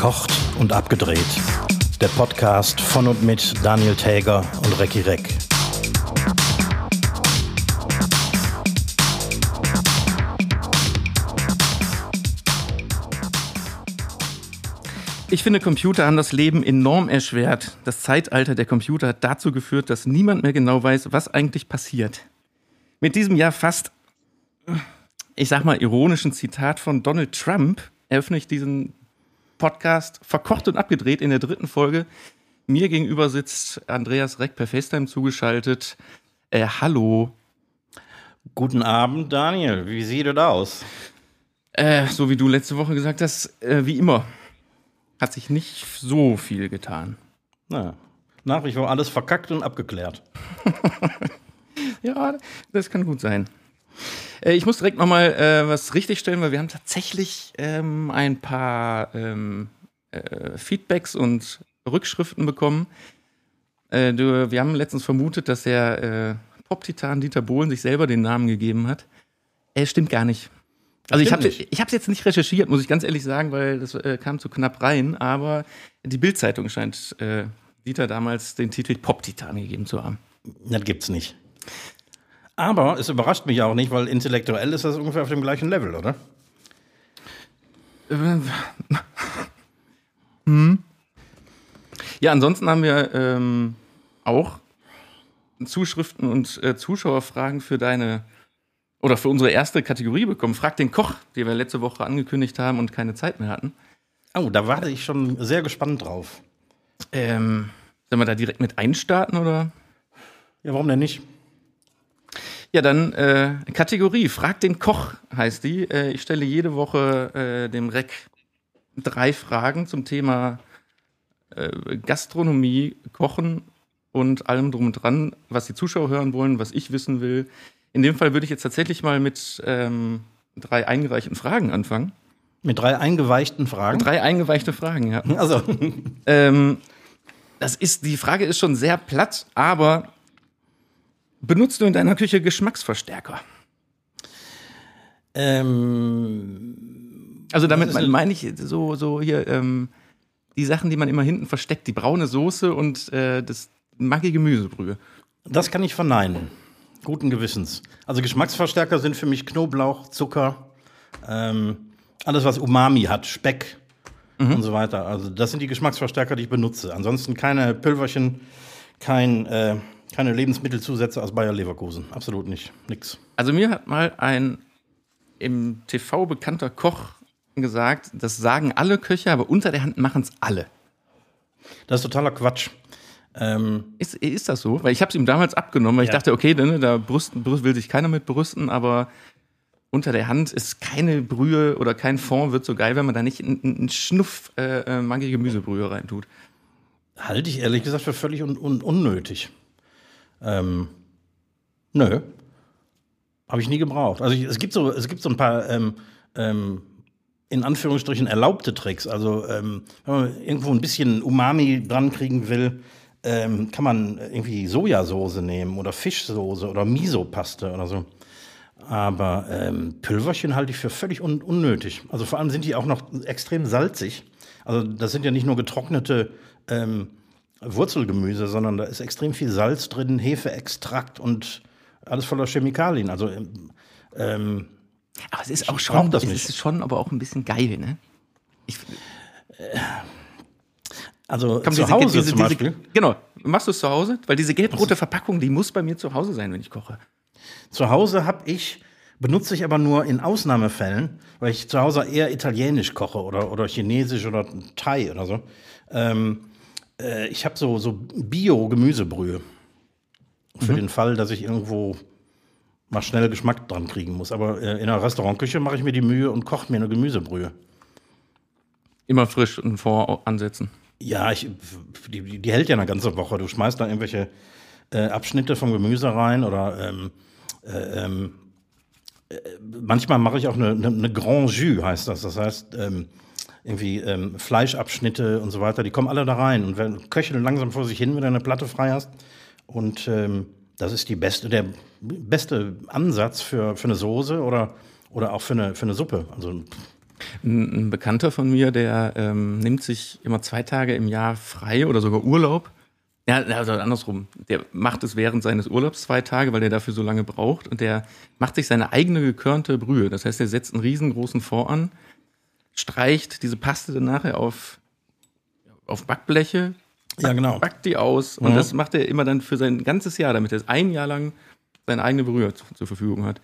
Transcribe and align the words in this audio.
Verkocht 0.00 0.32
und 0.58 0.72
abgedreht. 0.72 1.18
Der 2.00 2.08
Podcast 2.08 2.80
von 2.80 3.06
und 3.06 3.22
mit 3.22 3.52
Daniel 3.62 3.94
Täger 3.94 4.42
und 4.64 4.80
Recki 4.80 5.02
Reck. 5.02 5.28
Ich 15.30 15.42
finde, 15.42 15.60
Computer 15.60 16.06
haben 16.06 16.16
das 16.16 16.32
Leben 16.32 16.62
enorm 16.62 17.10
erschwert. 17.10 17.76
Das 17.84 18.00
Zeitalter 18.00 18.54
der 18.54 18.64
Computer 18.64 19.08
hat 19.08 19.22
dazu 19.22 19.52
geführt, 19.52 19.90
dass 19.90 20.06
niemand 20.06 20.42
mehr 20.42 20.54
genau 20.54 20.82
weiß, 20.82 21.12
was 21.12 21.28
eigentlich 21.28 21.68
passiert. 21.68 22.22
Mit 23.00 23.16
diesem 23.16 23.36
ja 23.36 23.50
fast, 23.50 23.92
ich 25.36 25.50
sag 25.50 25.66
mal, 25.66 25.76
ironischen 25.76 26.32
Zitat 26.32 26.80
von 26.80 27.02
Donald 27.02 27.32
Trump 27.32 27.82
eröffne 28.08 28.38
ich 28.38 28.46
diesen 28.46 28.94
Podcast 29.60 30.18
verkocht 30.24 30.66
und 30.66 30.76
abgedreht 30.76 31.20
in 31.20 31.30
der 31.30 31.38
dritten 31.38 31.68
Folge. 31.68 32.06
Mir 32.66 32.88
gegenüber 32.88 33.28
sitzt 33.28 33.88
Andreas 33.88 34.40
Reck 34.40 34.56
per 34.56 34.66
FaceTime 34.66 35.06
zugeschaltet. 35.06 35.96
Äh, 36.50 36.66
hallo. 36.66 37.30
Guten 38.54 38.82
Abend, 38.82 39.32
Daniel. 39.32 39.86
Wie 39.86 40.02
sieht 40.02 40.26
es 40.26 40.36
aus? 40.36 40.84
Äh, 41.74 42.06
so 42.06 42.30
wie 42.30 42.36
du 42.36 42.48
letzte 42.48 42.76
Woche 42.76 42.94
gesagt 42.94 43.20
hast, 43.20 43.62
äh, 43.62 43.86
wie 43.86 43.98
immer 43.98 44.24
hat 45.20 45.34
sich 45.34 45.50
nicht 45.50 45.84
so 46.00 46.38
viel 46.38 46.68
getan. 46.70 47.16
Na, 47.68 47.94
nach 48.44 48.64
wie 48.64 48.72
vor 48.72 48.88
alles 48.88 49.10
verkackt 49.10 49.50
und 49.50 49.62
abgeklärt. 49.62 50.22
ja, 52.02 52.38
das 52.72 52.88
kann 52.88 53.04
gut 53.04 53.20
sein. 53.20 53.46
Äh, 54.42 54.52
ich 54.54 54.66
muss 54.66 54.78
direkt 54.78 54.98
nochmal 54.98 55.32
äh, 55.34 55.68
was 55.68 55.94
richtigstellen, 55.94 56.40
weil 56.40 56.52
wir 56.52 56.58
haben 56.58 56.68
tatsächlich 56.68 57.52
ähm, 57.58 58.10
ein 58.10 58.40
paar 58.40 59.14
ähm, 59.14 59.68
äh, 60.10 60.56
Feedbacks 60.56 61.14
und 61.14 61.60
Rückschriften 61.88 62.46
bekommen. 62.46 62.86
Äh, 63.90 64.12
du, 64.14 64.50
wir 64.50 64.60
haben 64.60 64.74
letztens 64.74 65.04
vermutet, 65.04 65.48
dass 65.48 65.64
der 65.64 66.02
äh, 66.02 66.62
Pop-Titan 66.68 67.20
Dieter 67.20 67.42
Bohlen 67.42 67.70
sich 67.70 67.80
selber 67.80 68.06
den 68.06 68.22
Namen 68.22 68.46
gegeben 68.46 68.86
hat. 68.86 69.06
Er 69.74 69.86
stimmt 69.86 70.10
gar 70.10 70.24
nicht. 70.24 70.50
Also 71.10 71.24
ich 71.24 71.32
habe 71.32 71.48
ich 71.48 71.68
es 71.72 71.92
jetzt 71.92 72.08
nicht 72.08 72.24
recherchiert, 72.24 72.68
muss 72.68 72.80
ich 72.80 72.86
ganz 72.86 73.02
ehrlich 73.02 73.24
sagen, 73.24 73.50
weil 73.50 73.80
das 73.80 73.96
äh, 73.96 74.16
kam 74.16 74.38
zu 74.38 74.48
knapp 74.48 74.80
rein. 74.80 75.16
Aber 75.16 75.64
die 76.04 76.18
Bildzeitung 76.18 76.68
scheint 76.68 77.16
äh, 77.18 77.44
Dieter 77.84 78.06
damals 78.06 78.54
den 78.54 78.70
Titel 78.70 78.96
Pop-Titan 78.96 79.56
gegeben 79.56 79.86
zu 79.86 80.04
haben. 80.04 80.18
Das 80.64 80.84
gibt's 80.84 81.08
nicht. 81.08 81.36
Aber 82.60 82.98
es 82.98 83.08
überrascht 83.08 83.46
mich 83.46 83.62
auch 83.62 83.74
nicht, 83.74 83.90
weil 83.90 84.06
intellektuell 84.06 84.74
ist 84.74 84.84
das 84.84 84.96
ungefähr 84.96 85.22
auf 85.22 85.30
dem 85.30 85.40
gleichen 85.40 85.70
Level, 85.70 85.94
oder? 85.94 86.14
hm. 90.44 90.78
Ja, 92.20 92.32
ansonsten 92.32 92.68
haben 92.68 92.82
wir 92.82 93.14
ähm, 93.14 93.76
auch 94.24 94.58
Zuschriften 95.64 96.30
und 96.30 96.62
äh, 96.62 96.76
Zuschauerfragen 96.76 97.62
für 97.62 97.78
deine 97.78 98.24
oder 99.00 99.16
für 99.16 99.30
unsere 99.30 99.50
erste 99.50 99.82
Kategorie 99.82 100.26
bekommen. 100.26 100.54
Frag 100.54 100.76
den 100.76 100.90
Koch, 100.90 101.14
die 101.36 101.46
wir 101.46 101.54
letzte 101.54 101.80
Woche 101.80 102.04
angekündigt 102.04 102.58
haben 102.58 102.78
und 102.78 102.92
keine 102.92 103.14
Zeit 103.14 103.40
mehr 103.40 103.48
hatten. 103.48 103.72
Oh, 104.34 104.50
da 104.50 104.66
warte 104.66 104.90
ich 104.90 105.02
schon 105.02 105.42
sehr 105.42 105.62
gespannt 105.62 106.02
drauf. 106.02 106.42
Ähm, 107.10 107.70
sollen 108.10 108.20
wir 108.20 108.26
da 108.26 108.34
direkt 108.34 108.60
mit 108.60 108.76
einstarten 108.76 109.38
oder? 109.38 109.72
Ja, 110.62 110.74
warum 110.74 110.88
denn 110.88 110.98
nicht? 110.98 111.22
Ja, 112.72 112.82
dann 112.82 113.12
äh, 113.14 113.56
Kategorie 113.72 114.28
Frag 114.28 114.60
den 114.60 114.78
Koch 114.78 115.14
heißt 115.34 115.64
die. 115.64 115.90
Äh, 115.90 116.12
ich 116.12 116.22
stelle 116.22 116.44
jede 116.44 116.74
Woche 116.74 117.34
äh, 117.34 117.68
dem 117.68 117.88
Rec 117.88 118.12
drei 118.96 119.32
Fragen 119.32 119.86
zum 119.86 120.04
Thema 120.04 120.60
äh, 121.56 121.96
Gastronomie, 121.96 122.96
Kochen 123.12 123.62
und 124.12 124.48
allem 124.48 124.70
drum 124.70 124.86
und 124.86 124.92
dran, 124.92 125.34
was 125.48 125.66
die 125.66 125.74
Zuschauer 125.74 126.08
hören 126.08 126.32
wollen, 126.32 126.58
was 126.58 126.70
ich 126.70 126.92
wissen 126.92 127.20
will. 127.20 127.48
In 127.92 128.02
dem 128.02 128.14
Fall 128.14 128.32
würde 128.32 128.44
ich 128.44 128.50
jetzt 128.50 128.62
tatsächlich 128.62 129.02
mal 129.02 129.18
mit 129.18 129.60
ähm, 129.66 130.20
drei 130.56 130.86
eingereichten 130.86 131.34
Fragen 131.34 131.72
anfangen. 131.72 132.12
Mit 132.62 132.78
drei 132.78 132.98
eingeweichten 132.98 133.66
Fragen? 133.66 133.98
Drei 133.98 134.22
eingeweichte 134.22 134.72
Fragen, 134.72 135.10
ja. 135.10 135.22
Also. 135.36 135.62
ähm, 136.26 136.78
das 137.58 137.74
ist, 137.74 138.04
die 138.04 138.16
Frage 138.16 138.44
ist 138.44 138.58
schon 138.58 138.76
sehr 138.76 138.96
platt, 138.96 139.46
aber 139.54 140.12
benutzt 141.40 141.80
du 141.80 141.84
in 141.84 141.92
deiner 141.92 142.14
Küche 142.14 142.40
Geschmacksverstärker? 142.40 143.40
Ähm, 145.34 146.76
also 147.52 147.66
damit 147.66 147.92
meine 148.08 148.32
ich 148.32 148.46
so, 148.56 148.94
so 148.94 149.20
hier 149.20 149.46
ähm, 149.46 149.88
die 150.56 150.64
Sachen, 150.64 150.90
die 150.90 150.96
man 150.96 151.08
immer 151.08 151.22
hinten 151.22 151.46
versteckt, 151.46 151.86
die 151.86 151.92
braune 151.92 152.26
Soße 152.26 152.74
und 152.74 153.12
äh, 153.12 153.42
das 153.42 153.70
maggi 153.96 154.32
Gemüsebrühe. 154.32 154.96
Das 155.44 155.70
kann 155.70 155.82
ich 155.82 155.94
verneinen. 155.94 156.48
Guten 157.04 157.30
Gewissens. 157.30 157.82
Also 158.06 158.20
Geschmacksverstärker 158.20 158.98
sind 158.98 159.16
für 159.16 159.26
mich 159.26 159.46
Knoblauch, 159.46 160.08
Zucker, 160.08 160.70
ähm, 161.26 161.76
alles 162.24 162.44
was 162.44 162.58
Umami 162.58 163.02
hat, 163.02 163.26
Speck 163.26 163.78
mhm. 164.38 164.56
und 164.56 164.62
so 164.62 164.72
weiter. 164.72 165.06
Also 165.06 165.30
das 165.30 165.50
sind 165.50 165.60
die 165.60 165.66
Geschmacksverstärker, 165.66 166.36
die 166.36 166.44
ich 166.44 166.48
benutze. 166.50 166.94
Ansonsten 166.94 167.34
keine 167.34 167.74
Pülverchen, 167.74 168.40
kein, 168.98 169.46
äh, 169.46 169.76
keine 170.14 170.32
Lebensmittelzusätze 170.32 171.22
aus 171.22 171.34
Bayer 171.34 171.52
Leverkusen. 171.52 172.06
Absolut 172.12 172.48
nicht. 172.48 172.72
Nix. 172.88 173.18
Also 173.36 173.52
mir 173.52 173.70
hat 173.70 173.86
mal 173.86 174.12
ein 174.18 174.58
im 175.38 175.82
TV 175.86 176.26
bekannter 176.26 176.70
Koch 176.70 177.14
gesagt, 177.56 178.10
das 178.12 178.36
sagen 178.36 178.72
alle 178.72 178.98
Köche, 178.98 179.32
aber 179.32 179.50
unter 179.50 179.70
der 179.70 179.82
Hand 179.82 179.98
machen 179.98 180.22
es 180.22 180.30
alle. 180.40 180.66
Das 181.86 182.00
ist 182.00 182.02
totaler 182.04 182.30
Quatsch. 182.30 182.70
Ähm, 183.34 183.94
ist, 183.98 184.14
ist 184.16 184.48
das 184.48 184.60
so? 184.60 184.82
Weil 184.82 184.92
ich 184.92 185.02
habe 185.02 185.10
es 185.10 185.14
ihm 185.14 185.26
damals 185.26 185.54
abgenommen, 185.54 185.98
weil 185.98 186.06
ja. 186.06 186.10
ich 186.10 186.14
dachte, 186.14 186.32
okay, 186.32 186.54
ne, 186.54 186.78
da 186.78 186.96
brüsten, 186.98 187.44
will 187.44 187.74
sich 187.74 187.88
keiner 187.88 188.08
mit 188.08 188.26
brüsten, 188.26 188.70
aber 188.70 189.08
unter 189.90 190.12
der 190.12 190.28
Hand 190.28 190.52
ist 190.52 190.80
keine 190.80 191.22
Brühe 191.22 191.76
oder 191.78 191.94
kein 191.94 192.18
Fond 192.18 192.52
wird 192.52 192.64
so 192.64 192.74
geil, 192.74 192.96
wenn 192.96 193.06
man 193.06 193.14
da 193.14 193.22
nicht 193.22 193.40
einen 193.40 193.88
Schnuff 193.88 194.52
äh, 194.56 194.80
äh, 194.80 195.02
Maggi 195.02 195.30
Gemüsebrühe 195.30 195.90
reintut. 195.90 196.26
Halte 197.18 197.50
ich 197.50 197.60
ehrlich 197.60 197.82
gesagt 197.82 198.04
für 198.04 198.12
völlig 198.12 198.42
un 198.42 198.56
un 198.56 198.82
unnötig. 198.82 199.50
Ähm, 200.42 200.88
nö. 201.92 202.20
Habe 203.48 203.60
ich 203.60 203.68
nie 203.68 203.78
gebraucht. 203.78 204.22
Also 204.22 204.34
ich, 204.34 204.44
es, 204.44 204.58
gibt 204.58 204.72
so, 204.72 204.90
es 204.90 205.08
gibt 205.08 205.22
so 205.22 205.28
ein 205.28 205.36
paar 205.36 205.68
ähm, 205.68 205.94
ähm, 206.36 206.82
in 207.48 207.64
Anführungsstrichen 207.64 208.26
erlaubte 208.26 208.74
Tricks. 208.74 209.06
Also 209.06 209.46
ähm, 209.48 209.82
wenn 210.04 210.14
man 210.14 210.42
irgendwo 210.42 210.70
ein 210.70 210.80
bisschen 210.80 211.22
Umami 211.22 211.86
dran 211.86 212.10
kriegen 212.10 212.48
will, 212.48 212.80
ähm, 213.22 213.70
kann 213.70 213.84
man 213.84 214.18
irgendwie 214.18 214.66
Sojasauce 214.66 215.40
nehmen 215.42 215.76
oder 215.78 215.92
Fischsoße 215.92 216.68
oder 216.68 216.84
Miso-Paste 216.84 217.72
oder 217.72 217.86
so. 217.86 218.04
Aber 218.88 219.46
ähm, 219.50 219.96
Pülverchen 220.00 220.54
halte 220.54 220.70
ich 220.70 220.78
für 220.78 220.88
völlig 220.88 221.20
un 221.20 221.42
unnötig. 221.42 222.02
Also 222.08 222.24
vor 222.24 222.38
allem 222.38 222.50
sind 222.50 222.64
die 222.64 222.74
auch 222.74 222.86
noch 222.86 223.12
extrem 223.24 223.66
salzig. 223.66 224.22
Also 224.64 224.84
das 224.84 225.12
sind 225.12 225.24
ja 225.24 225.30
nicht 225.30 225.44
nur 225.44 225.56
getrocknete 225.56 226.30
ähm, 226.68 227.08
Wurzelgemüse, 227.60 228.46
sondern 228.46 228.76
da 228.76 228.84
ist 228.84 229.00
extrem 229.00 229.34
viel 229.34 229.50
Salz 229.50 229.88
drin, 229.88 230.18
Hefeextrakt 230.18 231.20
und 231.20 231.62
alles 232.06 232.24
voller 232.24 232.46
Chemikalien. 232.46 233.10
Also 233.10 233.30
ähm, 234.16 234.66
aber 235.30 235.42
es 235.42 235.50
ist 235.50 235.68
auch 235.68 235.78
schon, 235.78 236.10
das 236.10 236.24
es 236.24 236.48
ist 236.48 236.56
schon 236.56 236.82
aber 236.82 236.98
auch 236.98 237.10
ein 237.10 237.18
bisschen 237.18 237.44
geil, 237.44 237.76
ne? 237.78 237.98
Ich, 238.66 238.76
äh, 239.58 239.78
also 241.28 241.60
Komm, 241.62 241.74
zu 241.74 241.82
diese, 241.82 241.92
Hause 241.92 242.18
diese, 242.18 242.30
zum 242.30 242.38
Beispiel? 242.38 242.70
Diese, 242.70 242.92
genau. 242.92 243.16
Machst 243.42 243.66
du 243.66 243.70
es 243.70 243.78
zu 243.78 243.88
Hause? 243.88 244.18
Weil 244.26 244.36
diese 244.36 244.54
gelb-rote 244.54 244.96
Verpackung, 244.96 245.40
die 245.40 245.50
muss 245.50 245.70
bei 245.70 245.82
mir 245.82 245.96
zu 245.96 246.12
Hause 246.12 246.32
sein, 246.32 246.52
wenn 246.52 246.60
ich 246.60 246.70
koche. 246.70 246.98
Zu 247.70 247.88
Hause 247.88 248.26
habe 248.26 248.50
ich, 248.50 248.82
benutze 249.18 249.54
ich 249.54 249.64
aber 249.64 249.78
nur 249.78 250.04
in 250.04 250.20
Ausnahmefällen, 250.20 251.20
weil 251.38 251.52
ich 251.52 251.68
zu 251.68 251.80
Hause 251.80 252.04
eher 252.04 252.32
italienisch 252.32 252.94
koche 252.94 253.18
oder, 253.18 253.52
oder 253.52 253.68
chinesisch 253.68 254.26
oder 254.26 254.46
Thai 254.76 255.10
oder 255.10 255.26
so. 255.26 255.42
Ähm, 255.90 256.49
äh, 257.00 257.28
ich 257.28 257.44
habe 257.44 257.56
so, 257.56 257.78
so 257.78 257.92
Bio-Gemüsebrühe. 258.14 259.40
Für 260.58 260.72
mhm. 260.72 260.76
den 260.76 260.88
Fall, 260.88 261.16
dass 261.16 261.30
ich 261.30 261.42
irgendwo 261.42 261.96
mal 262.90 263.02
schnell 263.02 263.28
Geschmack 263.28 263.68
dran 263.68 263.86
kriegen 263.86 264.12
muss. 264.12 264.32
Aber 264.32 264.60
äh, 264.60 264.80
in 264.80 264.86
der 264.86 265.02
Restaurantküche 265.02 265.60
mache 265.60 265.76
ich 265.76 265.82
mir 265.82 265.92
die 265.92 266.02
Mühe 266.02 266.30
und 266.30 266.44
koche 266.44 266.70
mir 266.70 266.78
eine 266.78 266.88
Gemüsebrühe. 266.88 267.52
Immer 269.06 269.26
frisch 269.26 269.58
und 269.58 269.78
voransetzen. 269.78 270.70
Ja, 271.00 271.32
ich, 271.32 271.48
die, 272.08 272.38
die 272.38 272.52
hält 272.52 272.68
ja 272.68 272.76
eine 272.76 272.86
ganze 272.86 273.16
Woche. 273.16 273.38
Du 273.38 273.48
schmeißt 273.48 273.80
da 273.80 273.86
irgendwelche 273.86 274.28
äh, 274.92 275.06
Abschnitte 275.06 275.56
vom 275.56 275.72
Gemüse 275.72 276.14
rein 276.14 276.44
oder 276.44 276.90
ähm, 276.90 277.10
äh, 277.62 278.04
ähm, 278.04 278.34
äh, 279.28 279.36
manchmal 279.80 280.18
mache 280.18 280.38
ich 280.38 280.48
auch 280.48 280.54
eine, 280.54 280.70
eine, 280.70 280.88
eine, 280.88 281.12
Grand 281.12 281.50
Jus, 281.52 281.82
heißt 281.82 282.08
das. 282.08 282.22
Das 282.22 282.36
heißt, 282.36 282.74
ähm, 282.78 283.06
irgendwie 283.64 283.98
ähm, 283.98 284.38
Fleischabschnitte 284.38 285.40
und 285.40 285.50
so 285.50 285.60
weiter, 285.60 285.82
die 285.82 285.90
kommen 285.90 286.08
alle 286.08 286.24
da 286.24 286.34
rein 286.34 286.64
und 286.64 286.78
wenn, 286.78 287.10
köcheln 287.10 287.42
langsam 287.42 287.72
vor 287.72 287.84
sich 287.84 287.98
hin, 287.98 288.14
wenn 288.14 288.22
du 288.22 288.26
eine 288.26 288.40
Platte 288.40 288.66
frei 288.66 288.90
hast. 288.90 289.10
Und 289.66 290.08
ähm, 290.08 290.46
das 290.78 290.92
ist 290.92 291.08
die 291.08 291.16
beste, 291.16 291.48
der 291.48 291.66
beste 292.00 292.76
Ansatz 292.88 293.42
für, 293.42 293.76
für 293.76 293.84
eine 293.84 293.94
Soße 293.94 294.42
oder, 294.42 294.74
oder 295.10 295.32
auch 295.32 295.42
für 295.42 295.52
eine, 295.52 295.74
für 295.74 295.84
eine 295.84 295.94
Suppe. 295.94 296.26
Also 296.34 296.64
Ein, 297.44 297.90
Bekannter 297.90 298.30
von 298.30 298.50
mir, 298.50 298.70
der 298.70 299.12
ähm, 299.16 299.58
nimmt 299.58 299.82
sich 299.82 300.18
immer 300.22 300.40
zwei 300.42 300.62
Tage 300.62 300.94
im 300.94 301.06
Jahr 301.06 301.36
frei 301.36 301.86
oder 301.86 302.00
sogar 302.00 302.24
Urlaub. 302.24 302.70
Ja, 303.28 303.42
also 303.42 303.72
andersrum. 303.72 304.26
Der 304.48 304.64
macht 304.72 305.04
es 305.04 305.14
während 305.14 305.42
seines 305.42 305.68
Urlaubs 305.68 306.02
zwei 306.02 306.20
Tage, 306.22 306.52
weil 306.52 306.62
er 306.62 306.70
dafür 306.70 306.94
so 306.94 307.02
lange 307.02 307.22
braucht. 307.22 307.68
Und 307.68 307.80
der 307.80 308.04
macht 308.38 308.54
sich 308.54 308.66
seine 308.66 308.92
eigene 308.92 309.20
gekörnte 309.20 309.78
Brühe. 309.78 310.10
Das 310.10 310.24
heißt, 310.24 310.40
er 310.40 310.48
setzt 310.48 310.74
einen 310.74 310.82
riesengroßen 310.82 311.40
Fond 311.40 311.70
an, 311.70 311.92
streicht 312.74 313.42
diese 313.42 313.56
Paste 313.56 313.92
dann 313.92 314.04
nachher 314.04 314.38
auf, 314.38 314.78
auf 315.86 316.06
Backbleche, 316.06 316.74
Ja, 317.18 317.32
genau. 317.32 317.58
backt 317.58 317.84
die 317.84 317.96
aus. 317.96 318.38
Und 318.38 318.52
Mhm. 318.52 318.56
das 318.56 318.72
macht 318.72 318.94
er 318.94 319.06
immer 319.08 319.24
dann 319.24 319.40
für 319.40 319.56
sein 319.56 319.84
ganzes 319.84 320.16
Jahr, 320.18 320.32
damit 320.32 320.52
er 320.52 320.62
ein 320.66 320.92
Jahr 320.92 321.06
lang 321.06 321.32
seine 321.86 322.02
eigene 322.04 322.24
Brühe 322.24 322.54
zu, 322.54 322.64
zur 322.74 322.86
Verfügung 322.86 323.24
hat. 323.24 323.40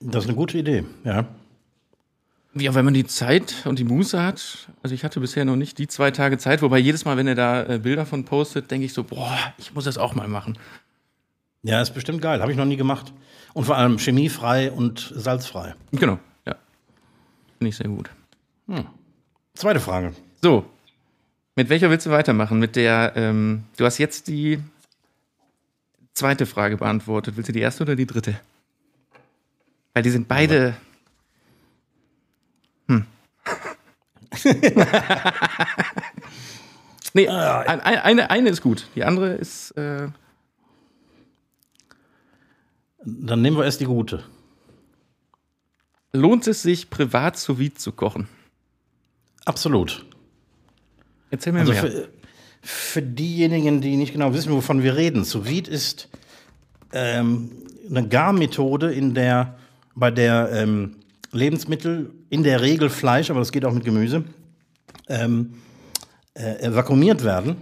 Das 0.00 0.24
ist 0.24 0.28
eine 0.30 0.36
gute 0.36 0.56
Idee, 0.58 0.84
ja. 1.04 1.26
Ja, 2.54 2.74
wenn 2.74 2.84
man 2.84 2.94
die 2.94 3.06
Zeit 3.06 3.64
und 3.66 3.78
die 3.78 3.84
Muße 3.84 4.20
hat, 4.20 4.68
also 4.82 4.92
ich 4.94 5.04
hatte 5.04 5.20
bisher 5.20 5.44
noch 5.44 5.54
nicht 5.56 5.78
die 5.78 5.86
zwei 5.86 6.10
Tage 6.10 6.36
Zeit, 6.38 6.62
wobei 6.62 6.78
jedes 6.78 7.04
Mal, 7.04 7.16
wenn 7.16 7.28
er 7.28 7.36
da 7.36 7.62
äh, 7.64 7.78
Bilder 7.78 8.06
von 8.06 8.24
postet, 8.24 8.70
denke 8.72 8.86
ich 8.86 8.92
so, 8.92 9.04
boah, 9.04 9.36
ich 9.58 9.72
muss 9.74 9.84
das 9.84 9.98
auch 9.98 10.14
mal 10.16 10.26
machen. 10.26 10.58
Ja, 11.62 11.80
ist 11.82 11.92
bestimmt 11.94 12.22
geil. 12.22 12.40
Habe 12.40 12.50
ich 12.50 12.58
noch 12.58 12.64
nie 12.64 12.76
gemacht. 12.76 13.12
Und 13.52 13.64
vor 13.66 13.76
allem 13.76 13.98
chemiefrei 13.98 14.72
und 14.72 15.12
salzfrei. 15.14 15.74
Genau, 15.92 16.18
ja. 16.46 16.56
Finde 17.58 17.68
ich 17.68 17.76
sehr 17.76 17.88
gut. 17.88 18.10
Zweite 19.54 19.80
Frage. 19.80 20.14
So, 20.42 20.64
mit 21.56 21.68
welcher 21.68 21.90
willst 21.90 22.06
du 22.06 22.10
weitermachen? 22.10 22.58
Mit 22.58 22.76
der, 22.76 23.12
ähm, 23.16 23.64
du 23.76 23.84
hast 23.84 23.98
jetzt 23.98 24.28
die 24.28 24.60
zweite 26.14 26.46
Frage 26.46 26.76
beantwortet. 26.76 27.36
Willst 27.36 27.48
du 27.48 27.52
die 27.52 27.60
erste 27.60 27.82
oder 27.82 27.96
die 27.96 28.06
dritte? 28.06 28.40
Weil 29.92 30.02
die 30.02 30.10
sind 30.10 30.28
beide. 30.28 30.76
Hm. 32.88 33.04
nee, 37.12 37.28
ein, 37.28 37.80
eine, 37.80 38.30
eine 38.30 38.48
ist 38.50 38.62
gut. 38.62 38.86
Die 38.94 39.04
andere 39.04 39.34
ist. 39.34 39.72
Äh, 39.72 40.08
Dann 43.04 43.42
nehmen 43.42 43.56
wir 43.56 43.64
erst 43.64 43.80
die 43.80 43.86
gute. 43.86 44.22
lohnt 46.12 46.46
es 46.46 46.62
sich, 46.62 46.90
privat 46.90 47.36
sous 47.36 47.74
zu 47.74 47.92
kochen? 47.92 48.28
Absolut. 49.44 50.04
Erzähl 51.30 51.52
mir 51.52 51.60
Also 51.60 51.72
mehr. 51.72 51.82
für, 51.82 52.08
für 52.62 53.02
diejenigen, 53.02 53.80
die 53.80 53.96
nicht 53.96 54.12
genau 54.12 54.34
wissen, 54.34 54.52
wovon 54.52 54.82
wir 54.82 54.96
reden, 54.96 55.24
sous 55.24 55.46
vide 55.46 55.70
ist 55.70 56.08
ähm, 56.92 57.50
eine 57.88 58.06
Garmethode, 58.08 58.92
in 58.92 59.14
der 59.14 59.56
bei 59.94 60.10
der 60.10 60.50
ähm, 60.52 60.96
Lebensmittel, 61.32 62.10
in 62.28 62.42
der 62.42 62.60
Regel 62.60 62.88
Fleisch, 62.88 63.30
aber 63.30 63.40
das 63.40 63.52
geht 63.52 63.64
auch 63.64 63.72
mit 63.72 63.84
Gemüse, 63.84 64.24
ähm, 65.08 65.54
äh, 66.34 66.72
vakuumiert 66.72 67.24
werden 67.24 67.56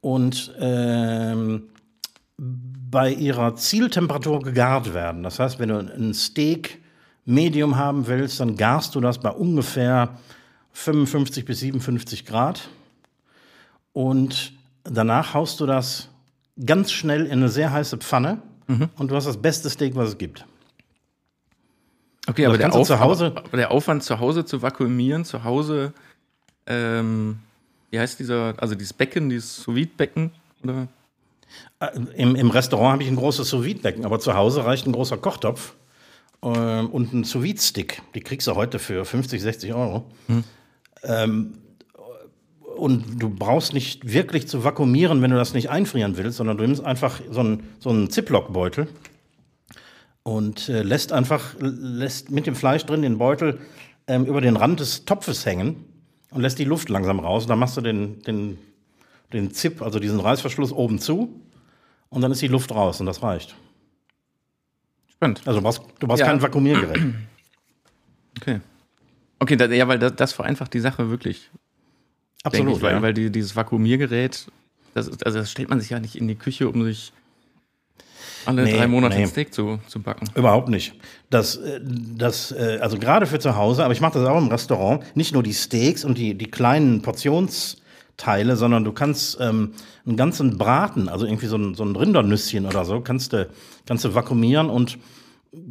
und 0.00 0.54
ähm, 0.58 1.64
bei 2.36 3.12
ihrer 3.12 3.56
Zieltemperatur 3.56 4.42
gegart 4.42 4.94
werden. 4.94 5.22
Das 5.22 5.38
heißt, 5.38 5.58
wenn 5.58 5.68
du 5.68 5.78
ein 5.78 6.14
Steak 6.14 6.80
Medium 7.24 7.76
haben 7.76 8.06
willst, 8.06 8.40
dann 8.40 8.56
garst 8.56 8.94
du 8.94 9.00
das 9.00 9.18
bei 9.18 9.30
ungefähr 9.30 10.18
55 10.74 11.44
bis 11.46 11.60
57 11.60 12.26
Grad. 12.26 12.68
Und 13.92 14.52
danach 14.84 15.32
haust 15.34 15.60
du 15.60 15.66
das 15.66 16.08
ganz 16.64 16.92
schnell 16.92 17.24
in 17.26 17.32
eine 17.32 17.48
sehr 17.48 17.72
heiße 17.72 17.96
Pfanne 17.98 18.42
und 18.96 19.10
du 19.10 19.14
hast 19.16 19.26
das 19.26 19.36
beste 19.40 19.70
Steak, 19.70 19.94
was 19.94 20.10
es 20.10 20.18
gibt. 20.18 20.44
Okay, 22.26 22.46
aber 22.46 22.56
der, 22.58 22.66
Hause- 22.70 23.34
aber, 23.34 23.56
der 23.56 23.70
Aufwand 23.70 24.02
zu 24.02 24.18
Hause 24.18 24.44
zu 24.44 24.62
vakuumieren, 24.62 25.24
zu 25.24 25.44
Hause, 25.44 25.92
ähm, 26.66 27.38
wie 27.90 27.98
heißt 27.98 28.18
dieser, 28.18 28.54
also 28.56 28.74
dieses 28.74 28.92
Becken, 28.94 29.28
dieses 29.28 29.56
sous 29.62 29.86
becken 29.96 30.30
oder? 30.62 30.88
Äh, 31.80 31.90
Im, 32.16 32.34
Im 32.34 32.50
Restaurant 32.50 32.94
habe 32.94 33.02
ich 33.02 33.08
ein 33.10 33.16
großes 33.16 33.48
sous 33.48 33.74
becken 33.80 34.04
aber 34.06 34.18
zu 34.18 34.34
Hause 34.34 34.64
reicht 34.64 34.86
ein 34.86 34.92
großer 34.92 35.18
Kochtopf 35.18 35.74
ähm, 36.42 36.88
und 36.90 37.12
ein 37.12 37.24
sous 37.24 37.68
stick 37.68 38.00
Die 38.14 38.20
kriegst 38.20 38.46
du 38.46 38.54
heute 38.54 38.78
für 38.78 39.04
50, 39.04 39.42
60 39.42 39.74
Euro. 39.74 40.04
Ähm, 41.04 41.58
und 42.76 43.22
du 43.22 43.30
brauchst 43.30 43.72
nicht 43.72 44.12
wirklich 44.12 44.48
zu 44.48 44.64
vakuumieren, 44.64 45.22
wenn 45.22 45.30
du 45.30 45.36
das 45.36 45.54
nicht 45.54 45.70
einfrieren 45.70 46.16
willst, 46.16 46.38
sondern 46.38 46.56
du 46.56 46.64
nimmst 46.64 46.84
einfach 46.84 47.20
so 47.30 47.40
einen, 47.40 47.62
so 47.78 47.90
einen 47.90 48.10
Ziploc-Beutel 48.10 48.88
und 50.24 50.68
äh, 50.68 50.82
lässt 50.82 51.12
einfach 51.12 51.54
lässt 51.60 52.30
mit 52.30 52.46
dem 52.46 52.56
Fleisch 52.56 52.84
drin 52.84 53.02
den 53.02 53.18
Beutel 53.18 53.60
ähm, 54.08 54.24
über 54.24 54.40
den 54.40 54.56
Rand 54.56 54.80
des 54.80 55.04
Topfes 55.04 55.46
hängen 55.46 55.84
und 56.30 56.42
lässt 56.42 56.58
die 56.58 56.64
Luft 56.64 56.88
langsam 56.88 57.20
raus. 57.20 57.44
Und 57.44 57.50
dann 57.50 57.58
machst 57.60 57.76
du 57.76 57.80
den, 57.80 58.22
den, 58.22 58.58
den 59.32 59.52
Zip, 59.52 59.80
also 59.80 60.00
diesen 60.00 60.18
Reißverschluss 60.18 60.72
oben 60.72 60.98
zu 60.98 61.40
und 62.08 62.22
dann 62.22 62.32
ist 62.32 62.42
die 62.42 62.48
Luft 62.48 62.72
raus 62.72 62.98
und 63.00 63.06
das 63.06 63.22
reicht. 63.22 63.54
Spannend. 65.12 65.42
Also 65.46 65.60
du 65.60 65.64
brauchst, 65.64 65.82
du 66.00 66.06
brauchst 66.08 66.20
Ja. 66.20 66.26
kein 66.26 66.42
Vakuumiergerät. 66.42 67.02
Okay. 68.40 68.60
Okay, 69.44 69.56
da, 69.56 69.66
ja, 69.66 69.86
weil 69.88 69.98
das, 69.98 70.16
das 70.16 70.32
vereinfacht 70.32 70.72
die 70.72 70.80
Sache 70.80 71.10
wirklich. 71.10 71.50
Absolut. 72.44 72.76
ich, 72.76 72.82
weil, 72.82 72.94
ja. 72.94 73.02
weil 73.02 73.12
die, 73.12 73.30
dieses 73.30 73.54
Vakuumiergerät, 73.54 74.46
das, 74.94 75.06
ist- 75.08 75.24
also 75.26 75.38
das 75.38 75.50
stellt 75.50 75.68
man 75.68 75.80
sich 75.80 75.90
ja 75.90 76.00
nicht 76.00 76.16
in 76.16 76.26
die 76.28 76.34
Küche, 76.34 76.66
um 76.66 76.82
sich 76.82 77.12
alle 78.46 78.62
Nee, 78.64 78.76
drei 78.76 78.86
Monate 78.86 79.16
nee. 79.16 79.22
ein 79.24 79.28
Steak 79.28 79.52
zu, 79.52 79.80
zu 79.86 80.00
backen. 80.00 80.26
Überhaupt 80.34 80.70
nicht. 80.70 80.94
Das, 81.28 81.56
äh, 81.56 81.78
das, 81.84 82.52
äh, 82.52 82.78
also 82.80 82.98
gerade 82.98 83.26
für 83.26 83.38
zu 83.38 83.54
Hause, 83.56 83.84
aber 83.84 83.92
ich 83.92 84.00
mache 84.00 84.18
das 84.18 84.26
auch 84.26 84.38
im 84.38 84.48
Restaurant, 84.48 85.04
nicht 85.14 85.34
nur 85.34 85.42
die 85.42 85.52
Steaks 85.52 86.04
und 86.06 86.16
die, 86.16 86.34
die 86.34 86.50
kleinen 86.50 87.02
Portionsteile, 87.02 88.56
sondern 88.56 88.84
du 88.84 88.92
kannst 88.92 89.38
ähm, 89.42 89.72
einen 90.06 90.16
ganzen 90.16 90.56
Braten, 90.56 91.10
also 91.10 91.26
irgendwie 91.26 91.48
so 91.48 91.56
ein, 91.58 91.74
so 91.74 91.84
ein 91.84 91.94
Rindernüsschen 91.96 92.64
oder 92.64 92.86
so, 92.86 93.02
kannst 93.02 93.34
du, 93.34 93.46
kannst 93.86 94.06
du 94.06 94.14
vakuumieren 94.14 94.70
und 94.70 94.98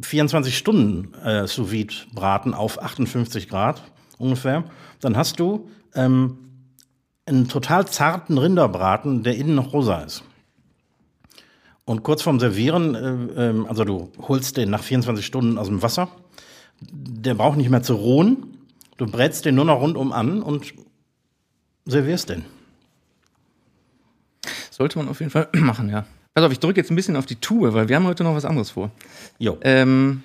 24 0.02 0.56
Stunden 0.56 1.14
äh, 1.22 1.46
sous 1.46 1.70
vide 1.70 1.94
braten 2.14 2.54
auf 2.54 2.82
58 2.82 3.48
Grad 3.48 3.82
ungefähr. 4.18 4.64
Dann 5.00 5.16
hast 5.16 5.40
du 5.40 5.68
ähm, 5.94 6.38
einen 7.26 7.48
total 7.48 7.86
zarten 7.86 8.38
Rinderbraten, 8.38 9.22
der 9.22 9.36
innen 9.36 9.54
noch 9.54 9.72
rosa 9.72 10.00
ist. 10.00 10.24
Und 11.84 12.02
kurz 12.02 12.22
vorm 12.22 12.40
Servieren, 12.40 12.94
äh, 12.94 13.48
ähm, 13.48 13.66
also 13.66 13.84
du 13.84 14.10
holst 14.18 14.56
den 14.56 14.70
nach 14.70 14.82
24 14.82 15.24
Stunden 15.24 15.58
aus 15.58 15.68
dem 15.68 15.82
Wasser, 15.82 16.08
der 16.80 17.34
braucht 17.34 17.56
nicht 17.56 17.70
mehr 17.70 17.82
zu 17.82 17.94
ruhen, 17.94 18.58
du 18.96 19.06
brätst 19.06 19.44
den 19.44 19.54
nur 19.54 19.64
noch 19.64 19.80
rundum 19.80 20.12
an 20.12 20.42
und 20.42 20.74
servierst 21.84 22.30
den. 22.30 22.44
Sollte 24.70 24.98
man 24.98 25.08
auf 25.08 25.20
jeden 25.20 25.30
Fall 25.30 25.48
machen, 25.54 25.88
ja. 25.90 26.06
Pass 26.34 26.44
auf, 26.44 26.52
ich 26.52 26.58
drücke 26.58 26.80
jetzt 26.80 26.90
ein 26.90 26.96
bisschen 26.96 27.14
auf 27.14 27.26
die 27.26 27.36
Tube, 27.36 27.72
weil 27.74 27.88
wir 27.88 27.94
haben 27.94 28.06
heute 28.06 28.24
noch 28.24 28.34
was 28.34 28.44
anderes 28.44 28.70
vor. 28.70 28.90
Jo. 29.38 29.56
Ähm, 29.60 30.24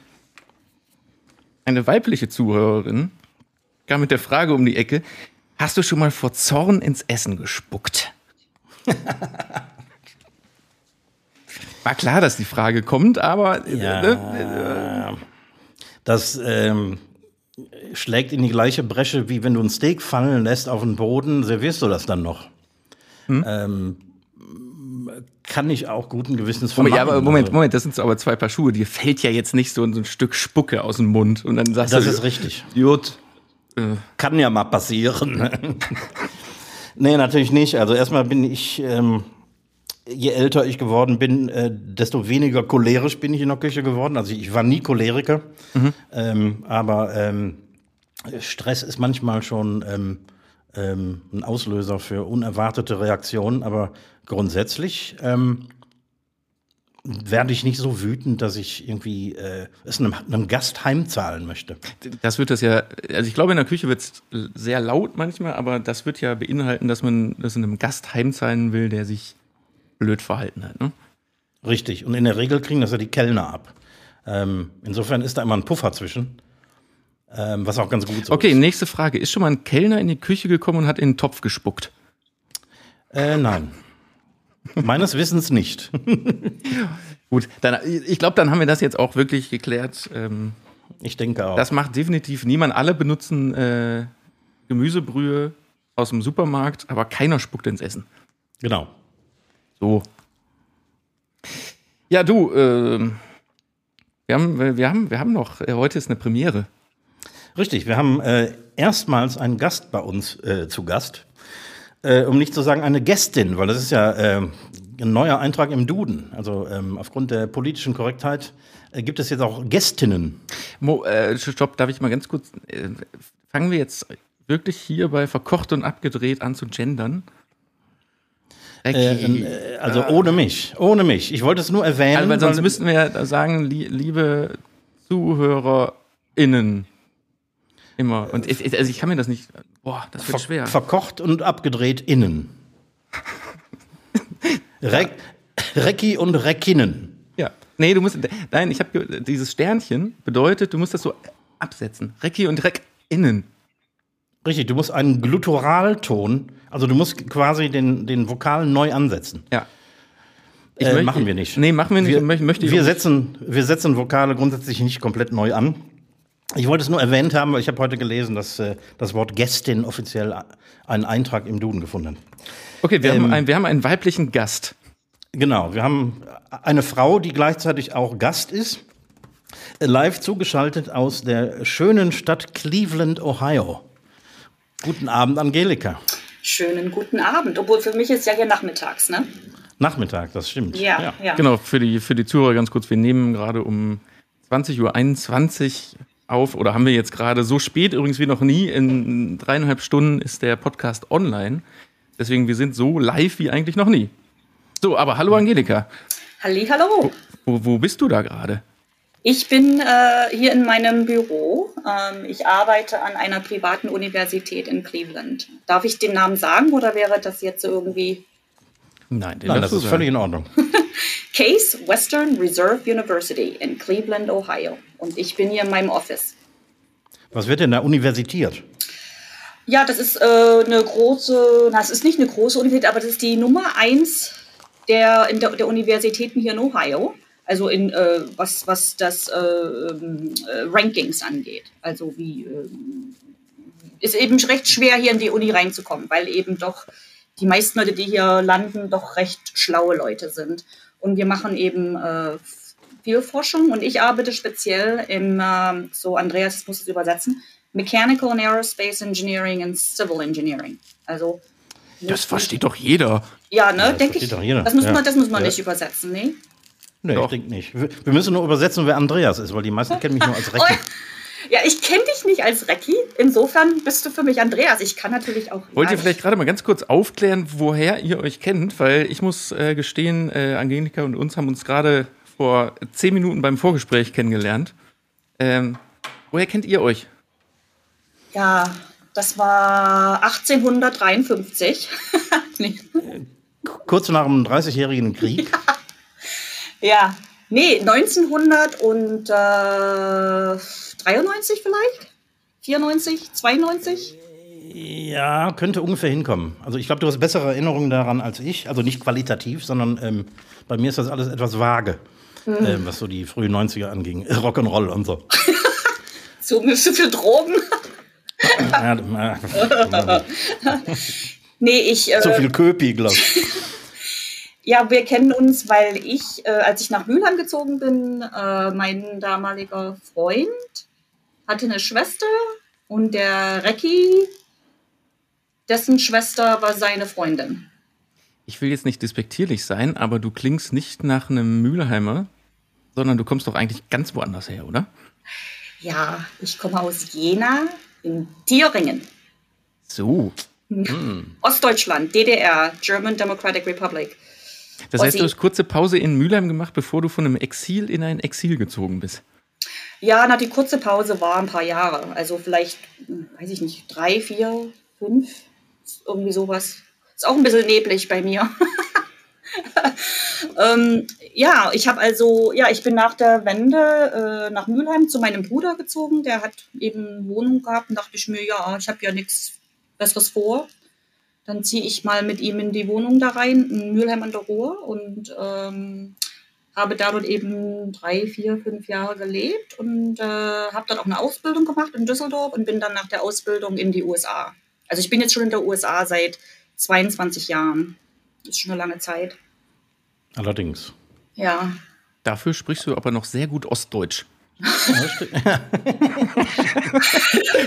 eine 1.66 1.86
weibliche 1.86 2.28
Zuhörerin 2.30 3.12
kam 3.86 4.02
mit 4.02 4.10
der 4.10 4.18
Frage 4.18 4.56
um 4.56 4.66
die 4.66 4.76
Ecke: 4.76 5.04
Hast 5.60 5.78
du 5.78 5.84
schon 5.84 6.00
mal 6.00 6.10
vor 6.10 6.34
Zorn 6.34 6.82
ins 6.82 7.04
Essen 7.04 7.38
gespuckt? 7.38 8.12
War 11.84 11.94
klar, 11.94 12.22
dass 12.22 12.38
die 12.38 12.46
Frage 12.46 12.82
kommt, 12.82 13.20
aber 13.20 13.68
äh, 13.68 13.76
ne? 13.76 15.16
Das 16.04 16.42
ähm, 16.44 16.98
schlägt 17.94 18.34
in 18.34 18.42
die 18.42 18.50
gleiche 18.50 18.82
Bresche, 18.82 19.30
wie 19.30 19.44
wenn 19.44 19.54
du 19.54 19.62
ein 19.62 19.70
Steak 19.70 20.02
fallen 20.02 20.44
lässt 20.44 20.70
auf 20.70 20.82
den 20.82 20.96
Boden, 20.96 21.44
servierst 21.44 21.84
du 21.84 21.88
das 21.88 22.08
dann 22.08 22.24
noch. 22.24 22.50
Ähm, 23.46 23.98
kann 25.50 25.70
ich 25.70 25.88
auch 25.90 26.08
guten 26.08 26.38
Gewissens 26.38 26.78
Moment, 26.78 26.96
ja, 26.96 27.02
aber. 27.02 27.20
Moment, 27.22 27.48
Also, 27.48 27.54
Moment, 27.56 27.74
das 27.74 27.84
sind 27.84 28.00
aber 28.00 28.16
zwei 28.18 28.36
Paar 28.38 28.48
Schuhe. 28.50 28.72
Dir 28.72 28.86
fällt 28.86 29.22
ja 29.24 29.30
jetzt 29.32 29.54
nicht 29.54 29.74
so 29.74 29.84
ein, 29.84 29.94
so 29.94 30.00
ein 30.00 30.06
Stück 30.06 30.34
Spucke 30.36 30.84
aus 30.84 30.98
dem 30.98 31.08
Mund 31.08 31.44
und 31.44 31.58
dann 31.58 31.74
sagst 31.74 31.94
Das 31.94 32.06
du, 32.06 32.10
ist 32.12 32.24
richtig. 32.24 32.64
Gut. 32.76 33.18
Äh, 33.76 33.96
Kann 34.18 34.40
ja 34.40 34.50
mal 34.50 34.64
passieren. 34.66 35.50
nee, 36.96 37.18
natürlich 37.18 37.52
nicht. 37.52 37.76
Also 37.76 37.94
erstmal 37.96 38.24
bin 38.26 38.44
ich, 38.44 38.82
ähm, 38.82 39.24
je 40.08 40.30
älter 40.32 40.66
ich 40.66 40.78
geworden 40.78 41.20
bin, 41.20 41.50
äh, 41.50 41.70
desto 41.74 42.30
weniger 42.30 42.64
cholerisch 42.64 43.20
bin 43.20 43.34
ich 43.34 43.42
in 43.42 43.50
der 43.50 43.58
Küche 43.58 43.84
geworden. 43.84 44.18
Also 44.18 44.34
ich 44.34 44.54
war 44.54 44.64
nie 44.64 44.80
Choleriker, 44.82 45.42
ähm, 46.12 46.64
aber 46.68 47.14
ähm, 47.16 47.58
Stress 48.40 48.84
ist 48.84 49.00
manchmal 49.00 49.42
schon 49.44 49.84
ähm, 50.80 51.22
ein 51.34 51.44
Auslöser 51.44 52.00
für 52.00 52.24
unerwartete 52.24 53.00
Reaktionen. 53.00 53.64
Aber 53.64 53.92
grundsätzlich 54.26 55.16
ähm, 55.22 55.68
werde 57.04 57.54
ich 57.54 57.64
nicht 57.64 57.78
so 57.78 58.02
wütend, 58.02 58.42
dass 58.42 58.56
ich 58.56 58.88
irgendwie 58.88 59.36
äh, 59.36 59.68
es 59.84 60.00
einem, 60.00 60.14
einem 60.14 60.48
Gast 60.48 60.86
heimzahlen 60.86 61.46
möchte. 61.46 61.78
Das 62.22 62.38
wird 62.38 62.50
das 62.50 62.62
ja, 62.62 62.84
also 63.10 63.28
ich 63.28 63.34
glaube, 63.34 63.52
in 63.52 63.58
der 63.58 63.66
Küche 63.66 63.88
wird 63.88 64.02
es 64.02 64.24
sehr 64.56 64.80
laut 64.80 65.18
manchmal, 65.18 65.54
aber 65.54 65.80
das 65.80 66.06
wird 66.06 66.22
ja 66.22 66.36
beinhalten, 66.36 66.88
dass 66.88 67.02
man 67.02 67.36
das 67.40 67.56
einem 67.56 67.80
Gast 67.80 68.14
heimzahlen 68.14 68.74
will, 68.74 68.90
der 68.90 69.06
sich 69.06 69.36
blöd 69.98 70.22
verhalten 70.22 70.64
hat. 70.64 70.80
Ne? 70.80 70.92
Richtig. 71.66 72.06
Und 72.06 72.14
in 72.14 72.24
der 72.24 72.38
Regel 72.38 72.62
kriegen 72.62 72.82
das 72.82 72.92
ja 72.92 72.98
die 72.98 73.08
Kellner 73.08 73.54
ab. 73.54 73.74
Ähm, 74.26 74.72
insofern 74.84 75.22
ist 75.22 75.38
da 75.38 75.42
immer 75.42 75.58
ein 75.58 75.66
Puffer 75.66 75.92
zwischen. 75.92 76.42
Ähm, 77.36 77.66
was 77.66 77.78
auch 77.78 77.90
ganz 77.90 78.06
gut 78.06 78.26
so 78.26 78.34
okay, 78.34 78.48
ist. 78.48 78.54
Okay, 78.54 78.54
nächste 78.56 78.86
Frage. 78.86 79.18
Ist 79.18 79.32
schon 79.32 79.42
mal 79.42 79.52
ein 79.52 79.64
Kellner 79.64 80.00
in 80.00 80.08
die 80.08 80.16
Küche 80.16 80.48
gekommen 80.48 80.80
und 80.80 80.88
hat 80.88 81.00
in 81.00 81.12
den 81.12 81.18
Topf 81.18 81.42
gespuckt? 81.42 81.92
Äh, 83.12 83.38
nein. 83.38 83.72
Meines 84.76 85.16
Wissens 85.16 85.50
nicht. 85.50 85.92
Gut, 87.30 87.48
dann, 87.62 87.80
ich 87.86 88.20
glaube, 88.20 88.36
dann 88.36 88.50
haben 88.50 88.60
wir 88.60 88.68
das 88.68 88.82
jetzt 88.82 88.98
auch 88.98 89.16
wirklich 89.16 89.50
geklärt. 89.50 90.10
Ähm, 90.14 90.54
ich 91.02 91.18
denke 91.18 91.46
auch. 91.46 91.56
Das 91.56 91.72
macht 91.72 91.96
definitiv 91.96 92.46
niemand. 92.46 92.74
Alle 92.76 92.94
benutzen 92.94 93.54
äh, 93.54 94.06
Gemüsebrühe 94.68 95.54
aus 95.96 96.10
dem 96.10 96.22
Supermarkt, 96.22 96.90
aber 96.90 97.06
keiner 97.06 97.40
spuckt 97.40 97.68
ins 97.68 97.82
Essen. 97.82 98.06
Genau. 98.62 98.88
So. 99.80 100.02
Ja, 102.10 102.24
du, 102.24 102.52
äh, 102.52 103.12
wir, 104.26 104.36
haben, 104.36 104.78
wir, 104.78 104.90
haben, 104.90 105.12
wir 105.12 105.20
haben 105.20 105.34
noch, 105.34 105.62
äh, 105.62 105.74
heute 105.74 105.98
ist 105.98 106.08
eine 106.08 106.16
Premiere. 106.16 106.66
Richtig, 107.58 107.86
wir 107.86 107.98
haben 107.98 108.22
äh, 108.22 108.54
erstmals 108.76 109.38
einen 109.38 109.58
Gast 109.58 109.92
bei 109.92 110.00
uns 110.00 110.36
äh, 110.44 110.68
zu 110.68 110.84
Gast. 110.84 111.26
Äh, 112.02 112.24
um 112.24 112.38
nicht 112.38 112.54
zu 112.54 112.62
sagen 112.62 112.82
eine 112.82 113.02
Gästin, 113.02 113.58
weil 113.58 113.68
das 113.68 113.78
ist 113.78 113.92
ja 113.92 114.12
äh, 114.14 114.48
ein 115.02 115.14
neuer 115.14 115.40
Eintrag 115.40 115.72
im 115.72 115.86
Duden. 115.86 116.32
Also 116.34 116.66
ähm, 116.68 116.98
aufgrund 116.98 117.32
der 117.32 117.48
politischen 117.48 117.94
Korrektheit 117.94 118.54
äh, 118.92 119.04
gibt 119.04 119.20
es 119.20 119.30
jetzt 119.30 119.42
auch 119.42 119.68
Gästinnen. 119.68 120.40
Mo, 120.80 121.04
äh, 121.04 121.38
stopp, 121.38 121.76
darf 121.76 121.90
ich 121.90 122.00
mal 122.00 122.10
ganz 122.10 122.30
kurz. 122.30 122.52
Fangen 123.50 123.72
wir 123.72 123.78
jetzt 123.78 124.08
wirklich 124.48 124.78
hier 124.78 125.10
bei 125.10 125.28
verkocht 125.28 125.74
und 125.74 125.84
abgedreht 125.84 126.42
an 126.42 126.56
zu 126.56 126.68
gendern? 126.68 127.24
Äh, 128.84 129.78
also 129.82 130.08
ohne 130.08 130.32
mich, 130.32 130.74
ohne 130.78 131.04
mich. 131.04 131.34
Ich 131.34 131.44
wollte 131.44 131.60
es 131.62 131.70
nur 131.70 131.86
erwähnen. 131.86 132.18
Also, 132.18 132.30
weil 132.30 132.40
sonst 132.40 132.62
müssten 132.62 132.86
wir 132.86 132.94
ja 132.94 133.26
sagen, 133.26 133.66
li 133.66 133.88
liebe 133.88 134.54
ZuhörerInnen. 135.10 136.86
Immer. 138.00 138.34
Und 138.34 138.50
ich, 138.50 138.64
also 138.64 138.90
ich 138.90 138.98
kann 138.98 139.10
mir 139.10 139.18
das 139.18 139.28
nicht. 139.28 139.50
Boah, 139.84 140.08
das 140.12 140.22
wird 140.22 140.32
Ver 140.32 140.40
schwer. 140.40 140.68
Verkocht 140.68 141.20
und 141.20 141.42
abgedreht 141.42 142.00
innen. 142.00 142.50
Re 144.82 145.10
Recki 145.76 146.18
und 146.18 146.34
Reckinnen. 146.36 147.18
Ja. 147.36 147.52
Nee, 147.78 147.94
du 147.94 148.00
musst. 148.00 148.18
Nein, 148.52 148.72
ich 148.72 148.80
habe 148.80 149.22
dieses 149.22 149.52
Sternchen 149.52 150.16
bedeutet, 150.24 150.72
du 150.72 150.78
musst 150.78 150.94
das 150.94 151.02
so 151.02 151.14
absetzen. 151.60 152.14
Recki 152.24 152.48
und 152.48 152.64
Reckinnen. 152.64 153.44
Richtig, 154.48 154.68
du 154.68 154.76
musst 154.76 154.92
einen 154.92 155.22
Glutturalton, 155.22 156.54
also 156.70 156.88
du 156.88 156.96
musst 156.96 157.30
quasi 157.30 157.70
den, 157.70 158.08
den 158.08 158.30
Vokal 158.30 158.66
neu 158.66 158.94
ansetzen. 158.94 159.44
Ja. 159.52 159.68
Äh, 160.78 160.86
möchte, 160.86 161.04
machen 161.04 161.26
wir 161.26 161.34
nicht. 161.34 161.58
Nee, 161.58 161.74
machen 161.74 161.96
wir 161.96 162.02
nicht. 162.02 162.14
Wir, 162.14 162.22
möchte, 162.22 162.46
möchte 162.46 162.72
wir, 162.72 162.86
setzen, 162.86 163.38
wir 163.42 163.66
setzen 163.66 163.98
Vokale 163.98 164.36
grundsätzlich 164.36 164.80
nicht 164.80 165.02
komplett 165.02 165.34
neu 165.34 165.54
an. 165.54 165.76
Ich 166.56 166.68
wollte 166.68 166.82
es 166.82 166.90
nur 166.90 167.00
erwähnt 167.00 167.34
haben, 167.36 167.54
weil 167.54 167.60
ich 167.60 167.68
habe 167.68 167.78
heute 167.78 167.98
gelesen, 167.98 168.36
dass 168.36 168.58
äh, 168.58 168.76
das 168.98 169.14
Wort 169.14 169.36
Gästin 169.36 169.86
offiziell 169.86 170.34
einen 170.88 171.06
Eintrag 171.06 171.46
im 171.46 171.60
Duden 171.60 171.80
gefunden 171.80 172.16
hat. 172.16 172.16
Okay, 172.82 173.04
wir, 173.04 173.14
ähm, 173.14 173.24
haben, 173.24 173.34
ein, 173.34 173.48
wir 173.48 173.56
haben 173.56 173.66
einen 173.66 173.84
weiblichen 173.84 174.32
Gast. 174.32 174.76
Genau, 175.32 175.76
wir 175.76 175.84
haben 175.84 176.24
eine 176.50 176.82
Frau, 176.82 177.20
die 177.20 177.34
gleichzeitig 177.34 177.94
auch 177.94 178.18
Gast 178.18 178.52
ist, 178.52 178.80
live 179.80 180.20
zugeschaltet 180.20 180.90
aus 180.90 181.22
der 181.22 181.66
schönen 181.66 182.12
Stadt 182.12 182.56
Cleveland, 182.56 183.22
Ohio. 183.22 183.82
Guten 184.82 185.08
Abend, 185.08 185.38
Angelika. 185.38 186.00
Schönen 186.42 186.90
guten 186.90 187.20
Abend, 187.20 187.60
obwohl 187.60 187.80
für 187.80 187.96
mich 187.96 188.10
ist 188.10 188.26
ja 188.26 188.34
hier 188.34 188.46
nachmittags, 188.46 189.10
ne? 189.10 189.28
Nachmittag, 189.78 190.34
das 190.34 190.50
stimmt. 190.50 190.78
Ja, 190.78 191.02
ja. 191.02 191.14
ja. 191.24 191.36
Genau, 191.36 191.58
für 191.58 191.80
die, 191.80 192.00
für 192.00 192.16
die 192.16 192.26
Zuhörer 192.26 192.56
ganz 192.56 192.72
kurz, 192.72 192.90
wir 192.90 192.98
nehmen 192.98 193.34
gerade 193.34 193.64
um 193.64 194.00
20.21 194.50 194.82
Uhr 194.82 196.00
auf 196.30 196.56
oder 196.56 196.74
haben 196.74 196.86
wir 196.86 196.94
jetzt 196.94 197.12
gerade 197.12 197.44
so 197.44 197.60
spät 197.60 197.94
übrigens 197.94 198.20
wie 198.20 198.26
noch 198.26 198.42
nie. 198.42 198.70
In 198.70 199.38
dreieinhalb 199.38 199.82
Stunden 199.82 200.22
ist 200.22 200.42
der 200.42 200.56
Podcast 200.56 201.12
online. 201.12 201.62
Deswegen, 202.18 202.48
wir 202.48 202.56
sind 202.56 202.76
so 202.76 203.00
live 203.00 203.40
wie 203.40 203.50
eigentlich 203.50 203.76
noch 203.76 203.88
nie. 203.88 204.10
So, 204.82 204.98
aber 204.98 205.18
hallo 205.18 205.36
Angelika. 205.36 205.88
Halli, 206.42 206.68
hallo. 206.68 207.12
Wo, 207.46 207.66
wo 207.66 207.78
bist 207.78 208.02
du 208.02 208.08
da 208.08 208.22
gerade? 208.22 208.62
Ich 209.22 209.50
bin 209.50 209.82
äh, 209.82 210.36
hier 210.36 210.54
in 210.54 210.64
meinem 210.64 211.06
Büro. 211.06 211.74
Ähm, 211.86 212.24
ich 212.26 212.48
arbeite 212.48 213.02
an 213.02 213.16
einer 213.16 213.42
privaten 213.42 213.90
Universität 213.90 214.68
in 214.68 214.84
Cleveland. 214.84 215.50
Darf 215.66 215.84
ich 215.84 216.00
den 216.00 216.14
Namen 216.14 216.38
sagen 216.38 216.72
oder 216.72 216.96
wäre 216.96 217.20
das 217.20 217.42
jetzt 217.42 217.66
irgendwie? 217.66 218.26
Nein, 219.10 219.40
Nein 219.44 219.62
das 219.62 219.72
ist 219.72 219.86
völlig 219.86 220.08
in 220.08 220.16
Ordnung. 220.16 220.46
Case 221.34 221.80
Western 221.88 222.38
Reserve 222.38 222.82
University 222.90 223.58
in 223.60 223.78
Cleveland, 223.78 224.30
Ohio. 224.30 224.78
Und 224.98 225.18
ich 225.18 225.36
bin 225.36 225.50
hier 225.50 225.64
in 225.64 225.70
meinem 225.70 225.90
Office. 225.90 226.36
Was 227.32 227.48
wird 227.48 227.60
denn 227.60 227.72
da 227.72 227.80
universitiert? 227.80 228.64
Ja, 229.66 229.86
das 229.86 230.00
ist 230.00 230.16
äh, 230.16 230.26
eine 230.66 230.84
große, 230.84 231.70
na, 231.72 231.80
es 231.80 231.90
ist 231.90 232.04
nicht 232.04 232.20
eine 232.20 232.28
große 232.28 232.60
Universität, 232.60 232.90
aber 232.90 233.00
das 233.00 233.12
ist 233.12 233.22
die 233.22 233.36
Nummer 233.36 233.76
eins 233.76 234.34
der, 234.88 235.30
in 235.30 235.40
der, 235.40 235.52
der 235.52 235.68
Universitäten 235.68 236.42
hier 236.42 236.54
in 236.54 236.60
Ohio. 236.60 237.14
Also 237.46 237.68
in 237.68 237.92
äh, 237.92 238.22
was, 238.36 238.68
was 238.68 238.96
das 238.96 239.28
äh, 239.28 239.38
ähm, 239.38 240.34
äh, 240.48 240.62
Rankings 240.72 241.24
angeht. 241.24 241.66
Also 241.82 242.14
wie 242.16 242.44
ähm, 242.44 243.16
ist 244.00 244.16
eben 244.16 244.38
recht 244.38 244.68
schwer, 244.68 244.98
hier 244.98 245.12
in 245.12 245.20
die 245.20 245.32
Uni 245.32 245.50
reinzukommen, 245.50 246.10
weil 246.10 246.28
eben 246.28 246.58
doch 246.58 246.86
die 247.40 247.48
meisten 247.48 247.80
Leute, 247.80 247.94
die 247.94 248.04
hier 248.04 248.42
landen, 248.42 248.90
doch 248.90 249.16
recht 249.16 249.40
schlaue 249.54 249.96
Leute 249.96 250.30
sind. 250.30 250.66
Und 251.00 251.16
wir 251.16 251.26
machen 251.26 251.56
eben 251.56 251.96
äh, 251.96 252.38
viel 253.04 253.22
Forschung 253.22 253.72
und 253.72 253.82
ich 253.82 254.02
arbeite 254.02 254.34
speziell 254.34 255.06
im, 255.08 255.40
äh, 255.40 255.88
so 255.92 256.18
Andreas, 256.18 256.62
ich 256.62 256.68
muss 256.68 256.82
es 256.82 256.88
übersetzen, 256.88 257.42
Mechanical 257.74 258.32
and 258.32 258.42
Aerospace 258.42 259.02
Engineering 259.02 259.64
and 259.64 259.78
Civil 259.78 260.22
Engineering. 260.22 260.80
Also 261.06 261.40
das 262.02 262.24
versteht 262.24 262.64
doch 262.64 262.76
jeder. 262.76 263.24
Ja, 263.50 263.72
ne, 263.72 263.78
ja, 263.78 263.92
denke 263.92 264.20
ich. 264.20 264.30
Doch 264.30 264.42
jeder. 264.42 264.64
Das 264.64 264.74
muss 264.74 264.86
man, 264.86 265.04
das 265.04 265.16
muss 265.16 265.30
man 265.30 265.42
ja. 265.42 265.48
nicht 265.48 265.60
übersetzen, 265.60 266.12
ne? 266.12 266.34
Nee, 267.02 267.16
doch. 267.16 267.26
ich 267.26 267.30
denke 267.30 267.50
nicht. 267.50 267.74
Wir 267.74 268.14
müssen 268.14 268.34
nur 268.34 268.44
übersetzen, 268.44 268.86
wer 268.86 268.98
Andreas 268.98 269.40
ist, 269.40 269.54
weil 269.54 269.64
die 269.64 269.72
meisten 269.72 270.00
kennen 270.00 270.16
mich 270.16 270.26
nur 270.26 270.36
als 270.36 270.54
Recki. 270.54 270.76
Ja, 271.50 271.60
ich 271.66 271.82
kenne 271.82 272.04
dich 272.04 272.26
nicht 272.26 272.44
als 272.44 272.68
Recki. 272.68 272.96
Insofern 273.18 273.84
bist 273.84 274.06
du 274.06 274.10
für 274.10 274.24
mich 274.24 274.42
Andreas. 274.42 274.82
Ich 274.82 274.96
kann 274.96 275.12
natürlich 275.12 275.52
auch. 275.52 275.64
Wollt 275.74 275.90
ihr 275.92 275.98
vielleicht 275.98 276.22
gerade 276.22 276.36
mal 276.36 276.46
ganz 276.46 276.64
kurz 276.64 276.84
aufklären, 276.84 277.48
woher 277.58 278.02
ihr 278.02 278.20
euch 278.20 278.40
kennt? 278.40 278.80
Weil 278.80 279.08
ich 279.10 279.22
muss 279.22 279.52
äh, 279.52 279.76
gestehen, 279.76 280.30
äh, 280.30 280.56
Angelika 280.56 281.04
und 281.04 281.16
uns 281.16 281.38
haben 281.38 281.48
uns 281.48 281.64
gerade 281.64 282.08
vor 282.38 282.76
zehn 282.92 283.14
Minuten 283.14 283.42
beim 283.42 283.58
Vorgespräch 283.58 284.14
kennengelernt. 284.14 284.74
Ähm, 285.40 285.78
woher 286.32 286.46
kennt 286.46 286.66
ihr 286.66 286.82
euch? 286.82 287.08
Ja, 288.34 288.70
das 289.14 289.38
war 289.38 290.24
1853. 290.24 291.90
nee. 292.58 292.80
Kurz 293.88 294.10
nach 294.10 294.26
dem 294.26 294.46
30-jährigen 294.46 295.14
Krieg. 295.14 295.52
Ja. 296.82 296.88
ja. 296.88 297.16
nee, 297.50 297.82
1993 301.18 301.62
vielleicht? 301.62 302.14
94, 302.62 303.34
92? 303.34 304.16
Ja, 304.74 305.52
könnte 305.54 305.82
ungefähr 305.82 306.12
hinkommen. 306.12 306.56
Also 306.64 306.78
ich 306.78 306.86
glaube, 306.86 307.00
du 307.00 307.08
hast 307.08 307.20
bessere 307.20 307.48
Erinnerungen 307.48 307.90
daran 307.90 308.22
als 308.22 308.40
ich. 308.40 308.70
Also 308.70 308.84
nicht 308.84 309.00
qualitativ, 309.00 309.66
sondern 309.66 310.00
ähm, 310.04 310.26
bei 310.68 310.78
mir 310.78 310.90
ist 310.90 311.00
das 311.00 311.08
alles 311.08 311.28
etwas 311.28 311.58
vage, 311.58 311.98
mhm. 312.46 312.66
ähm, 312.66 312.86
was 312.86 313.00
so 313.00 313.08
die 313.08 313.26
frühen 313.26 313.56
90er 313.56 313.88
anging. 313.88 314.28
Rock'n'Roll 314.28 314.88
und 314.88 315.06
so. 315.06 315.24
so 316.42 316.62
so 316.76 316.94
viel 316.94 317.10
Drogen. 317.10 317.56
nee, 321.60 321.80
ich. 321.80 322.14
Äh, 322.14 322.22
so 322.22 322.32
viel 322.34 322.52
Köpi, 322.52 322.94
glaube 322.94 323.16
ich. 323.16 323.44
ja, 324.64 324.90
wir 324.90 325.04
kennen 325.04 325.34
uns, 325.34 325.68
weil 325.68 325.98
ich, 325.98 326.46
äh, 326.46 326.52
als 326.52 326.80
ich 326.82 326.90
nach 326.90 327.06
Mülheim 327.08 327.36
gezogen 327.38 327.80
bin, 327.80 328.22
äh, 328.22 328.72
mein 328.72 329.20
damaliger 329.20 329.98
Freund 330.14 330.48
hatte 331.50 331.66
eine 331.66 331.80
Schwester 331.80 332.28
und 332.88 333.14
der 333.14 333.64
Recki, 333.64 334.14
dessen 335.68 335.98
Schwester 336.00 336.62
war 336.62 336.74
seine 336.74 337.08
Freundin. 337.08 337.70
Ich 338.46 338.62
will 338.62 338.70
jetzt 338.70 338.86
nicht 338.86 339.02
despektierlich 339.02 339.66
sein, 339.66 339.98
aber 339.98 340.20
du 340.20 340.30
klingst 340.32 340.74
nicht 340.74 341.04
nach 341.04 341.30
einem 341.30 341.62
Mülheimer, 341.62 342.28
sondern 342.96 343.18
du 343.18 343.26
kommst 343.26 343.48
doch 343.48 343.56
eigentlich 343.56 343.90
ganz 343.90 344.14
woanders 344.14 344.48
her, 344.48 344.68
oder? 344.68 344.88
Ja, 345.82 346.24
ich 346.40 346.60
komme 346.60 346.80
aus 346.80 347.14
Jena, 347.14 347.68
in 348.04 348.28
Thüringen. 348.48 349.02
So. 349.88 350.32
Hm. 350.70 351.36
Ostdeutschland, 351.42 352.14
DDR, 352.14 352.74
German 352.82 353.18
Democratic 353.18 353.66
Republic. 353.66 354.16
Das 354.92 355.02
heißt, 355.02 355.20
du 355.20 355.24
hast 355.24 355.38
kurze 355.38 355.64
Pause 355.64 355.98
in 355.98 356.16
Mülheim 356.16 356.48
gemacht, 356.48 356.74
bevor 356.74 357.02
du 357.02 357.10
von 357.10 357.26
einem 357.26 357.36
Exil 357.36 357.90
in 357.90 358.04
ein 358.04 358.20
Exil 358.20 358.56
gezogen 358.58 359.00
bist. 359.00 359.24
Ja, 360.02 360.26
na, 360.28 360.38
die 360.38 360.50
kurze 360.50 360.78
Pause 360.78 361.20
war 361.20 361.38
ein 361.38 361.48
paar 361.48 361.64
Jahre. 361.64 362.16
Also 362.16 362.38
vielleicht, 362.38 362.78
weiß 363.40 363.50
ich 363.50 363.62
nicht, 363.62 363.86
drei, 363.88 364.22
vier, 364.22 364.72
fünf, 364.98 365.30
irgendwie 366.06 366.32
sowas. 366.32 366.78
Ist 367.16 367.28
auch 367.28 367.36
ein 367.36 367.44
bisschen 367.44 367.66
neblig 367.66 368.08
bei 368.08 368.22
mir. 368.22 368.50
ähm, 370.58 371.08
ja, 371.34 371.72
ich 371.74 371.88
habe 371.88 372.00
also, 372.00 372.54
ja, 372.54 372.70
ich 372.70 372.82
bin 372.84 372.96
nach 372.96 373.14
der 373.14 373.44
Wende 373.46 374.48
äh, 374.48 374.54
nach 374.54 374.68
Mülheim 374.68 375.10
zu 375.10 375.20
meinem 375.20 375.44
Bruder 375.44 375.76
gezogen. 375.76 376.24
Der 376.24 376.42
hat 376.42 376.54
eben 376.80 377.28
Wohnung 377.28 377.62
gehabt 377.62 377.90
und 377.90 377.98
dachte 377.98 378.16
ich 378.16 378.28
mir, 378.30 378.46
ja, 378.46 378.78
ich 378.80 378.88
habe 378.88 379.00
ja 379.02 379.12
nichts 379.12 379.54
Besseres 379.98 380.30
vor. 380.30 380.68
Dann 381.46 381.64
ziehe 381.64 381.84
ich 381.84 382.04
mal 382.04 382.24
mit 382.24 382.40
ihm 382.40 382.60
in 382.60 382.72
die 382.72 382.88
Wohnung 382.88 383.20
da 383.20 383.30
rein, 383.30 383.70
in 383.70 383.94
Mülheim 383.94 384.24
an 384.24 384.32
der 384.32 384.42
Ruhr 384.42 384.88
und 384.88 385.36
ähm, 385.38 386.16
habe 386.80 386.96
da 386.96 387.12
dort 387.12 387.26
eben 387.26 387.92
drei, 387.92 388.26
vier, 388.26 388.58
fünf 388.58 388.88
Jahre 388.88 389.18
gelebt 389.18 389.78
und 389.78 390.20
äh, 390.20 390.24
habe 390.24 390.86
dann 390.88 390.98
auch 390.98 391.06
eine 391.06 391.20
Ausbildung 391.20 391.66
gemacht 391.66 391.94
in 391.94 392.06
Düsseldorf 392.06 392.54
und 392.54 392.66
bin 392.66 392.80
dann 392.80 392.94
nach 392.94 393.08
der 393.08 393.22
Ausbildung 393.22 393.78
in 393.78 393.92
die 393.92 394.04
USA. 394.04 394.56
Also 394.88 395.02
ich 395.02 395.10
bin 395.10 395.22
jetzt 395.22 395.34
schon 395.34 395.44
in 395.44 395.50
der 395.50 395.64
USA 395.64 396.06
seit 396.06 396.40
22 396.78 397.50
Jahren. 397.50 397.98
Das 398.44 398.56
ist 398.56 398.62
schon 398.62 398.72
eine 398.72 398.80
lange 398.80 399.00
Zeit. 399.00 399.38
Allerdings. 400.36 400.94
Ja. 401.36 401.72
Dafür 402.24 402.54
sprichst 402.54 402.88
du 402.88 402.96
aber 402.96 403.12
noch 403.12 403.26
sehr 403.26 403.48
gut 403.48 403.66
Ostdeutsch. 403.66 404.26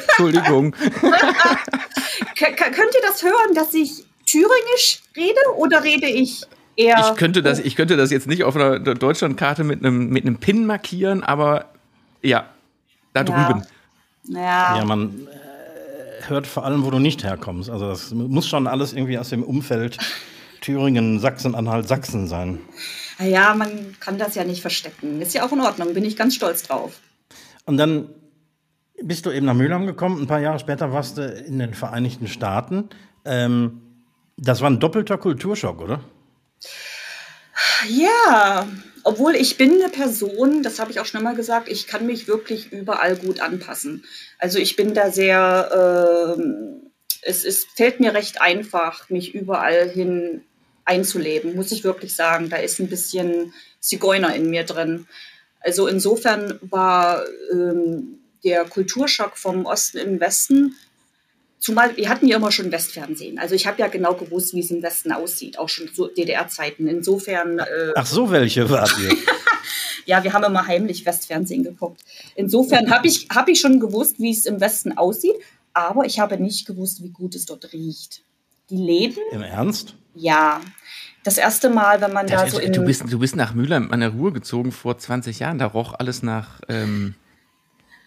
Entschuldigung. 0.09 0.73
könnt 0.73 0.95
ihr 2.95 3.03
das 3.03 3.23
hören, 3.23 3.55
dass 3.55 3.73
ich 3.73 4.05
Thüringisch 4.27 5.01
rede 5.17 5.41
oder 5.57 5.85
rede 5.85 6.07
ich 6.07 6.43
eher. 6.77 7.11
Ich 7.11 7.17
könnte 7.17 7.43
das, 7.43 7.59
ich 7.59 7.77
könnte 7.77 7.97
das 7.97 8.11
jetzt 8.11 8.27
nicht 8.27 8.45
auf 8.45 8.57
einer 8.57 8.79
Deutschlandkarte 8.79 9.65
mit 9.65 9.85
einem, 9.85 10.09
mit 10.09 10.25
einem 10.25 10.39
Pin 10.39 10.67
markieren, 10.67 11.23
aber 11.23 11.67
ja, 12.23 12.47
da 13.13 13.25
drüben. 13.25 13.65
Ja, 14.25 14.79
ja 14.79 14.85
man 14.85 15.27
äh, 15.27 16.29
hört 16.29 16.47
vor 16.47 16.65
allem, 16.65 16.85
wo 16.85 16.91
du 16.91 16.99
nicht 16.99 17.25
herkommst. 17.25 17.71
Also 17.71 17.89
das 17.89 18.13
muss 18.13 18.49
schon 18.49 18.67
alles 18.67 18.93
irgendwie 18.93 19.19
aus 19.19 19.31
dem 19.31 19.43
Umfeld 19.43 19.99
Thüringen, 20.61 21.19
Sachsen-Anhalt, 21.19 21.89
Sachsen 21.89 22.29
sein. 22.29 22.61
Ja, 23.19 23.55
man 23.55 23.97
kann 24.01 24.19
das 24.19 24.35
ja 24.35 24.45
nicht 24.45 24.63
verstecken. 24.63 25.21
Ist 25.21 25.35
ja 25.35 25.45
auch 25.45 25.53
in 25.53 25.61
Ordnung, 25.61 25.93
bin 25.95 26.05
ich 26.05 26.17
ganz 26.17 26.35
stolz 26.35 26.63
drauf. 26.63 27.01
Und 27.67 27.77
dann 27.77 28.09
bist 29.03 29.27
du 29.27 29.31
eben 29.31 29.47
nach 29.47 29.55
Mülheim 29.55 29.87
gekommen. 29.87 30.23
Ein 30.23 30.27
paar 30.27 30.41
Jahre 30.41 30.59
später 30.59 30.93
warst 30.93 31.19
du 31.19 31.27
in 31.27 31.59
den 31.59 31.75
Vereinigten 31.75 32.29
Staaten. 32.29 32.89
Ähm, 33.25 33.83
das 34.37 34.61
war 34.61 34.71
ein 34.71 34.81
doppelter 34.81 35.19
Kulturschock, 35.19 35.81
oder? 35.81 36.01
Ja, 37.89 38.69
obwohl 39.05 39.35
ich 39.35 39.57
bin 39.57 39.73
eine 39.73 39.89
Person, 39.89 40.63
das 40.63 40.79
habe 40.79 40.91
ich 40.91 41.01
auch 41.01 41.07
schon 41.07 41.23
mal 41.23 41.35
gesagt, 41.35 41.69
ich 41.69 41.87
kann 41.87 42.07
mich 42.07 42.29
wirklich 42.29 42.73
überall 42.73 43.17
gut 43.17 43.41
anpassen. 43.41 44.05
Also 44.39 44.59
ich 44.59 44.77
bin 44.77 44.95
da 44.95 45.11
sehr, 45.11 46.37
äh, 46.39 46.43
es, 47.23 47.45
es 47.45 47.65
fällt 47.65 48.01
mir 48.01 48.15
recht 48.15 48.41
einfach, 48.41 49.11
mich 49.11 49.35
überall 49.35 49.89
hin 49.89 50.45
einzuleben, 50.85 51.55
muss 51.55 51.73
ich 51.73 51.85
wirklich 51.85 52.15
sagen. 52.15 52.49
Da 52.49 52.57
ist 52.57 52.79
ein 52.79 52.89
bisschen 52.89 53.53
Zigeuner 53.81 54.35
in 54.35 54.51
mir 54.51 54.65
drin. 54.65 55.07
Also 55.61 55.87
insofern 55.87 56.59
war 56.63 57.25
ähm, 57.53 58.21
der 58.45 58.65
Kulturschock 58.65 59.37
vom 59.37 59.67
Osten 59.67 59.99
in 59.99 60.11
den 60.11 60.21
Westen, 60.21 60.77
zumal 61.63 61.97
wir 61.97 62.09
hatten 62.09 62.27
ja 62.27 62.37
immer 62.37 62.53
schon 62.53 62.71
Westfernsehen. 62.71 63.39
Also 63.39 63.55
ich 63.55 63.67
habe 63.67 63.79
ja 63.81 63.87
genau 63.87 64.15
gewusst, 64.15 64.53
wie 64.53 64.61
es 64.61 64.71
im 64.71 64.83
Westen 64.83 65.13
aussieht, 65.13 65.59
auch 65.59 65.69
schon 65.69 65.93
zu 65.95 66.09
DDR-Zeiten. 66.09 66.87
Insofern. 66.89 67.61
Äh, 67.61 67.93
Ach 67.95 68.07
so, 68.07 68.31
welche 68.31 68.69
wart 68.69 68.95
ihr? 69.01 69.17
ja, 70.05 70.23
wir 70.25 70.33
haben 70.33 70.45
immer 70.45 70.67
heimlich 70.67 71.07
Westfernsehen 71.07 71.63
geguckt. 71.63 72.03
Insofern 72.35 72.91
habe 72.91 73.07
ich, 73.07 73.29
hab 73.33 73.49
ich 73.49 73.61
schon 73.61 73.81
gewusst, 73.81 74.19
wie 74.19 74.33
es 74.33 74.45
im 74.45 74.61
Westen 74.61 74.99
aussieht, 74.99 75.37
aber 75.73 76.05
ich 76.05 76.19
habe 76.19 76.37
nicht 76.37 76.67
gewusst, 76.67 77.03
wie 77.03 77.11
gut 77.11 77.35
es 77.35 77.47
dort 77.47 77.73
riecht. 77.73 78.23
Die 78.69 78.77
Läden. 78.77 79.23
Im 79.31 79.43
Ernst? 79.43 79.95
Ja. 80.15 80.61
Das 81.25 81.39
erste 81.39 81.71
Mal, 81.71 82.01
wenn 82.01 82.13
man 82.13 82.27
da 82.27 82.43
das, 82.43 82.53
so 82.53 82.59
in. 82.59 82.73
Du 82.73 82.85
bist, 82.85 83.05
du 83.09 83.19
bist 83.19 83.37
nach 83.37 83.55
Mülheim 83.55 83.93
an 83.93 84.01
der 84.01 84.09
Ruhr 84.09 84.33
gezogen 84.33 84.73
vor 84.73 84.99
20 84.99 85.39
Jahren. 85.39 85.59
Da 85.59 85.67
roch 85.67 85.95
alles 85.95 86.23
nach, 86.23 86.61
ähm, 86.69 87.15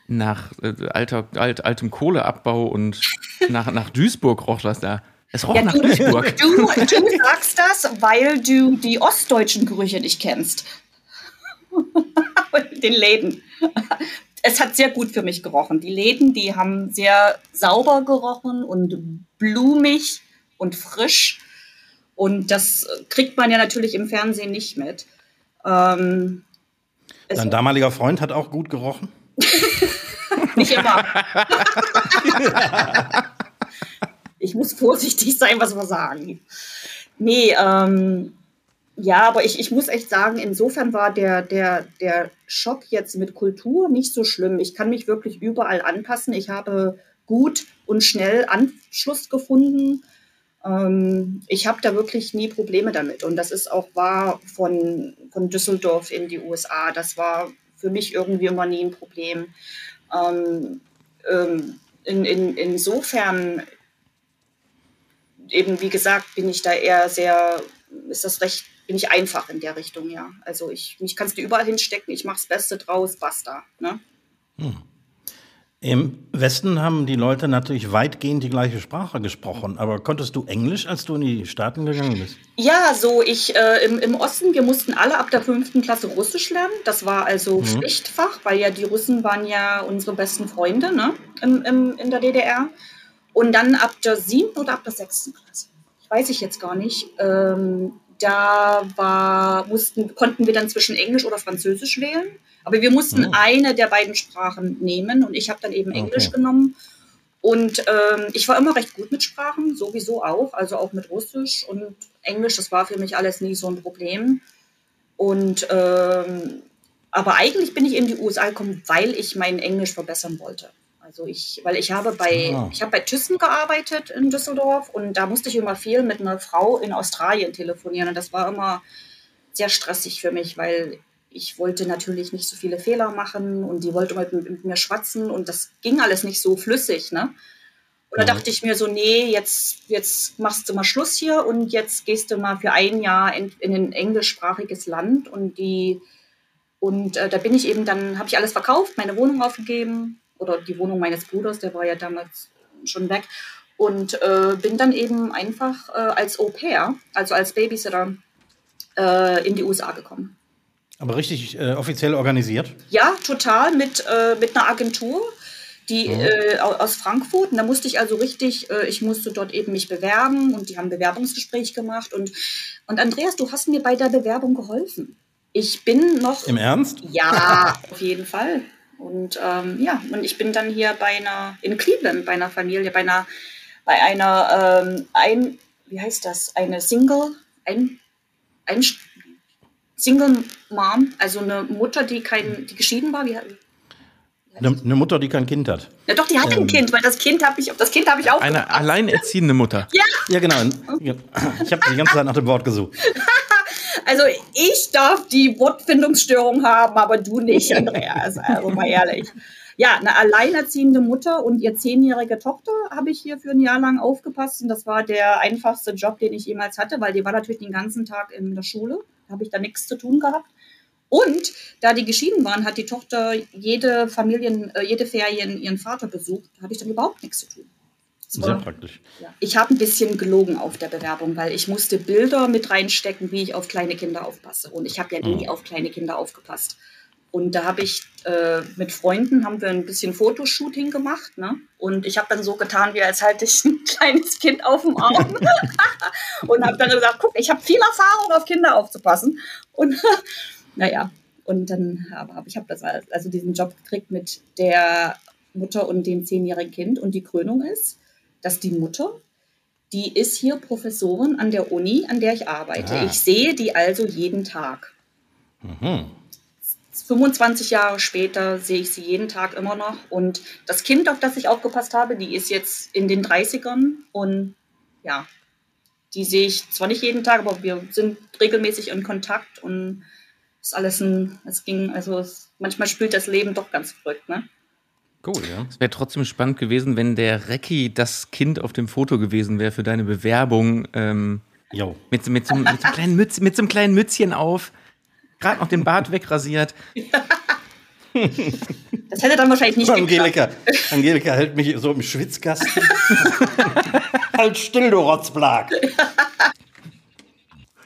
nach 0.08 0.52
äh, 0.62 0.74
alter, 0.90 1.28
alt, 1.36 1.66
altem 1.66 1.92
Kohleabbau 1.92 2.66
und 2.66 3.02
nach, 3.50 3.72
nach 3.72 3.90
Duisburg 3.90 4.48
roch 4.48 4.62
das 4.62 4.80
da. 4.80 5.02
Es 5.32 5.48
roch 5.48 5.56
ja, 5.56 5.64
nach 5.64 5.74
du, 5.74 5.82
Duisburg. 5.82 6.38
Du, 6.38 6.56
du 6.56 6.68
sagst 7.24 7.58
das, 7.58 8.02
weil 8.02 8.40
du 8.40 8.78
die 8.78 9.02
ostdeutschen 9.02 9.66
Gerüche 9.66 10.00
nicht 10.00 10.22
kennst. 10.22 10.66
Den 12.82 12.94
Läden. 12.94 13.44
Es 14.44 14.60
hat 14.60 14.76
sehr 14.76 14.90
gut 14.92 15.12
für 15.12 15.24
mich 15.24 15.44
gerochen. 15.44 15.82
Die 15.82 15.90
Läden, 15.90 16.34
die 16.34 16.56
haben 16.56 16.92
sehr 16.92 17.40
sauber 17.52 18.04
gerochen 18.06 18.64
und 18.64 19.26
blumig 19.38 20.22
und 20.58 20.76
frisch. 20.76 21.40
Und 22.16 22.52
das 22.52 22.88
kriegt 23.10 23.36
man 23.38 23.52
ja 23.52 23.58
natürlich 23.58 23.94
im 23.96 24.08
Fernsehen 24.08 24.52
nicht 24.52 24.78
mit. 24.78 25.06
Ähm, 25.66 26.44
Dein 27.28 27.50
damaliger 27.52 27.92
Freund 27.92 28.22
hat 28.22 28.32
auch 28.32 28.52
gut 28.52 28.70
gerochen? 28.70 29.10
nicht 30.56 30.72
immer. 30.72 31.04
ich 34.40 34.56
muss 34.56 34.74
vorsichtig 34.74 35.38
sein, 35.38 35.60
was 35.60 35.76
wir 35.76 35.86
sagen. 35.86 36.42
Nee, 37.18 37.56
ähm, 37.60 38.34
ja, 38.98 39.28
aber 39.28 39.44
ich, 39.44 39.60
ich 39.60 39.72
muss 39.72 39.88
echt 39.88 40.10
sagen, 40.10 40.38
insofern 40.38 40.94
war 40.94 41.14
der, 41.14 41.42
der, 41.42 41.86
der 42.00 42.32
Schock 42.48 42.86
jetzt 42.90 43.16
mit 43.16 43.36
Kultur 43.36 43.90
nicht 43.90 44.14
so 44.14 44.24
schlimm. 44.24 44.60
Ich 44.60 44.74
kann 44.74 44.90
mich 44.90 45.08
wirklich 45.08 45.42
überall 45.42 45.82
anpassen. 45.82 46.34
Ich 46.34 46.50
habe 46.50 47.00
gut 47.26 47.66
und 47.86 48.04
schnell 48.04 48.46
Anschluss 48.48 49.30
gefunden 49.30 50.04
ähm, 50.66 51.42
ich 51.48 51.68
habe 51.68 51.80
da 51.82 51.96
wirklich 51.96 52.34
nie 52.34 52.48
Probleme 52.48 52.92
damit. 52.92 53.24
Und 53.24 53.36
das 53.36 53.52
ist 53.52 53.72
auch 53.72 53.88
wahr 53.94 54.42
von, 54.46 55.16
von 55.32 55.50
Düsseldorf 55.50 56.12
in 56.12 56.28
die 56.28 56.40
USA. 56.40 56.92
Das 56.92 57.18
war 57.18 57.52
für 57.76 57.92
mich 57.92 58.14
irgendwie 58.14 58.48
immer 58.48 58.66
nie 58.66 58.84
ein 58.84 58.92
Problem. 58.92 59.54
Ähm, 60.14 60.82
ähm, 61.30 61.80
in, 62.04 62.26
in, 62.26 62.58
insofern, 62.58 63.64
eben 65.50 65.82
wie 65.82 65.90
gesagt, 65.90 66.36
bin 66.36 66.50
ich 66.50 66.62
da 66.62 66.74
eher 66.74 67.10
sehr, 67.10 67.62
ist 68.10 68.24
das 68.24 68.42
recht, 68.42 68.66
bin 68.88 68.96
ich 68.96 69.10
einfach 69.10 69.50
in 69.50 69.60
der 69.60 69.76
Richtung, 69.76 70.10
ja. 70.10 70.32
Also 70.42 70.70
ich, 70.70 70.98
mich 71.00 71.16
kannst 71.16 71.38
du 71.38 71.42
überall 71.42 71.66
hinstecken, 71.66 72.14
ich 72.14 72.24
mache 72.24 72.38
das 72.38 72.48
Beste 72.48 72.78
draus, 72.78 73.18
basta. 73.18 73.64
Ne? 73.80 74.00
Hm. 74.58 74.84
Im 75.86 76.18
Westen 76.32 76.82
haben 76.82 77.06
die 77.06 77.14
Leute 77.14 77.48
natürlich 77.48 77.92
weitgehend 77.92 78.42
die 78.42 78.50
gleiche 78.50 78.80
Sprache 78.80 79.22
gesprochen. 79.22 79.78
Aber 79.78 80.00
konntest 80.00 80.36
du 80.36 80.44
Englisch, 80.46 80.88
als 80.88 81.06
du 81.06 81.14
in 81.14 81.22
die 81.22 81.46
Staaten 81.46 81.86
gegangen 81.86 82.18
bist? 82.18 82.38
Ja, 82.56 82.96
so 82.96 83.22
ich 83.22 83.56
äh, 83.56 83.86
im, 83.86 84.00
im 84.00 84.16
Osten, 84.16 84.56
wir 84.56 84.64
mussten 84.64 84.96
alle 84.96 85.20
ab 85.20 85.30
der 85.30 85.44
fünften 85.44 85.84
Klasse 85.84 86.08
Russisch 86.08 86.50
lernen. 86.50 86.74
Das 86.86 87.06
war 87.06 87.28
also 87.28 87.60
mhm. 87.60 87.66
Pflichtfach, 87.66 88.40
weil 88.42 88.58
ja 88.58 88.72
die 88.72 88.84
Russen 88.84 89.24
waren 89.24 89.46
ja 89.46 89.82
unsere 89.82 90.16
besten 90.16 90.48
Freunde 90.48 90.92
ne? 90.92 91.14
Im, 91.44 91.62
im, 91.62 91.98
in 92.00 92.10
der 92.10 92.20
DDR. 92.20 92.68
Und 93.34 93.52
dann 93.52 93.76
ab 93.76 93.94
der 94.04 94.16
siebten 94.16 94.62
oder 94.62 94.74
ab 94.74 94.84
der 94.84 94.94
sechsten 94.94 95.36
Klasse, 95.36 95.68
ich 96.02 96.10
weiß 96.10 96.30
ich 96.32 96.42
jetzt 96.42 96.60
gar 96.60 96.74
nicht, 96.74 97.12
ähm, 97.20 97.92
da 98.20 98.88
war, 98.96 99.68
mussten, 99.68 100.16
konnten 100.16 100.48
wir 100.48 100.54
dann 100.54 100.70
zwischen 100.70 100.96
Englisch 100.96 101.26
oder 101.26 101.38
Französisch 101.38 102.00
wählen. 102.00 102.28
Aber 102.64 102.82
wir 102.82 102.92
mussten 102.92 103.26
oh. 103.26 103.32
eine 103.34 103.76
der 103.76 103.88
beiden 103.88 104.16
Sprachen 104.16 104.78
nehmen 104.80 105.24
und 105.24 105.36
ich 105.36 105.50
habe 105.50 105.60
dann 105.62 105.72
eben 105.72 105.92
Englisch 105.92 106.28
okay. 106.28 106.38
genommen. 106.38 106.76
Und 107.42 107.80
ähm, 107.88 108.28
ich 108.34 108.48
war 108.48 108.58
immer 108.58 108.76
recht 108.76 108.96
gut 108.96 109.12
mit 109.12 109.22
Sprachen, 109.22 109.76
sowieso 109.76 110.24
auch, 110.24 110.54
also 110.54 110.78
auch 110.78 110.94
mit 110.94 111.12
Russisch 111.12 111.64
und 111.68 111.96
Englisch, 112.24 112.56
das 112.56 112.72
war 112.72 112.88
für 112.88 112.98
mich 112.98 113.18
alles 113.18 113.40
nie 113.40 113.54
so 113.54 113.70
ein 113.70 113.84
Problem. 113.84 114.42
Und 115.16 115.68
ähm, 115.70 116.64
aber 117.12 117.36
eigentlich 117.36 117.74
bin 117.74 117.86
ich 117.86 117.96
in 117.96 118.08
die 118.08 118.18
USA 118.18 118.50
gekommen, 118.50 118.82
weil 118.88 119.12
ich 119.12 119.36
mein 119.36 119.60
Englisch 119.60 119.94
verbessern 119.94 120.40
wollte. 120.40 120.72
Also 121.06 121.28
ich, 121.28 121.62
weil 121.64 121.76
ich 121.76 121.92
habe 121.92 122.14
bei, 122.14 122.52
oh. 122.56 122.68
ich 122.72 122.82
habe 122.82 122.94
bei 122.94 123.00
Thyssen 123.00 123.38
gearbeitet 123.38 124.10
in 124.10 124.32
Düsseldorf 124.32 124.90
und 124.90 125.14
da 125.14 125.28
musste 125.28 125.50
ich 125.50 125.56
immer 125.56 125.76
viel 125.76 126.02
mit 126.02 126.20
einer 126.20 126.40
Frau 126.40 126.80
in 126.80 126.92
Australien 126.92 127.54
telefonieren 127.54 128.10
und 128.10 128.16
das 128.16 128.34
war 128.34 128.48
immer 128.48 128.82
sehr 129.54 129.70
stressig 129.70 130.20
für 130.20 130.32
mich, 130.32 130.58
weil 130.58 130.98
ich 131.30 131.60
wollte 131.60 131.86
natürlich 131.86 132.34
nicht 132.34 132.50
so 132.50 132.56
viele 132.56 132.80
Fehler 132.80 133.12
machen 133.12 133.64
und 133.64 133.84
die 133.84 133.94
wollte 133.94 134.16
mit, 134.16 134.34
mit 134.34 134.66
mir 134.66 134.78
schwatzen 134.78 135.30
und 135.30 135.48
das 135.48 135.70
ging 135.84 136.02
alles 136.02 136.24
nicht 136.24 136.42
so 136.42 136.58
flüssig, 136.58 137.12
ne? 137.12 137.34
Und 138.10 138.20
da 138.20 138.24
mhm. 138.24 138.38
dachte 138.38 138.50
ich 138.50 138.64
mir 138.64 138.74
so, 138.74 138.88
nee, 138.88 139.26
jetzt, 139.26 139.88
jetzt 139.88 140.40
machst 140.40 140.68
du 140.68 140.74
mal 140.74 140.84
Schluss 140.84 141.16
hier 141.18 141.46
und 141.46 141.68
jetzt 141.68 142.06
gehst 142.06 142.32
du 142.32 142.38
mal 142.38 142.58
für 142.58 142.72
ein 142.72 143.04
Jahr 143.04 143.36
in, 143.36 143.52
in 143.60 143.76
ein 143.76 143.92
englischsprachiges 143.92 144.88
Land 144.88 145.28
und 145.28 145.60
die 145.60 146.02
und 146.80 147.18
äh, 147.18 147.30
da 147.30 147.38
bin 147.38 147.54
ich 147.54 147.68
eben 147.68 147.86
dann, 147.86 148.18
habe 148.18 148.28
ich 148.28 148.38
alles 148.38 148.54
verkauft, 148.54 148.98
meine 148.98 149.16
Wohnung 149.18 149.44
aufgegeben 149.44 150.22
oder 150.38 150.62
die 150.62 150.78
Wohnung 150.78 151.00
meines 151.00 151.26
Bruders, 151.26 151.60
der 151.60 151.74
war 151.74 151.86
ja 151.86 151.96
damals 151.96 152.50
schon 152.84 153.10
weg 153.10 153.24
und 153.78 154.22
äh, 154.22 154.56
bin 154.62 154.78
dann 154.78 154.92
eben 154.92 155.32
einfach 155.32 155.90
äh, 155.90 155.94
als 155.94 156.40
Au 156.40 156.50
pair, 156.50 156.96
also 157.14 157.36
als 157.36 157.54
Babysitter, 157.54 158.14
äh, 158.98 159.48
in 159.48 159.56
die 159.56 159.64
USA 159.64 159.92
gekommen. 159.92 160.38
Aber 161.00 161.18
richtig 161.18 161.60
äh, 161.60 161.74
offiziell 161.74 162.14
organisiert? 162.14 162.74
Ja, 162.90 163.16
total, 163.26 163.76
mit, 163.76 164.06
äh, 164.10 164.36
mit 164.40 164.56
einer 164.56 164.70
Agentur. 164.70 165.22
die 165.90 166.08
äh, 166.08 166.58
aus 166.58 166.96
Frankfurt. 166.96 167.52
Und 167.52 167.58
da 167.58 167.64
musste 167.64 167.88
ich 167.88 168.00
also 168.00 168.16
richtig, 168.16 168.72
äh, 168.72 168.88
ich 168.88 169.04
musste 169.04 169.32
dort 169.32 169.54
eben 169.54 169.72
mich 169.72 169.88
bewerben 169.88 170.56
und 170.56 170.70
die 170.70 170.78
haben 170.78 170.88
ein 170.88 170.90
Bewerbungsgespräch 170.90 171.76
gemacht. 171.76 172.12
Und, 172.12 172.32
und 172.88 173.00
Andreas, 173.00 173.36
du 173.36 173.52
hast 173.52 173.68
mir 173.68 173.84
bei 173.84 173.96
der 173.96 174.10
Bewerbung 174.10 174.56
geholfen. 174.56 175.16
Ich 175.54 175.86
bin 175.86 176.18
noch. 176.20 176.48
Im 176.48 176.58
Ernst? 176.58 177.02
Ja, 177.12 177.76
auf 177.92 178.02
jeden 178.02 178.26
Fall. 178.26 178.62
Und 178.98 179.40
ähm, 179.44 179.82
ja, 179.82 180.02
und 180.12 180.24
ich 180.24 180.38
bin 180.38 180.54
dann 180.54 180.70
hier 180.70 180.96
bei 181.00 181.18
einer, 181.18 181.58
in 181.62 181.78
Cleveland, 181.78 182.26
bei 182.26 182.34
einer 182.34 182.50
Familie, 182.50 182.92
bei 182.92 183.02
einer, 183.02 183.28
bei 183.84 184.02
einer, 184.02 184.84
ähm, 184.86 185.08
ein, 185.14 185.60
wie 185.88 186.00
heißt 186.00 186.26
das, 186.26 186.56
eine 186.56 186.82
Single, 186.82 187.36
ein, 187.66 188.00
ein 188.66 188.84
Single 189.96 190.44
Mom, 190.70 191.14
also 191.18 191.40
eine 191.40 191.64
Mutter, 191.64 192.04
die 192.04 192.22
kein, 192.22 192.66
die 192.68 192.76
geschieden 192.76 193.14
war, 193.14 193.26
wie, 193.26 193.38
eine, 194.58 194.80
eine, 194.84 194.96
Mutter, 194.96 195.20
die 195.20 195.28
kein 195.28 195.46
Kind 195.46 195.68
hat. 195.68 195.90
Ja, 196.08 196.16
doch, 196.16 196.28
die 196.28 196.40
hat 196.40 196.52
ähm, 196.54 196.60
ein 196.60 196.68
Kind, 196.68 196.94
weil 196.94 197.02
das 197.02 197.18
Kind 197.18 197.46
habe 197.46 197.60
ich, 197.60 197.72
das 197.78 197.92
Kind 197.92 198.10
habe 198.10 198.22
ich 198.22 198.32
auch. 198.32 198.40
Eine 198.40 198.70
alleinerziehende 198.70 199.54
Mutter. 199.54 199.88
Ja. 199.92 200.04
Ja, 200.30 200.40
genau. 200.40 200.56
Ich 201.00 201.72
habe 201.72 201.82
die 201.92 201.96
ganze 201.96 202.14
Zeit 202.14 202.26
nach 202.26 202.34
dem 202.34 202.46
Wort 202.46 202.64
gesucht. 202.64 202.98
Also 204.06 204.24
ich 204.54 204.90
darf 204.92 205.28
die 205.28 205.60
Wortfindungsstörung 205.60 206.64
haben, 206.64 206.98
aber 206.98 207.18
du 207.18 207.40
nicht, 207.40 207.76
Andreas. 207.76 208.38
Also 208.38 208.70
mal 208.70 208.88
ehrlich. 208.88 209.32
Ja, 209.78 209.98
eine 209.98 210.16
alleinerziehende 210.16 211.02
Mutter 211.02 211.44
und 211.44 211.60
ihr 211.60 211.76
zehnjährige 211.76 212.40
Tochter 212.40 212.72
habe 212.92 213.12
ich 213.12 213.20
hier 213.20 213.38
für 213.38 213.52
ein 213.52 213.60
Jahr 213.60 213.80
lang 213.80 214.00
aufgepasst. 214.00 214.62
Und 214.62 214.70
das 214.70 214.86
war 214.86 215.04
der 215.04 215.42
einfachste 215.42 215.92
Job, 215.92 216.20
den 216.20 216.34
ich 216.34 216.46
jemals 216.46 216.78
hatte, 216.78 217.02
weil 217.02 217.12
die 217.12 217.26
war 217.26 217.34
natürlich 217.34 217.60
den 217.60 217.74
ganzen 217.74 218.06
Tag 218.06 218.32
in 218.32 218.56
der 218.56 218.64
Schule. 218.64 219.00
Da 219.28 219.34
habe 219.34 219.44
ich 219.44 219.50
da 219.50 219.60
nichts 219.60 219.88
zu 219.88 219.98
tun 219.98 220.20
gehabt. 220.20 220.50
Und 221.10 221.54
da 221.82 221.94
die 221.94 222.06
geschieden 222.06 222.44
waren, 222.46 222.66
hat 222.66 222.78
die 222.78 222.86
Tochter 222.86 223.34
jede 223.52 224.08
Familien, 224.08 224.72
äh, 224.76 224.84
jede 224.84 225.06
Ferien 225.06 225.62
ihren 225.62 225.78
Vater 225.78 226.08
besucht. 226.08 226.50
Da 226.58 226.64
hatte 226.64 226.74
ich 226.74 226.80
dann 226.80 226.90
überhaupt 226.90 227.22
nichts 227.22 227.40
zu 227.40 227.48
tun. 227.48 227.70
Sehr 228.44 228.56
praktisch. 228.56 229.02
Ja. 229.20 229.34
Ich 229.40 229.58
habe 229.58 229.74
ein 229.74 229.78
bisschen 229.78 230.18
gelogen 230.18 230.58
auf 230.58 230.78
der 230.78 230.88
Bewerbung, 230.88 231.36
weil 231.36 231.54
ich 231.54 231.68
musste 231.68 231.98
Bilder 231.98 232.48
mit 232.48 232.70
reinstecken, 232.70 233.32
wie 233.32 233.44
ich 233.44 233.54
auf 233.54 233.68
kleine 233.68 233.96
Kinder 233.96 234.26
aufpasse. 234.28 234.70
Und 234.70 234.86
ich 234.86 235.00
habe 235.00 235.16
ja 235.16 235.22
nie 235.22 235.44
mhm. 235.44 235.50
auf 235.50 235.64
kleine 235.64 235.90
Kinder 235.90 236.18
aufgepasst. 236.18 236.78
Und 237.36 237.52
da 237.52 237.66
habe 237.66 237.82
ich 237.82 238.02
äh, 238.24 238.62
mit 238.78 238.94
Freunden 238.94 239.44
haben 239.44 239.60
wir 239.60 239.68
ein 239.68 239.86
bisschen 239.86 240.14
Fotoshooting 240.14 240.90
gemacht, 240.90 241.38
ne? 241.38 241.56
Und 241.78 242.06
ich 242.06 242.18
habe 242.18 242.28
dann 242.30 242.44
so 242.44 242.56
getan, 242.56 242.94
wie 242.94 243.02
als 243.02 243.22
halte 243.22 243.44
ich 243.44 243.62
ein 243.66 243.84
kleines 243.84 244.40
Kind 244.40 244.64
auf 244.64 244.84
dem 244.84 244.96
Arm 244.96 245.36
und 246.48 246.64
habe 246.64 246.78
dann 246.78 246.90
gesagt, 246.90 247.18
guck, 247.20 247.38
ich 247.38 247.50
habe 247.50 247.60
viel 247.60 247.80
Erfahrung, 247.80 248.32
auf 248.32 248.46
Kinder 248.46 248.78
aufzupassen. 248.78 249.40
Und 249.74 250.02
naja, 250.78 251.12
und 251.44 251.70
dann 251.70 252.08
habe 252.16 252.48
ich 252.48 252.56
habe 252.56 252.68
das 252.70 252.82
also 252.84 253.30
diesen 253.30 253.54
Job 253.54 253.76
gekriegt 253.84 254.12
mit 254.12 254.40
der 254.58 255.18
Mutter 255.54 255.90
und 255.90 256.08
dem 256.08 256.26
zehnjährigen 256.26 256.72
Kind. 256.72 257.00
Und 257.00 257.12
die 257.12 257.24
Krönung 257.24 257.64
ist, 257.64 258.00
dass 258.46 258.60
die 258.60 258.70
Mutter, 258.70 259.20
die 259.92 260.16
ist 260.16 260.38
hier 260.38 260.58
Professorin 260.58 261.40
an 261.40 261.50
der 261.50 261.72
Uni, 261.72 262.06
an 262.08 262.20
der 262.20 262.34
ich 262.34 262.48
arbeite. 262.48 262.94
Ah. 262.94 263.06
Ich 263.06 263.20
sehe 263.20 263.56
die 263.56 263.76
also 263.76 264.06
jeden 264.06 264.44
Tag. 264.44 264.94
Mhm. 265.64 266.12
25 266.92 267.72
Jahre 267.72 268.00
später 268.00 268.60
sehe 268.60 268.82
ich 268.82 268.92
sie 268.92 269.02
jeden 269.02 269.28
Tag 269.28 269.56
immer 269.56 269.76
noch. 269.76 269.98
Und 270.12 270.42
das 270.68 270.84
Kind, 270.84 271.10
auf 271.10 271.20
das 271.20 271.38
ich 271.38 271.48
aufgepasst 271.48 271.96
habe, 271.96 272.16
die 272.16 272.36
ist 272.36 272.52
jetzt 272.52 272.96
in 272.96 273.08
den 273.08 273.26
30ern. 273.26 273.96
Und 274.12 274.54
ja, 275.02 275.28
die 276.14 276.24
sehe 276.24 276.46
ich 276.46 276.70
zwar 276.70 276.88
nicht 276.88 277.02
jeden 277.02 277.24
Tag, 277.24 277.40
aber 277.40 277.64
wir 277.64 277.84
sind 277.90 278.18
regelmäßig 278.40 278.90
in 278.90 279.02
Kontakt 279.02 279.64
und 279.64 280.04
es 280.62 280.68
ist 280.68 280.74
alles 280.76 281.02
ein, 281.02 281.40
es 281.46 281.66
ging, 281.66 281.90
also 281.90 282.20
es, 282.20 282.52
manchmal 282.60 282.88
spielt 282.88 283.16
das 283.16 283.26
Leben 283.26 283.56
doch 283.56 283.72
ganz 283.72 283.92
verrückt, 283.92 284.30
ne? 284.30 284.48
Cool, 285.26 285.42
ja. 285.50 285.66
Es 285.70 285.80
wäre 285.80 285.90
trotzdem 285.90 286.24
spannend 286.24 286.60
gewesen, 286.60 286.98
wenn 286.98 287.16
der 287.16 287.50
Recki 287.50 287.94
das 287.94 288.30
Kind 288.32 288.62
auf 288.62 288.74
dem 288.74 288.88
Foto 288.88 289.18
gewesen 289.18 289.58
wäre 289.58 289.72
für 289.72 289.84
deine 289.84 290.04
Bewerbung. 290.04 290.88
Ähm, 290.94 291.42
mit, 292.12 292.28
mit, 292.28 292.48
so, 292.48 292.56
mit, 292.56 292.82
so 292.82 292.88
kleinen 292.90 293.16
Mütz, 293.16 293.40
mit 293.40 293.56
so 293.56 293.62
einem 293.62 293.70
kleinen 293.70 293.94
Mützchen 293.96 294.34
auf, 294.34 294.72
gerade 295.40 295.60
noch 295.60 295.68
den 295.68 295.84
Bart 295.84 296.12
wegrasiert. 296.12 296.76
Das 298.14 299.24
hätte 299.24 299.36
dann 299.36 299.50
wahrscheinlich 299.50 299.78
nicht 299.78 299.90
Angelika, 299.90 300.50
Angelika 300.92 301.34
hält 301.34 301.56
mich 301.56 301.76
so 301.78 301.92
im 301.92 302.02
Schwitzkasten. 302.02 302.84
halt 304.38 304.58
still, 304.58 304.90
du 304.90 305.00
Rotzblag. 305.00 305.70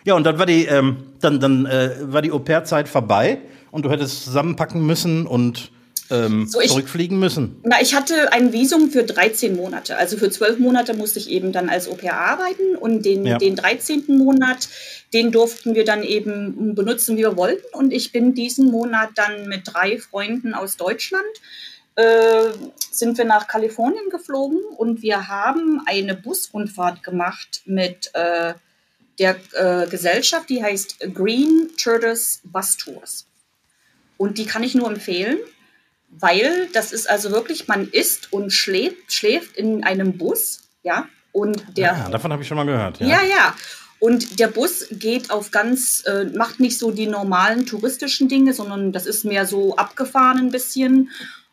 Ja, 0.03 0.13
und 0.13 0.23
dann 0.23 0.37
war 0.37 0.45
die, 0.45 0.65
ähm, 0.65 0.97
dann, 1.19 1.39
dann 1.39 1.65
äh, 1.65 1.95
war 2.01 2.21
die 2.21 2.31
Au-pair-Zeit 2.31 2.87
vorbei 2.87 3.39
und 3.71 3.85
du 3.85 3.89
hättest 3.89 4.23
zusammenpacken 4.23 4.85
müssen 4.85 5.25
und 5.25 5.71
ähm, 6.09 6.47
so 6.47 6.61
ich, 6.61 6.69
zurückfliegen 6.69 7.19
müssen? 7.19 7.59
Na, 7.63 7.81
ich 7.81 7.95
hatte 7.95 8.31
ein 8.33 8.53
Visum 8.53 8.91
für 8.91 9.03
13 9.03 9.55
Monate. 9.55 9.97
Also 9.97 10.17
für 10.17 10.29
12 10.29 10.59
Monate 10.59 10.93
musste 10.93 11.19
ich 11.19 11.29
eben 11.29 11.51
dann 11.51 11.69
als 11.69 11.87
Au-pair 11.87 12.17
arbeiten 12.17 12.75
und 12.75 13.05
den, 13.05 13.25
ja. 13.25 13.37
den 13.37 13.55
13. 13.55 14.05
Monat, 14.07 14.69
den 15.13 15.31
durften 15.31 15.75
wir 15.75 15.85
dann 15.85 16.03
eben 16.03 16.75
benutzen, 16.75 17.17
wie 17.17 17.21
wir 17.21 17.37
wollten. 17.37 17.65
Und 17.73 17.91
ich 17.91 18.11
bin 18.11 18.33
diesen 18.33 18.71
Monat 18.71 19.09
dann 19.15 19.47
mit 19.47 19.61
drei 19.65 19.97
Freunden 19.97 20.53
aus 20.53 20.77
Deutschland 20.77 21.25
äh, 21.99 22.53
sind 22.91 23.17
wir 23.17 23.25
nach 23.25 23.47
Kalifornien 23.47 24.09
geflogen 24.09 24.59
und 24.77 25.01
wir 25.01 25.27
haben 25.27 25.81
eine 25.85 26.15
Busrundfahrt 26.15 27.03
gemacht 27.03 27.61
mit 27.65 28.11
äh, 28.13 28.53
der 29.19 29.35
äh, 29.53 29.85
Gesellschaft, 29.87 30.49
die 30.49 30.63
heißt 30.63 30.99
Green 31.13 31.69
Turtles 31.77 32.39
Bus 32.45 32.77
Tours. 32.77 33.25
Und 34.17 34.37
die 34.37 34.45
kann 34.45 34.63
ich 34.63 34.75
nur 34.75 34.87
empfehlen 34.87 35.39
weil 36.11 36.67
das 36.73 36.91
ist 36.91 37.09
also 37.09 37.31
wirklich, 37.31 37.67
man 37.67 37.87
isst 37.87 38.31
und 38.33 38.51
schläft, 38.51 39.11
schläft 39.11 39.55
in 39.57 39.83
einem 39.83 40.17
Bus, 40.17 40.61
ja, 40.83 41.07
und 41.31 41.63
der. 41.77 41.85
Ja, 41.85 42.05
ah, 42.07 42.09
davon 42.09 42.31
habe 42.31 42.41
ich 42.41 42.47
schon 42.47 42.57
mal 42.57 42.65
gehört. 42.65 42.99
Ja, 42.99 43.07
ja. 43.07 43.23
ja. 43.23 43.55
Und 43.99 44.39
der 44.39 44.47
Bus 44.47 44.87
geht 44.91 45.29
auf 45.29 45.51
ganz, 45.51 46.03
äh, 46.05 46.25
macht 46.25 46.61
nicht 46.61 46.79
so 46.79 46.91
die 46.91 47.07
normalen 47.07 47.65
touristischen 47.65 48.29
Dinge, 48.29 48.53
sondern 48.53 48.93
das 48.93 49.05
ist 49.05 49.25
mehr 49.25 49.45
so 49.45 49.75
abgefahren 49.75 50.37
ein 50.37 50.51
bisschen. 50.51 51.09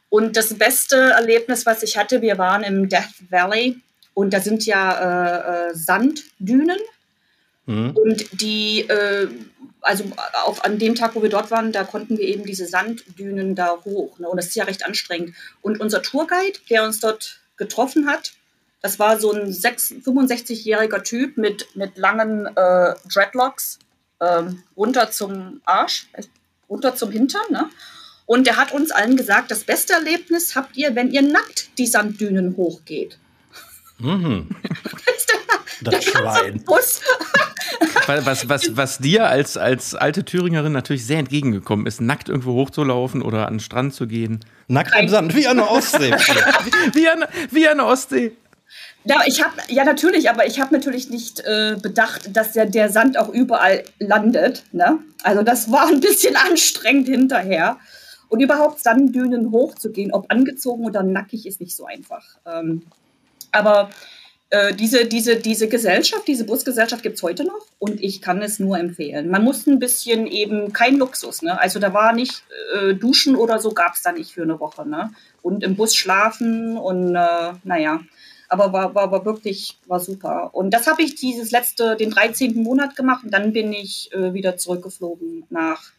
Und 0.09 0.37
das 0.37 0.55
beste 0.55 0.97
Erlebnis, 0.97 1.66
was 1.66 1.83
ich 1.83 1.97
hatte, 1.97 2.23
wir 2.23 2.38
waren 2.38 2.62
im 2.62 2.88
Death 2.88 3.31
Valley 3.31 3.81
und 4.14 4.33
da 4.33 4.40
sind 4.40 4.64
ja 4.64 5.66
äh, 5.66 5.71
äh, 5.71 5.75
Sanddünen. 5.75 6.79
Mhm. 7.66 7.90
Und 7.97 8.40
die 8.40 8.83
äh, 8.83 9.27
also 9.87 10.05
auch 10.44 10.62
an 10.64 10.79
dem 10.79 10.94
Tag, 10.94 11.14
wo 11.14 11.22
wir 11.22 11.31
dort 11.31 11.51
waren, 11.51 11.72
da 11.72 11.85
konnten 11.85 12.18
wir 12.18 12.25
eben 12.25 12.44
diese 12.44 12.66
Sanddünen 12.66 13.55
da 13.55 13.79
hoch. 13.85 14.18
Ne? 14.18 14.29
Und 14.29 14.37
das 14.37 14.46
ist 14.46 14.57
ja 14.57 14.64
recht 14.64 14.85
anstrengend. 14.85 15.35
Und 15.62 15.81
unser 15.81 16.03
Tourguide, 16.03 16.59
der 16.68 16.85
uns 16.85 17.01
dort 17.01 17.40
getroffen 17.57 18.09
hat, 18.09 18.33
das 18.83 18.99
war 18.99 19.18
so 19.18 19.33
ein 19.33 19.53
65-jähriger 19.53 21.03
Typ 21.03 21.38
mit, 21.38 21.75
mit 21.77 21.96
langen 21.96 22.46
äh, 22.46 22.94
Dreadlocks 23.12 23.79
ähm, 24.20 24.62
runter 24.77 25.11
zum 25.11 25.61
Arsch, 25.64 26.09
äh, 26.12 26.22
runter 26.68 26.94
zum 26.94 27.11
Hintern. 27.11 27.44
Ne? 27.51 27.70
Und 28.27 28.46
der 28.46 28.57
hat 28.57 28.72
uns 28.72 28.90
allen 28.90 29.16
gesagt, 29.16 29.51
das 29.51 29.64
beste 29.64 29.92
Erlebnis 29.92 30.57
habt 30.57 30.77
ihr, 30.77 30.94
wenn 30.94 31.11
ihr 31.11 31.22
nackt 31.22 31.79
die 31.79 31.87
Sanddünen 31.87 32.57
hochgeht. 32.57 33.18
Mhm. 33.99 34.49
das 35.07 35.27
Schwein. 36.01 36.62
Bus. 36.65 37.01
was, 38.07 38.49
was, 38.49 38.77
was 38.77 38.99
dir 38.99 39.27
als, 39.27 39.57
als 39.57 39.95
alte 39.95 40.25
Thüringerin 40.25 40.73
natürlich 40.73 41.07
sehr 41.07 41.19
entgegengekommen 41.19 41.87
ist, 41.87 42.01
nackt 42.01 42.29
irgendwo 42.29 42.55
hochzulaufen 42.55 43.23
oder 43.23 43.47
an 43.47 43.55
den 43.55 43.61
Strand 43.61 43.95
zu 43.95 44.07
gehen. 44.07 44.41
Nackt 44.69 44.95
im 44.99 45.09
Sand, 45.09 45.35
wie 45.35 45.47
an 45.47 45.57
der 45.59 45.71
Ostsee. 45.71 46.12
wie, 46.93 47.09
an, 47.09 47.25
wie 47.51 47.69
an 47.69 47.79
der 47.79 47.87
Ostsee. 47.87 48.33
Ja, 49.05 49.21
ich 49.25 49.43
habe 49.43 49.55
ja 49.69 49.85
natürlich, 49.85 50.29
aber 50.31 50.47
ich 50.47 50.61
habe 50.61 50.75
natürlich 50.75 51.11
nicht 51.11 51.41
äh, 51.41 51.77
bedacht, 51.81 52.37
dass 52.37 52.55
ja 52.57 52.65
der 52.65 52.91
Sand 52.91 53.17
auch 53.19 53.29
überall 53.29 53.85
landet. 54.01 54.65
Ne? 54.73 54.99
Also 55.23 55.43
das 55.43 55.71
war 55.71 55.87
ein 55.87 56.01
bisschen 56.01 56.37
anstrengend 56.51 57.09
hinterher. 57.09 57.79
Und 58.29 58.41
überhaupt 58.41 58.81
Sanddünen 58.81 59.53
hochzugehen, 59.53 60.12
ob 60.12 60.33
angezogen 60.33 60.85
oder 60.85 61.05
nackig, 61.05 61.47
ist 61.47 61.61
nicht 61.61 61.77
so 61.77 61.87
einfach. 61.87 62.25
Ähm, 62.45 62.83
aber 63.53 63.91
äh, 64.51 64.75
diese, 64.75 65.07
diese, 65.07 65.37
diese 65.37 65.69
Gesellschaft, 65.69 66.29
diese 66.29 66.45
Busgesellschaft 66.45 67.03
gibt 67.03 67.17
es 67.17 67.23
heute 67.23 67.45
noch 67.45 67.67
und 67.81 68.01
ich 68.01 68.23
kann 68.23 68.43
es 68.43 68.61
nur 68.61 68.79
empfehlen. 68.79 69.29
Man 69.29 69.43
muss 69.43 69.67
ein 69.67 69.81
bisschen 69.81 70.27
eben 70.29 70.73
kein 70.73 70.99
Luxus, 70.99 71.43
ne? 71.43 71.61
Also 71.61 71.81
da 71.81 71.93
war 71.93 72.13
nicht 72.13 72.45
äh, 72.75 72.95
Duschen 72.95 73.35
oder 73.35 73.59
so 73.59 73.73
gab 73.73 73.95
es 73.95 74.03
da 74.03 74.13
nicht 74.13 74.33
für 74.33 74.43
eine 74.43 74.61
Woche, 74.61 74.89
ne? 74.89 75.13
Und 75.43 75.65
im 75.65 75.75
Bus 75.75 75.97
schlafen 75.97 76.77
und 76.77 77.17
äh, 77.17 77.53
naja. 77.65 78.01
Aber 78.49 78.73
war, 78.73 78.95
war, 78.95 79.11
war 79.11 79.25
wirklich, 79.25 79.77
war 79.87 79.99
super. 79.99 80.55
Und 80.55 80.71
das 80.71 80.87
habe 80.87 81.03
ich 81.03 81.17
dieses 81.17 81.51
letzte, 81.51 81.97
den 81.97 82.11
13. 82.11 82.63
Monat 82.63 82.95
gemacht 82.95 83.25
und 83.25 83.33
dann 83.33 83.53
bin 83.53 83.73
ich 83.73 84.13
äh, 84.13 84.33
wieder 84.33 84.57
zurückgeflogen 84.57 85.45
nach, 85.51 85.91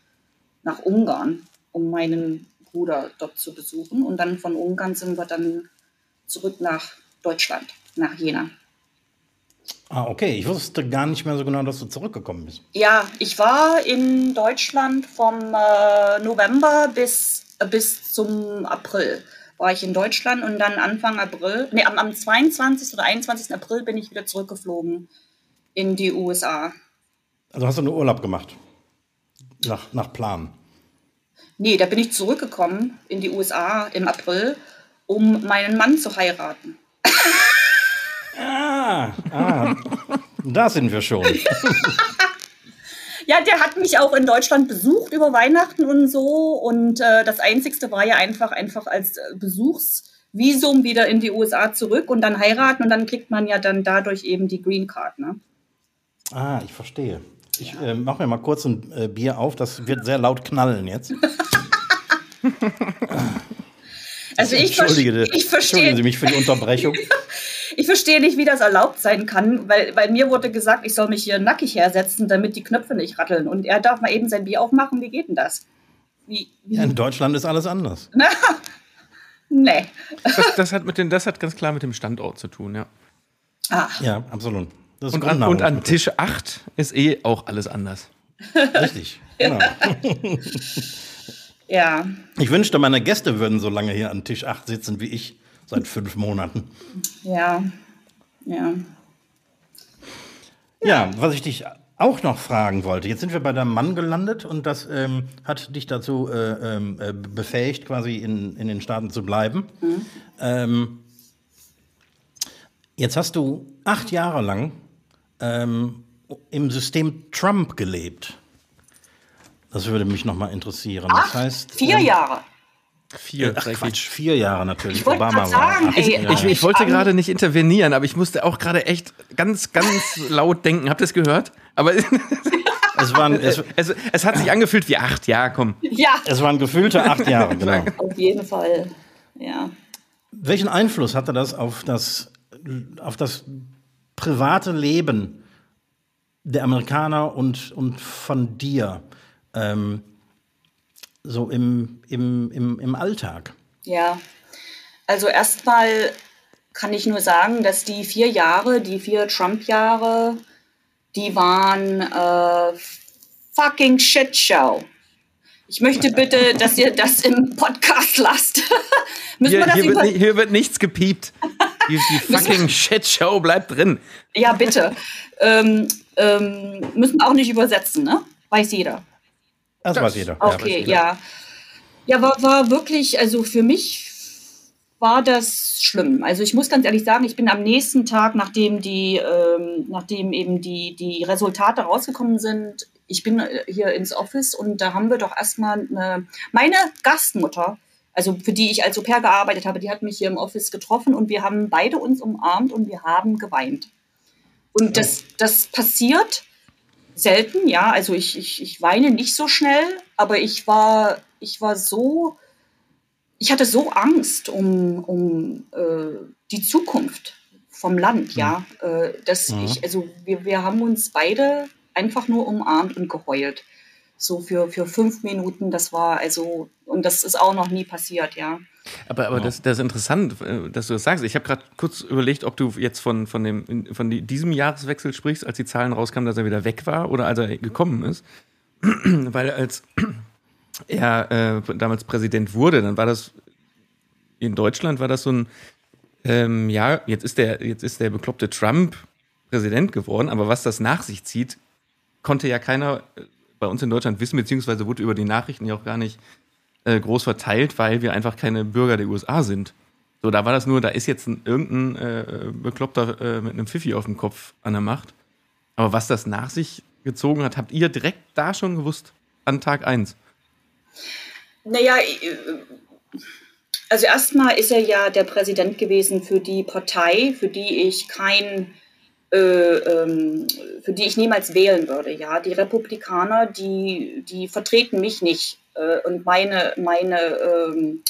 nach 0.63 0.79
Ungarn, 0.79 1.45
um 1.73 1.91
meinen 1.91 2.47
Bruder 2.71 3.11
dort 3.19 3.37
zu 3.37 3.53
besuchen. 3.53 4.03
Und 4.03 4.15
dann 4.15 4.37
von 4.39 4.55
Ungarn 4.55 4.95
sind 4.95 5.17
wir 5.17 5.25
dann 5.25 5.67
zurück 6.25 6.61
nach 6.61 6.93
Deutschland 7.21 7.67
nach 7.97 8.15
Jena. 8.15 8.49
Ah, 9.89 10.05
okay. 10.05 10.37
Ich 10.37 10.47
wusste 10.47 10.87
gar 10.87 11.05
nicht 11.05 11.25
mehr 11.25 11.37
so 11.37 11.45
genau, 11.45 11.63
dass 11.63 11.79
du 11.79 11.85
zurückgekommen 11.85 12.45
bist. 12.45 12.61
Ja, 12.73 13.09
ich 13.19 13.39
war 13.39 13.85
in 13.85 14.33
Deutschland 14.33 15.05
vom 15.05 15.39
äh, 15.39 16.19
November 16.19 16.89
bis, 16.93 17.45
äh, 17.59 17.67
bis 17.67 18.11
zum 18.13 18.65
April, 18.65 19.23
war 19.57 19.71
ich 19.71 19.83
in 19.83 19.93
Deutschland 19.93 20.43
und 20.43 20.59
dann 20.59 20.73
Anfang 20.73 21.19
April, 21.19 21.69
nee, 21.71 21.85
am, 21.85 21.97
am 21.97 22.13
22. 22.13 22.93
oder 22.93 23.03
21. 23.03 23.53
April 23.53 23.83
bin 23.83 23.97
ich 23.97 24.11
wieder 24.11 24.25
zurückgeflogen 24.25 25.07
in 25.73 25.95
die 25.95 26.11
USA. 26.11 26.73
Also 27.53 27.65
hast 27.65 27.77
du 27.77 27.81
nur 27.81 27.95
Urlaub 27.95 28.21
gemacht? 28.21 28.55
Nach, 29.65 29.93
nach 29.93 30.11
Plan? 30.11 30.53
Nee, 31.57 31.77
da 31.77 31.85
bin 31.85 31.97
ich 31.97 32.11
zurückgekommen 32.11 32.99
in 33.07 33.21
die 33.21 33.31
USA 33.31 33.87
im 33.87 34.07
April, 34.07 34.57
um 35.05 35.43
meinen 35.45 35.77
Mann 35.77 35.97
zu 35.97 36.15
heiraten. 36.15 36.77
ah, 38.87 39.13
ah, 39.31 39.75
da 40.43 40.69
sind 40.69 40.91
wir 40.91 41.01
schon. 41.01 41.25
Ja, 43.27 43.41
der 43.41 43.59
hat 43.59 43.75
mich 43.75 43.99
auch 43.99 44.13
in 44.13 44.25
Deutschland 44.25 44.69
besucht 44.69 45.11
über 45.11 45.33
Weihnachten 45.33 45.83
und 45.83 46.07
so. 46.07 46.53
Und 46.53 47.01
äh, 47.01 47.25
das 47.25 47.41
Einzigste 47.41 47.91
war 47.91 48.07
ja 48.07 48.15
einfach, 48.15 48.53
einfach 48.53 48.87
als 48.87 49.17
äh, 49.17 49.35
Besuchsvisum 49.35 50.85
wieder 50.85 51.07
in 51.07 51.19
die 51.19 51.31
USA 51.31 51.73
zurück 51.73 52.09
und 52.09 52.21
dann 52.21 52.39
heiraten. 52.39 52.83
Und 52.83 52.89
dann 52.89 53.05
kriegt 53.05 53.29
man 53.29 53.45
ja 53.45 53.59
dann 53.59 53.83
dadurch 53.83 54.23
eben 54.23 54.47
die 54.47 54.61
Green 54.61 54.87
Card. 54.87 55.19
Ne? 55.19 55.35
Ah, 56.31 56.61
ich 56.63 56.71
verstehe. 56.71 57.19
Ich 57.59 57.75
äh, 57.81 57.95
mache 57.95 58.21
mir 58.23 58.27
mal 58.27 58.37
kurz 58.37 58.63
ein 58.63 58.93
äh, 58.95 59.09
Bier 59.09 59.37
auf. 59.37 59.57
Das 59.57 59.85
wird 59.87 60.05
sehr 60.05 60.19
laut 60.19 60.45
knallen 60.45 60.87
jetzt. 60.87 61.13
also 64.37 64.55
ich, 64.55 64.79
Entschuldige, 64.79 65.23
ich 65.33 65.45
verstehe. 65.45 65.79
Entschuldigen 65.79 65.97
Sie 65.97 66.03
mich 66.03 66.17
für 66.17 66.27
die 66.27 66.35
Unterbrechung. 66.37 66.95
ich 67.75 67.85
verstehe 67.85 68.21
nicht, 68.21 68.37
wie 68.37 68.45
das 68.45 68.61
erlaubt 68.61 68.99
sein 68.99 69.25
kann, 69.25 69.67
weil 69.67 69.93
bei 69.93 70.09
mir 70.09 70.29
wurde 70.29 70.51
gesagt, 70.51 70.85
ich 70.85 70.93
soll 70.93 71.07
mich 71.07 71.23
hier 71.23 71.39
nackig 71.39 71.75
hersetzen, 71.75 72.27
damit 72.27 72.55
die 72.55 72.63
Knöpfe 72.63 72.95
nicht 72.95 73.17
ratteln. 73.17 73.47
Und 73.47 73.65
er 73.65 73.79
darf 73.79 74.01
mal 74.01 74.11
eben 74.11 74.29
sein 74.29 74.45
Bier 74.45 74.61
aufmachen. 74.61 75.01
Wie 75.01 75.09
geht 75.09 75.27
denn 75.27 75.35
das? 75.35 75.65
Wie, 76.27 76.49
wie? 76.65 76.75
Ja, 76.75 76.83
in 76.83 76.95
Deutschland 76.95 77.35
ist 77.35 77.45
alles 77.45 77.65
anders. 77.65 78.09
nee. 79.49 79.85
Das, 80.23 80.55
das, 80.55 80.73
hat 80.73 80.85
mit 80.85 80.97
den, 80.97 81.09
das 81.09 81.25
hat 81.25 81.39
ganz 81.39 81.55
klar 81.55 81.71
mit 81.71 81.83
dem 81.83 81.93
Standort 81.93 82.37
zu 82.37 82.47
tun, 82.47 82.75
ja. 82.75 82.85
Ah. 83.69 83.87
Ja, 84.01 84.23
absolut. 84.29 84.69
Und 84.99 85.23
an, 85.23 85.43
und, 85.43 85.61
an, 85.61 85.83
Tisch 85.83 86.09
8 86.17 86.61
ist 86.75 86.95
eh 86.95 87.19
auch 87.23 87.47
alles 87.47 87.67
anders. 87.67 88.09
Richtig, 88.81 89.19
genau. 89.37 89.59
Ja. 91.67 92.05
Ich 92.37 92.49
wünschte, 92.49 92.79
meine 92.79 93.01
Gäste 93.01 93.39
würden 93.39 93.59
so 93.59 93.69
lange 93.69 93.91
hier 93.91 94.11
an 94.11 94.23
Tisch 94.23 94.45
8 94.45 94.67
sitzen 94.67 94.99
wie 94.99 95.07
ich 95.07 95.39
seit 95.65 95.87
fünf 95.87 96.15
Monaten. 96.15 96.63
Ja, 97.23 97.63
ja. 98.45 98.73
Ja, 100.81 101.11
was 101.17 101.33
ich 101.33 101.41
dich 101.41 101.65
auch 101.97 102.21
noch 102.21 102.37
fragen 102.37 102.83
wollte. 102.83 103.07
Jetzt 103.07 103.21
sind 103.21 103.33
wir 103.33 103.39
bei 103.39 103.53
deinem 103.53 103.73
Mann 103.73 103.95
gelandet 103.95 104.45
und 104.45 104.65
das 104.65 104.87
ähm, 104.89 105.23
hat 105.43 105.75
dich 105.75 105.87
dazu 105.87 106.29
äh, 106.31 106.75
ähm, 106.75 106.97
äh, 106.99 107.11
befähigt, 107.11 107.85
quasi 107.85 108.17
in, 108.17 108.55
in 108.55 108.67
den 108.67 108.81
Staaten 108.81 109.09
zu 109.09 109.23
bleiben. 109.23 109.67
Mhm. 109.81 110.05
Ähm, 110.39 110.99
jetzt 112.95 113.17
hast 113.17 113.35
du 113.35 113.65
acht 113.83 114.11
Jahre 114.11 114.41
lang 114.41 114.73
ähm, 115.39 116.03
im 116.51 116.69
System 116.69 117.25
Trump 117.31 117.75
gelebt. 117.75 118.37
Das 119.77 119.85
würde 119.85 120.05
mich 120.05 120.25
noch 120.25 120.33
mal 120.33 120.47
interessieren. 120.47 121.05
Acht, 121.11 121.35
das 121.35 121.35
heißt, 121.35 121.71
vier 121.71 121.97
ähm, 121.99 122.05
Jahre. 122.07 122.39
Vier, 123.15 123.53
Ach, 123.55 123.63
Quatsch, 123.63 124.07
vier 124.07 124.35
Jahre 124.35 124.65
natürlich. 124.65 125.01
Ich 125.01 125.07
Obama 125.07 125.45
sagen, 125.45 125.85
war. 125.85 125.97
Ey, 125.97 126.25
ich, 126.33 126.43
ich, 126.45 126.63
wollte 126.63 126.87
gerade 126.87 127.13
nicht 127.13 127.29
intervenieren, 127.29 127.93
aber 127.93 128.03
ich 128.03 128.15
musste 128.15 128.43
auch 128.43 128.57
gerade 128.57 128.87
echt 128.87 129.13
ganz, 129.35 129.73
ganz 129.73 130.17
laut 130.29 130.65
denken. 130.65 130.89
Habt 130.89 131.01
ihr 131.01 131.05
es 131.05 131.13
gehört? 131.13 131.51
Aber 131.75 131.93
es, 132.97 133.13
waren, 133.13 133.33
es, 133.33 133.63
es, 133.75 133.93
es, 134.11 134.25
hat 134.25 134.37
sich 134.37 134.49
angefühlt 134.49 134.89
wie 134.89 134.97
acht, 134.97 135.27
ja, 135.27 135.49
komm. 135.49 135.75
Ja. 135.81 136.15
Es 136.25 136.41
waren 136.41 136.57
gefühlte 136.57 137.03
acht 137.03 137.27
Jahre, 137.27 137.55
genau. 137.55 137.85
Auf 137.97 138.17
jeden 138.17 138.47
Fall, 138.47 138.89
ja. 139.35 139.69
Welchen 140.31 140.69
Einfluss 140.69 141.13
hatte 141.13 141.33
das 141.33 141.53
auf 141.53 141.83
das, 141.83 142.31
auf 142.99 143.15
das 143.15 143.45
private 144.15 144.71
Leben 144.71 145.43
der 146.43 146.63
Amerikaner 146.63 147.35
und, 147.35 147.71
und 147.73 148.01
von 148.01 148.57
dir? 148.57 149.03
Ähm, 149.57 150.03
so 151.23 151.49
im, 151.49 152.01
im, 152.09 152.51
im, 152.51 152.79
im 152.79 152.95
Alltag? 152.95 153.53
Ja, 153.83 154.19
also 155.07 155.27
erstmal 155.27 156.11
kann 156.73 156.93
ich 156.93 157.05
nur 157.05 157.21
sagen, 157.21 157.63
dass 157.63 157.83
die 157.83 158.03
vier 158.03 158.27
Jahre, 158.27 158.81
die 158.81 158.99
vier 158.99 159.27
Trump-Jahre, 159.27 160.37
die 161.15 161.35
waren 161.35 162.01
äh, 162.01 162.77
fucking 163.55 163.97
Shitshow. 163.97 164.83
Ich 165.67 165.81
möchte 165.81 166.11
bitte, 166.11 166.53
dass 166.59 166.77
ihr 166.77 166.91
das 166.91 167.21
im 167.21 167.55
Podcast 167.55 168.17
lasst. 168.19 168.61
hier, 169.39 169.73
hier, 169.73 169.95
wird, 169.95 170.05
hier, 170.05 170.35
wird, 170.35 170.51
nichts 170.51 170.77
gepiept. 170.77 171.33
Die, 171.89 171.99
die 172.11 172.19
fucking 172.33 172.69
Shitshow 172.69 173.39
bleibt 173.39 173.71
drin. 173.71 173.99
Ja, 174.35 174.53
bitte. 174.53 174.95
ähm, 175.39 175.87
ähm, 176.15 176.81
müssen 176.93 177.19
wir 177.19 177.27
auch 177.27 177.33
nicht 177.33 177.49
übersetzen, 177.49 178.03
ne? 178.03 178.21
Weiß 178.49 178.71
jeder. 178.71 179.03
Das, 179.87 179.95
das 179.95 180.03
weiß 180.03 180.15
jeder. 180.15 180.37
Okay, 180.39 180.83
ja. 180.85 181.17
Ja, 182.05 182.21
war, 182.21 182.41
war 182.41 182.69
wirklich, 182.69 183.19
also 183.19 183.43
für 183.43 183.63
mich 183.63 184.11
war 184.99 185.21
das 185.21 185.77
schlimm. 185.79 186.23
Also 186.23 186.43
ich 186.43 186.53
muss 186.53 186.69
ganz 186.69 186.85
ehrlich 186.85 187.03
sagen, 187.03 187.23
ich 187.23 187.35
bin 187.35 187.49
am 187.49 187.63
nächsten 187.63 188.05
Tag, 188.05 188.35
nachdem 188.35 188.81
die, 188.81 189.17
ähm, 189.17 189.85
nachdem 189.89 190.33
eben 190.33 190.61
die, 190.61 190.95
die 190.95 191.23
Resultate 191.23 191.81
rausgekommen 191.81 192.39
sind, 192.39 192.87
ich 193.07 193.23
bin 193.23 193.39
äh, 193.39 193.63
hier 193.67 193.93
ins 193.93 194.13
Office 194.13 194.55
und 194.55 194.81
da 194.81 194.93
haben 194.93 195.09
wir 195.09 195.17
doch 195.17 195.35
erstmal 195.35 195.87
eine, 195.89 196.27
meine 196.51 196.75
Gastmutter, 197.03 197.77
also 198.13 198.37
für 198.43 198.53
die 198.53 198.71
ich 198.71 198.83
als 198.83 198.97
Au 198.97 199.03
pair 199.03 199.21
gearbeitet 199.21 199.65
habe, 199.65 199.79
die 199.79 199.89
hat 199.89 200.01
mich 200.01 200.17
hier 200.17 200.27
im 200.27 200.37
Office 200.37 200.71
getroffen 200.71 201.13
und 201.13 201.29
wir 201.29 201.43
haben 201.43 201.69
beide 201.69 201.97
uns 201.97 202.21
umarmt 202.21 202.73
und 202.73 202.87
wir 202.87 203.03
haben 203.03 203.37
geweint. 203.37 203.89
Und 204.73 204.97
das, 204.97 205.23
das 205.37 205.67
passiert 205.67 206.43
selten, 207.17 207.67
ja. 207.67 207.91
Also 207.91 208.13
ich, 208.13 208.37
ich, 208.37 208.61
ich 208.61 208.81
weine 208.81 209.11
nicht 209.11 209.35
so 209.35 209.47
schnell, 209.47 209.85
aber 210.15 210.39
ich 210.39 210.67
war, 210.67 211.19
ich 211.39 211.59
war 211.61 211.75
so, 211.75 212.37
ich 213.37 213.51
hatte 213.51 213.65
so 213.65 213.89
Angst 213.89 214.49
um, 214.49 215.03
um 215.03 215.67
äh, 215.71 216.17
die 216.51 216.61
Zukunft 216.61 217.33
vom 217.69 217.97
Land, 217.97 218.35
ja. 218.35 218.65
Mhm. 218.81 218.87
Äh, 218.87 219.13
dass 219.25 219.49
mhm. 219.49 219.65
ich, 219.65 219.83
also 219.83 220.07
wir, 220.23 220.45
wir 220.45 220.63
haben 220.63 220.81
uns 220.81 221.09
beide 221.09 221.67
einfach 221.93 222.27
nur 222.27 222.47
umarmt 222.47 222.95
und 222.97 223.09
geheult. 223.09 223.63
So 224.19 224.39
für, 224.39 224.69
für 224.69 224.87
fünf 224.87 225.23
Minuten, 225.23 225.69
das 225.69 225.93
war 225.93 226.17
also, 226.17 226.69
und 226.85 227.03
das 227.03 227.23
ist 227.23 227.39
auch 227.39 227.53
noch 227.53 227.69
nie 227.69 227.83
passiert, 227.83 228.35
ja. 228.35 228.59
Aber, 229.07 229.27
aber 229.27 229.37
ja. 229.37 229.43
das, 229.43 229.61
das 229.61 229.77
ist 229.77 229.81
interessant, 229.81 230.41
äh, 230.41 230.69
dass 230.69 230.87
du 230.87 230.93
das 230.93 231.03
sagst. 231.03 231.23
Ich 231.23 231.35
habe 231.35 231.45
gerade 231.45 231.63
kurz 231.77 232.01
überlegt, 232.01 232.43
ob 232.43 232.57
du 232.57 232.73
jetzt 232.77 232.99
von, 232.99 233.27
von, 233.27 233.43
dem, 233.43 233.93
von 233.93 234.09
diesem 234.09 234.51
Jahreswechsel 234.51 235.13
sprichst, 235.13 235.45
als 235.45 235.57
die 235.57 235.65
Zahlen 235.65 235.93
rauskamen, 235.93 236.25
dass 236.25 236.37
er 236.37 236.45
wieder 236.45 236.63
weg 236.63 236.85
war 236.85 237.11
oder 237.11 237.25
als 237.25 237.39
er 237.39 237.57
gekommen 237.57 238.03
ist. 238.03 238.23
Weil 238.81 239.51
als 239.51 239.83
er 240.87 241.61
äh, 241.67 241.75
damals 241.75 242.03
Präsident 242.03 242.53
wurde, 242.53 242.81
dann 242.81 242.97
war 242.97 243.05
das 243.05 243.31
in 244.39 244.53
Deutschland 244.53 244.99
war 244.99 245.07
das 245.07 245.23
so 245.23 245.31
ein 245.31 245.47
ähm, 246.23 246.69
ja, 246.69 247.01
jetzt 247.05 247.23
ist 247.23 247.37
der, 247.37 247.65
jetzt 247.65 247.83
ist 247.83 247.99
der 248.01 248.09
bekloppte 248.09 248.49
Trump 248.49 248.97
Präsident 249.49 249.93
geworden, 249.93 250.27
aber 250.27 250.49
was 250.49 250.61
das 250.61 250.81
nach 250.81 251.03
sich 251.03 251.23
zieht, 251.23 251.57
konnte 252.21 252.49
ja 252.49 252.59
keiner 252.59 253.03
äh, 253.15 253.21
bei 253.59 253.67
uns 253.67 253.81
in 253.81 253.89
Deutschland 253.89 254.19
wissen, 254.19 254.35
beziehungsweise 254.35 254.85
wurde 254.85 255.03
über 255.03 255.15
die 255.15 255.23
Nachrichten 255.23 255.65
ja 255.65 255.75
auch 255.75 255.85
gar 255.85 255.97
nicht 255.97 256.19
äh, 256.85 256.99
groß 256.99 257.23
verteilt, 257.23 257.77
weil 257.77 258.01
wir 258.01 258.13
einfach 258.13 258.35
keine 258.35 258.65
Bürger 258.65 258.97
der 258.97 259.07
USA 259.07 259.43
sind. 259.43 259.73
So, 260.21 260.31
da 260.31 260.45
war 260.45 260.51
das 260.51 260.65
nur, 260.65 260.81
da 260.81 260.89
ist 260.89 261.05
jetzt 261.05 261.27
ein, 261.27 261.41
irgendein 261.45 261.95
äh, 261.95 262.51
Bekloppter 262.51 263.21
äh, 263.21 263.41
mit 263.41 263.53
einem 263.53 263.67
Pfiffi 263.67 263.93
auf 263.93 264.05
dem 264.05 264.17
Kopf 264.17 264.53
an 264.63 264.73
der 264.73 264.81
Macht. 264.81 265.13
Aber 265.75 265.93
was 265.93 266.07
das 266.07 266.25
nach 266.25 266.49
sich 266.49 266.83
gezogen 267.03 267.43
hat, 267.43 267.55
habt 267.55 267.71
ihr 267.71 267.89
direkt 267.89 268.19
da 268.33 268.53
schon 268.53 268.75
gewusst, 268.75 269.13
an 269.45 269.61
Tag 269.61 269.85
1? 269.85 270.15
Naja, 271.63 271.97
äh, 271.97 273.17
also 273.89 274.05
erstmal 274.05 274.57
ist 274.57 274.71
er 274.71 274.79
ja 274.79 275.09
der 275.09 275.23
Präsident 275.23 275.77
gewesen 275.77 276.23
für 276.23 276.39
die 276.39 276.63
Partei, 276.63 277.33
für 277.37 277.47
die 277.47 277.87
ich 277.87 278.07
kein 278.07 278.73
äh, 279.31 279.37
ähm, 279.77 280.47
für 280.83 280.93
die 280.93 281.05
ich 281.05 281.17
niemals 281.17 281.53
wählen 281.53 281.87
würde. 281.87 282.11
Ja, 282.11 282.39
die 282.39 282.53
Republikaner, 282.53 283.45
die, 283.45 284.23
die 284.27 284.47
vertreten 284.47 285.01
mich 285.01 285.21
nicht 285.21 285.57
und 286.03 286.25
meine, 286.25 286.73
meine, 286.77 287.19
ähm, 287.19 288.03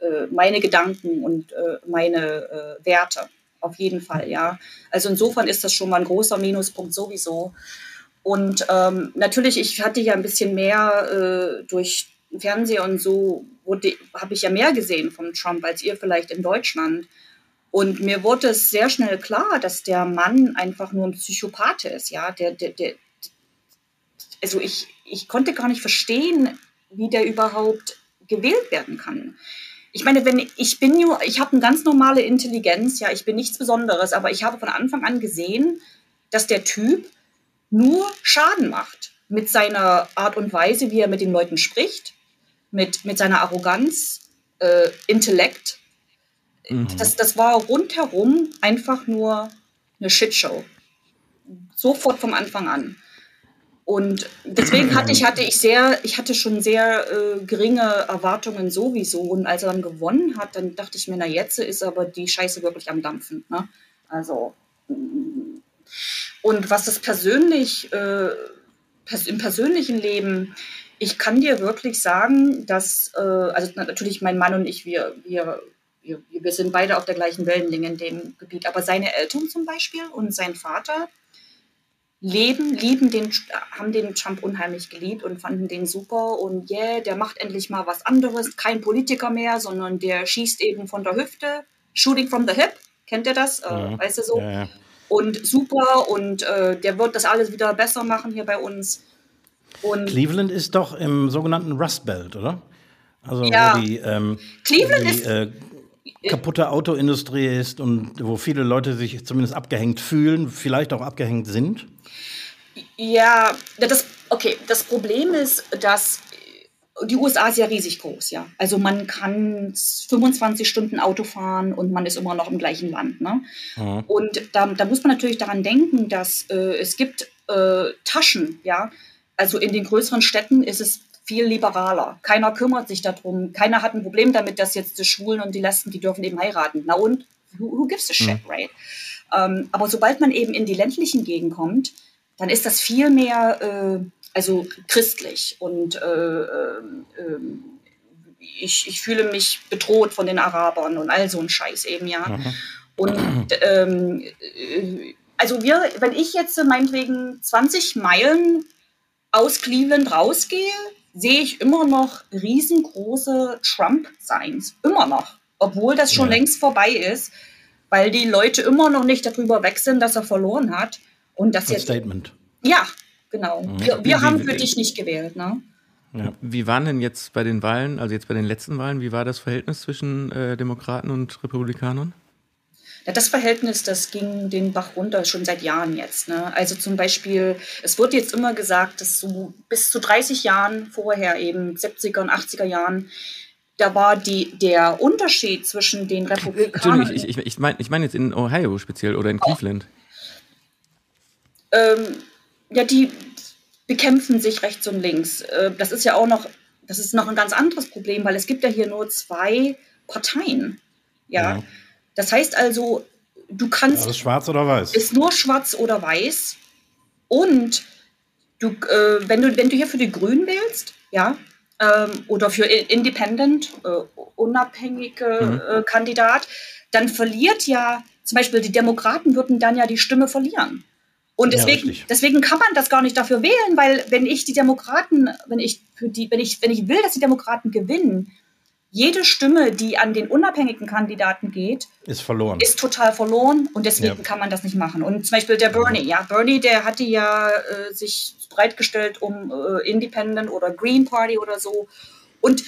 äh, 0.00 0.26
meine 0.30 0.60
Gedanken 0.60 1.22
und 1.22 1.52
äh, 1.52 1.78
meine 1.86 2.78
äh, 2.80 2.86
Werte. 2.86 3.28
Auf 3.60 3.76
jeden 3.76 4.00
Fall, 4.00 4.28
ja. 4.28 4.58
Also 4.90 5.10
insofern 5.10 5.46
ist 5.46 5.62
das 5.62 5.74
schon 5.74 5.90
mal 5.90 5.98
ein 5.98 6.04
großer 6.04 6.38
Minuspunkt 6.38 6.94
sowieso. 6.94 7.52
Und 8.22 8.66
ähm, 8.68 9.12
natürlich, 9.14 9.58
ich 9.58 9.82
hatte 9.82 10.00
ja 10.00 10.14
ein 10.14 10.22
bisschen 10.22 10.54
mehr 10.54 11.60
äh, 11.60 11.64
durch 11.64 12.08
Fernseher 12.38 12.84
und 12.84 13.00
so, 13.00 13.44
habe 14.14 14.34
ich 14.34 14.42
ja 14.42 14.50
mehr 14.50 14.72
gesehen 14.72 15.10
von 15.10 15.32
Trump 15.32 15.64
als 15.64 15.82
ihr 15.82 15.96
vielleicht 15.96 16.30
in 16.30 16.42
Deutschland. 16.42 17.06
Und 17.70 18.00
mir 18.00 18.24
wurde 18.24 18.48
es 18.48 18.70
sehr 18.70 18.90
schnell 18.90 19.18
klar, 19.18 19.60
dass 19.60 19.82
der 19.82 20.04
Mann 20.04 20.56
einfach 20.56 20.92
nur 20.92 21.06
ein 21.06 21.12
Psychopath 21.12 21.84
ist, 21.84 22.10
ja. 22.10 22.30
Der, 22.32 22.52
der, 22.52 22.70
der, 22.70 22.94
also 24.42 24.60
ich, 24.60 24.88
ich 25.04 25.28
konnte 25.28 25.52
gar 25.52 25.68
nicht 25.68 25.80
verstehen, 25.80 26.58
wie 26.90 27.08
der 27.08 27.24
überhaupt 27.24 27.98
gewählt 28.26 28.70
werden 28.70 28.96
kann. 28.96 29.36
ich 29.92 30.04
meine, 30.04 30.24
wenn 30.24 30.38
ich 30.56 30.78
bin 30.78 30.98
nur, 30.98 31.20
ich 31.24 31.40
habe 31.40 31.52
eine 31.52 31.60
ganz 31.60 31.84
normale 31.84 32.22
Intelligenz, 32.22 33.00
ja, 33.00 33.10
ich 33.10 33.24
bin 33.24 33.36
nichts 33.36 33.58
Besonderes, 33.58 34.12
aber 34.12 34.30
ich 34.30 34.44
habe 34.44 34.58
von 34.58 34.68
Anfang 34.68 35.04
an 35.04 35.18
gesehen, 35.18 35.80
dass 36.30 36.46
der 36.46 36.62
Typ 36.62 37.10
nur 37.70 38.08
Schaden 38.22 38.68
macht 38.68 39.12
mit 39.28 39.48
seiner 39.48 40.08
Art 40.14 40.36
und 40.36 40.52
Weise, 40.52 40.90
wie 40.90 41.00
er 41.00 41.08
mit 41.08 41.20
den 41.20 41.32
Leuten 41.32 41.56
spricht, 41.56 42.14
mit, 42.70 43.04
mit 43.04 43.18
seiner 43.18 43.40
Arroganz, 43.40 44.20
äh, 44.60 44.90
Intellekt. 45.06 45.78
Mhm. 46.68 46.88
Das, 46.96 47.16
das 47.16 47.36
war 47.36 47.54
rundherum 47.54 48.48
einfach 48.60 49.06
nur 49.06 49.50
eine 49.98 50.10
Shitshow. 50.10 50.64
Sofort 51.74 52.18
vom 52.18 52.34
Anfang 52.34 52.68
an. 52.68 52.96
Und 53.90 54.30
deswegen 54.44 54.94
hatte 54.94 55.10
ich, 55.10 55.24
hatte 55.24 55.42
ich 55.42 55.58
sehr, 55.58 55.98
ich 56.04 56.16
hatte 56.16 56.32
schon 56.32 56.60
sehr 56.60 57.10
äh, 57.10 57.40
geringe 57.44 57.80
Erwartungen 57.80 58.70
sowieso. 58.70 59.20
Und 59.20 59.46
als 59.46 59.64
er 59.64 59.72
dann 59.72 59.82
gewonnen 59.82 60.38
hat, 60.38 60.54
dann 60.54 60.76
dachte 60.76 60.96
ich 60.96 61.08
mir, 61.08 61.16
na 61.16 61.26
jetzt 61.26 61.58
ist 61.58 61.82
aber 61.82 62.04
die 62.04 62.28
Scheiße 62.28 62.62
wirklich 62.62 62.88
am 62.88 63.02
Dampfen. 63.02 63.44
Ne? 63.48 63.68
Also 64.08 64.54
mm. 64.86 65.58
und 66.42 66.70
was 66.70 66.84
das 66.84 67.00
persönlich, 67.00 67.92
äh, 67.92 68.28
pers 69.06 69.26
im 69.26 69.38
persönlichen 69.38 69.98
Leben, 70.00 70.54
ich 71.00 71.18
kann 71.18 71.40
dir 71.40 71.58
wirklich 71.58 72.00
sagen, 72.00 72.66
dass, 72.66 73.10
äh, 73.16 73.20
also 73.20 73.72
natürlich 73.74 74.22
mein 74.22 74.38
Mann 74.38 74.54
und 74.54 74.66
ich, 74.66 74.84
wir, 74.84 75.16
wir, 75.24 75.60
wir, 76.00 76.22
wir 76.30 76.52
sind 76.52 76.70
beide 76.70 76.96
auf 76.96 77.06
der 77.06 77.16
gleichen 77.16 77.44
Wellenlänge 77.44 77.88
in 77.88 77.96
dem 77.96 78.36
Gebiet, 78.38 78.66
aber 78.66 78.82
seine 78.82 79.12
Eltern 79.16 79.48
zum 79.48 79.66
Beispiel 79.66 80.04
und 80.12 80.32
sein 80.32 80.54
Vater, 80.54 81.08
leben, 82.20 82.74
lieben 82.74 83.10
den, 83.10 83.30
haben 83.70 83.92
den 83.92 84.14
Trump 84.14 84.42
unheimlich 84.42 84.90
geliebt 84.90 85.22
und 85.22 85.40
fanden 85.40 85.68
den 85.68 85.86
super 85.86 86.38
und 86.38 86.70
yeah, 86.70 87.00
der 87.00 87.16
macht 87.16 87.38
endlich 87.38 87.70
mal 87.70 87.86
was 87.86 88.04
anderes, 88.04 88.56
kein 88.56 88.80
Politiker 88.80 89.30
mehr, 89.30 89.58
sondern 89.58 89.98
der 89.98 90.26
schießt 90.26 90.60
eben 90.60 90.86
von 90.86 91.02
der 91.02 91.16
Hüfte, 91.16 91.64
shooting 91.94 92.28
from 92.28 92.46
the 92.46 92.54
hip, 92.54 92.74
kennt 93.06 93.26
ihr 93.26 93.34
das? 93.34 93.60
Äh, 93.60 93.70
ja. 93.70 93.98
weißt 93.98 94.18
du 94.18 94.22
so? 94.22 94.38
Ja, 94.38 94.50
ja. 94.50 94.68
Und 95.08 95.44
super 95.44 96.08
und 96.08 96.42
äh, 96.42 96.78
der 96.78 96.98
wird 96.98 97.16
das 97.16 97.24
alles 97.24 97.50
wieder 97.50 97.74
besser 97.74 98.04
machen 98.04 98.32
hier 98.32 98.44
bei 98.44 98.58
uns. 98.58 99.02
Und 99.82 100.06
Cleveland 100.06 100.50
ist 100.50 100.74
doch 100.74 100.94
im 100.94 101.30
sogenannten 101.30 101.72
Rust 101.72 102.04
Belt, 102.04 102.36
oder? 102.36 102.62
Also 103.22 103.44
ja. 103.44 103.78
die, 103.78 103.96
ähm, 103.96 104.38
Cleveland 104.64 105.04
die, 105.04 105.10
ist 105.10 105.26
äh, 105.26 105.50
kaputte 106.28 106.70
Autoindustrie 106.70 107.46
ist 107.46 107.80
und 107.80 108.12
wo 108.20 108.36
viele 108.36 108.62
Leute 108.62 108.94
sich 108.94 109.24
zumindest 109.24 109.54
abgehängt 109.54 110.00
fühlen, 110.00 110.50
vielleicht 110.50 110.92
auch 110.92 111.00
abgehängt 111.00 111.46
sind. 111.46 111.86
Ja, 112.96 113.52
das, 113.78 114.04
okay, 114.28 114.56
das 114.66 114.84
Problem 114.84 115.34
ist, 115.34 115.64
dass 115.80 116.20
die 117.04 117.16
USA 117.16 117.48
ist 117.48 117.58
ja 117.58 117.66
riesig 117.66 117.98
groß, 118.00 118.30
ja. 118.30 118.46
Also 118.58 118.78
man 118.78 119.06
kann 119.06 119.72
25 119.74 120.68
Stunden 120.68 121.00
Auto 121.00 121.24
fahren 121.24 121.72
und 121.72 121.92
man 121.92 122.04
ist 122.04 122.16
immer 122.16 122.34
noch 122.34 122.50
im 122.50 122.58
gleichen 122.58 122.90
Land. 122.90 123.20
Ne? 123.20 123.42
Mhm. 123.76 124.04
Und 124.06 124.42
da, 124.52 124.66
da, 124.66 124.84
muss 124.84 125.02
man 125.02 125.12
natürlich 125.12 125.38
daran 125.38 125.62
denken, 125.62 126.08
dass 126.08 126.44
äh, 126.50 126.78
es 126.78 126.96
gibt 126.96 127.30
äh, 127.48 127.84
Taschen, 128.04 128.60
ja. 128.64 128.90
Also 129.36 129.58
in 129.58 129.72
den 129.72 129.84
größeren 129.84 130.20
Städten 130.20 130.62
ist 130.62 130.82
es 130.82 131.00
viel 131.24 131.44
liberaler. 131.44 132.18
Keiner 132.22 132.52
kümmert 132.52 132.88
sich 132.88 133.02
darum. 133.02 133.52
Keiner 133.52 133.82
hat 133.82 133.94
ein 133.94 134.02
Problem 134.02 134.32
damit, 134.32 134.58
dass 134.58 134.74
jetzt 134.74 134.98
die 134.98 135.04
Schwulen 135.04 135.40
und 135.40 135.54
die 135.54 135.60
Lesben, 135.60 135.90
die 135.90 136.00
dürfen 136.00 136.24
eben 136.24 136.40
heiraten. 136.40 136.82
Na 136.86 136.94
und? 136.94 137.26
Who, 137.58 137.70
who 137.70 137.86
gives 137.86 138.10
a 138.10 138.14
shit, 138.14 138.44
mhm. 138.44 138.50
right? 138.50 138.70
Ähm, 139.36 139.68
aber 139.72 139.88
sobald 139.88 140.20
man 140.20 140.30
eben 140.30 140.54
in 140.54 140.66
die 140.66 140.74
ländlichen 140.74 141.24
Gegenden 141.24 141.56
kommt, 141.56 141.92
dann 142.36 142.48
ist 142.48 142.66
das 142.66 142.80
viel 142.80 143.10
mehr 143.10 143.60
äh, 143.60 144.04
also 144.34 144.66
christlich 144.88 145.56
und 145.58 146.00
äh, 146.00 146.32
äh, 146.40 146.80
ich, 148.38 148.86
ich 148.88 149.00
fühle 149.00 149.30
mich 149.30 149.60
bedroht 149.68 150.12
von 150.12 150.26
den 150.26 150.38
Arabern 150.38 150.96
und 150.96 151.10
all 151.10 151.28
so 151.28 151.40
ein 151.40 151.48
Scheiß 151.48 151.84
eben, 151.84 152.06
ja. 152.06 152.26
Mhm. 152.28 152.54
Und 152.96 153.48
ähm, 153.62 154.22
äh, 154.40 155.14
also 155.36 155.62
wir, 155.62 155.90
wenn 155.98 156.12
ich 156.12 156.34
jetzt 156.34 156.62
meinetwegen 156.64 157.42
20 157.42 157.96
Meilen 157.96 158.64
aus 159.30 159.62
Cleveland 159.62 160.12
rausgehe, 160.12 160.72
sehe 161.14 161.40
ich 161.40 161.60
immer 161.60 161.86
noch 161.86 162.22
riesengroße 162.32 163.60
Trump-Signs. 163.62 164.76
Immer 164.82 165.06
noch. 165.06 165.36
Obwohl 165.58 165.96
das 165.96 166.12
schon 166.12 166.30
ja. 166.30 166.36
längst 166.36 166.58
vorbei 166.58 166.90
ist, 166.90 167.32
weil 167.88 168.10
die 168.10 168.26
Leute 168.26 168.62
immer 168.62 168.88
noch 168.88 169.04
nicht 169.04 169.26
darüber 169.26 169.62
weg 169.62 169.78
sind, 169.78 170.00
dass 170.00 170.16
er 170.16 170.22
verloren 170.22 170.76
hat. 170.76 171.00
Und 171.34 171.54
das 171.54 171.68
jetzt. 171.68 171.82
Statement. 171.82 172.32
Ja, 172.62 172.86
genau. 173.30 173.62
Mhm. 173.62 173.80
Wir, 173.80 174.04
wir 174.04 174.20
haben 174.22 174.40
für 174.40 174.54
dich 174.54 174.76
nicht 174.76 174.96
gewählt, 174.96 175.36
ne? 175.36 175.60
Ja. 176.12 176.32
Wie 176.40 176.66
waren 176.66 176.84
denn 176.84 177.00
jetzt 177.00 177.32
bei 177.32 177.44
den 177.44 177.62
Wahlen, 177.62 178.00
also 178.00 178.12
jetzt 178.14 178.26
bei 178.26 178.34
den 178.34 178.44
letzten 178.44 178.78
Wahlen, 178.78 179.00
wie 179.00 179.12
war 179.12 179.24
das 179.24 179.38
Verhältnis 179.38 179.82
zwischen 179.82 180.32
äh, 180.32 180.56
Demokraten 180.56 181.08
und 181.08 181.42
Republikanern? 181.44 182.12
Ja, 183.06 183.12
das 183.12 183.28
Verhältnis, 183.28 183.82
das 183.82 184.10
ging 184.10 184.50
den 184.50 184.72
Bach 184.72 184.96
runter 184.96 185.24
schon 185.24 185.44
seit 185.44 185.62
Jahren 185.62 185.96
jetzt. 185.96 186.28
Ne? 186.28 186.54
Also 186.54 186.74
zum 186.74 186.96
Beispiel, 186.96 187.56
es 187.82 187.98
wird 187.98 188.12
jetzt 188.12 188.34
immer 188.34 188.52
gesagt, 188.52 189.00
dass 189.00 189.18
so 189.20 189.54
bis 189.68 189.90
zu 189.90 190.00
30 190.00 190.44
Jahren 190.44 190.86
vorher, 190.86 191.36
eben 191.36 191.76
70er 191.76 192.20
und 192.20 192.30
80er 192.30 192.64
Jahren, 192.64 193.10
da 193.78 193.94
war 193.94 194.16
die, 194.16 194.58
der 194.58 195.00
Unterschied 195.00 195.66
zwischen 195.66 196.06
den 196.06 196.26
Republikanern. 196.26 197.00
Entschuldigung, 197.02 197.14
ich, 197.14 197.38
ich, 197.38 197.46
ich 197.46 197.58
meine 197.58 197.76
ich 197.78 197.88
mein 197.88 198.02
jetzt 198.02 198.14
in 198.14 198.34
Ohio 198.34 198.76
speziell 198.78 199.16
oder 199.16 199.30
in 199.30 199.40
Cleveland. 199.40 199.86
Ähm, 201.72 202.16
ja, 202.70 202.84
die 202.84 203.10
bekämpfen 203.86 204.40
sich 204.40 204.62
rechts 204.62 204.86
und 204.86 205.00
links. 205.00 205.40
Äh, 205.40 205.72
das 205.76 205.92
ist 205.92 206.04
ja 206.04 206.14
auch 206.14 206.26
noch, 206.26 206.46
das 206.86 206.98
ist 206.98 207.14
noch 207.14 207.28
ein 207.28 207.34
ganz 207.34 207.52
anderes 207.52 207.88
Problem, 207.88 208.24
weil 208.24 208.36
es 208.36 208.46
gibt 208.46 208.62
ja 208.62 208.68
hier 208.68 208.86
nur 208.86 209.08
zwei 209.08 209.76
Parteien. 210.06 210.80
Ja. 211.28 211.56
ja. 211.56 211.62
Das 212.14 212.32
heißt 212.32 212.56
also, 212.56 213.04
du 213.48 213.68
kannst. 213.68 214.06
Ist 214.06 214.18
schwarz 214.18 214.48
oder 214.48 214.66
weiß? 214.66 214.94
Ist 214.94 215.12
nur 215.12 215.32
schwarz 215.32 215.74
oder 215.74 216.00
weiß. 216.00 216.56
Und 217.28 217.84
du, 218.58 218.68
äh, 218.68 219.28
wenn 219.28 219.42
du, 219.42 219.56
wenn 219.56 219.68
du 219.68 219.76
hier 219.76 219.86
für 219.86 219.98
die 219.98 220.10
Grünen 220.10 220.46
wählst, 220.46 220.94
ja, 221.10 221.36
ähm, 221.80 222.24
oder 222.28 222.50
für 222.50 222.64
Independent, 222.64 223.70
äh, 223.84 223.88
unabhängige 224.36 225.38
mhm. 225.42 225.78
äh, 225.78 225.82
Kandidat, 225.82 226.46
dann 226.90 227.08
verliert 227.08 227.66
ja, 227.66 228.02
zum 228.24 228.36
Beispiel 228.36 228.60
die 228.60 228.72
Demokraten 228.72 229.34
würden 229.34 229.58
dann 229.58 229.76
ja 229.76 229.86
die 229.86 229.98
Stimme 229.98 230.28
verlieren. 230.28 230.84
Und 231.36 231.54
deswegen, 231.54 231.88
ja, 231.88 232.04
deswegen 232.08 232.42
kann 232.42 232.58
man 232.58 232.68
das 232.74 232.90
gar 232.90 233.00
nicht 233.00 233.16
dafür 233.16 233.42
wählen, 233.42 233.76
weil 233.76 234.04
wenn 234.10 234.26
ich 234.26 234.44
die 234.44 234.52
Demokraten, 234.52 235.30
wenn 235.46 235.58
ich 235.58 235.80
für 235.94 236.10
die, 236.10 236.30
wenn 236.30 236.38
ich, 236.38 236.60
wenn 236.60 236.70
ich 236.70 236.86
will, 236.86 236.98
dass 237.02 237.14
die 237.14 237.20
Demokraten 237.20 237.70
gewinnen, 237.70 238.30
jede 238.92 239.24
Stimme, 239.24 239.70
die 239.70 239.98
an 239.98 240.14
den 240.14 240.26
unabhängigen 240.26 240.86
Kandidaten 240.86 241.52
geht, 241.52 241.86
ist 242.06 242.22
verloren. 242.22 242.58
Ist 242.60 242.78
total 242.78 243.12
verloren 243.12 243.68
und 243.72 243.86
deswegen 243.86 244.16
ja. 244.16 244.22
kann 244.22 244.40
man 244.40 244.50
das 244.50 244.64
nicht 244.64 244.74
machen. 244.74 245.02
Und 245.02 245.26
zum 245.26 245.36
Beispiel 245.36 245.56
der 245.56 245.68
Bernie, 245.68 246.02
ja, 246.02 246.26
Bernie, 246.28 246.58
der 246.58 246.84
hatte 246.84 247.04
ja 247.04 247.48
äh, 247.50 247.94
sich 247.94 248.34
bereitgestellt 248.50 249.22
um 249.22 249.52
äh, 249.52 249.88
Independent 249.88 250.50
oder 250.50 250.70
Green 250.70 251.04
Party 251.04 251.38
oder 251.38 251.60
so. 251.60 251.88
Und 252.40 252.64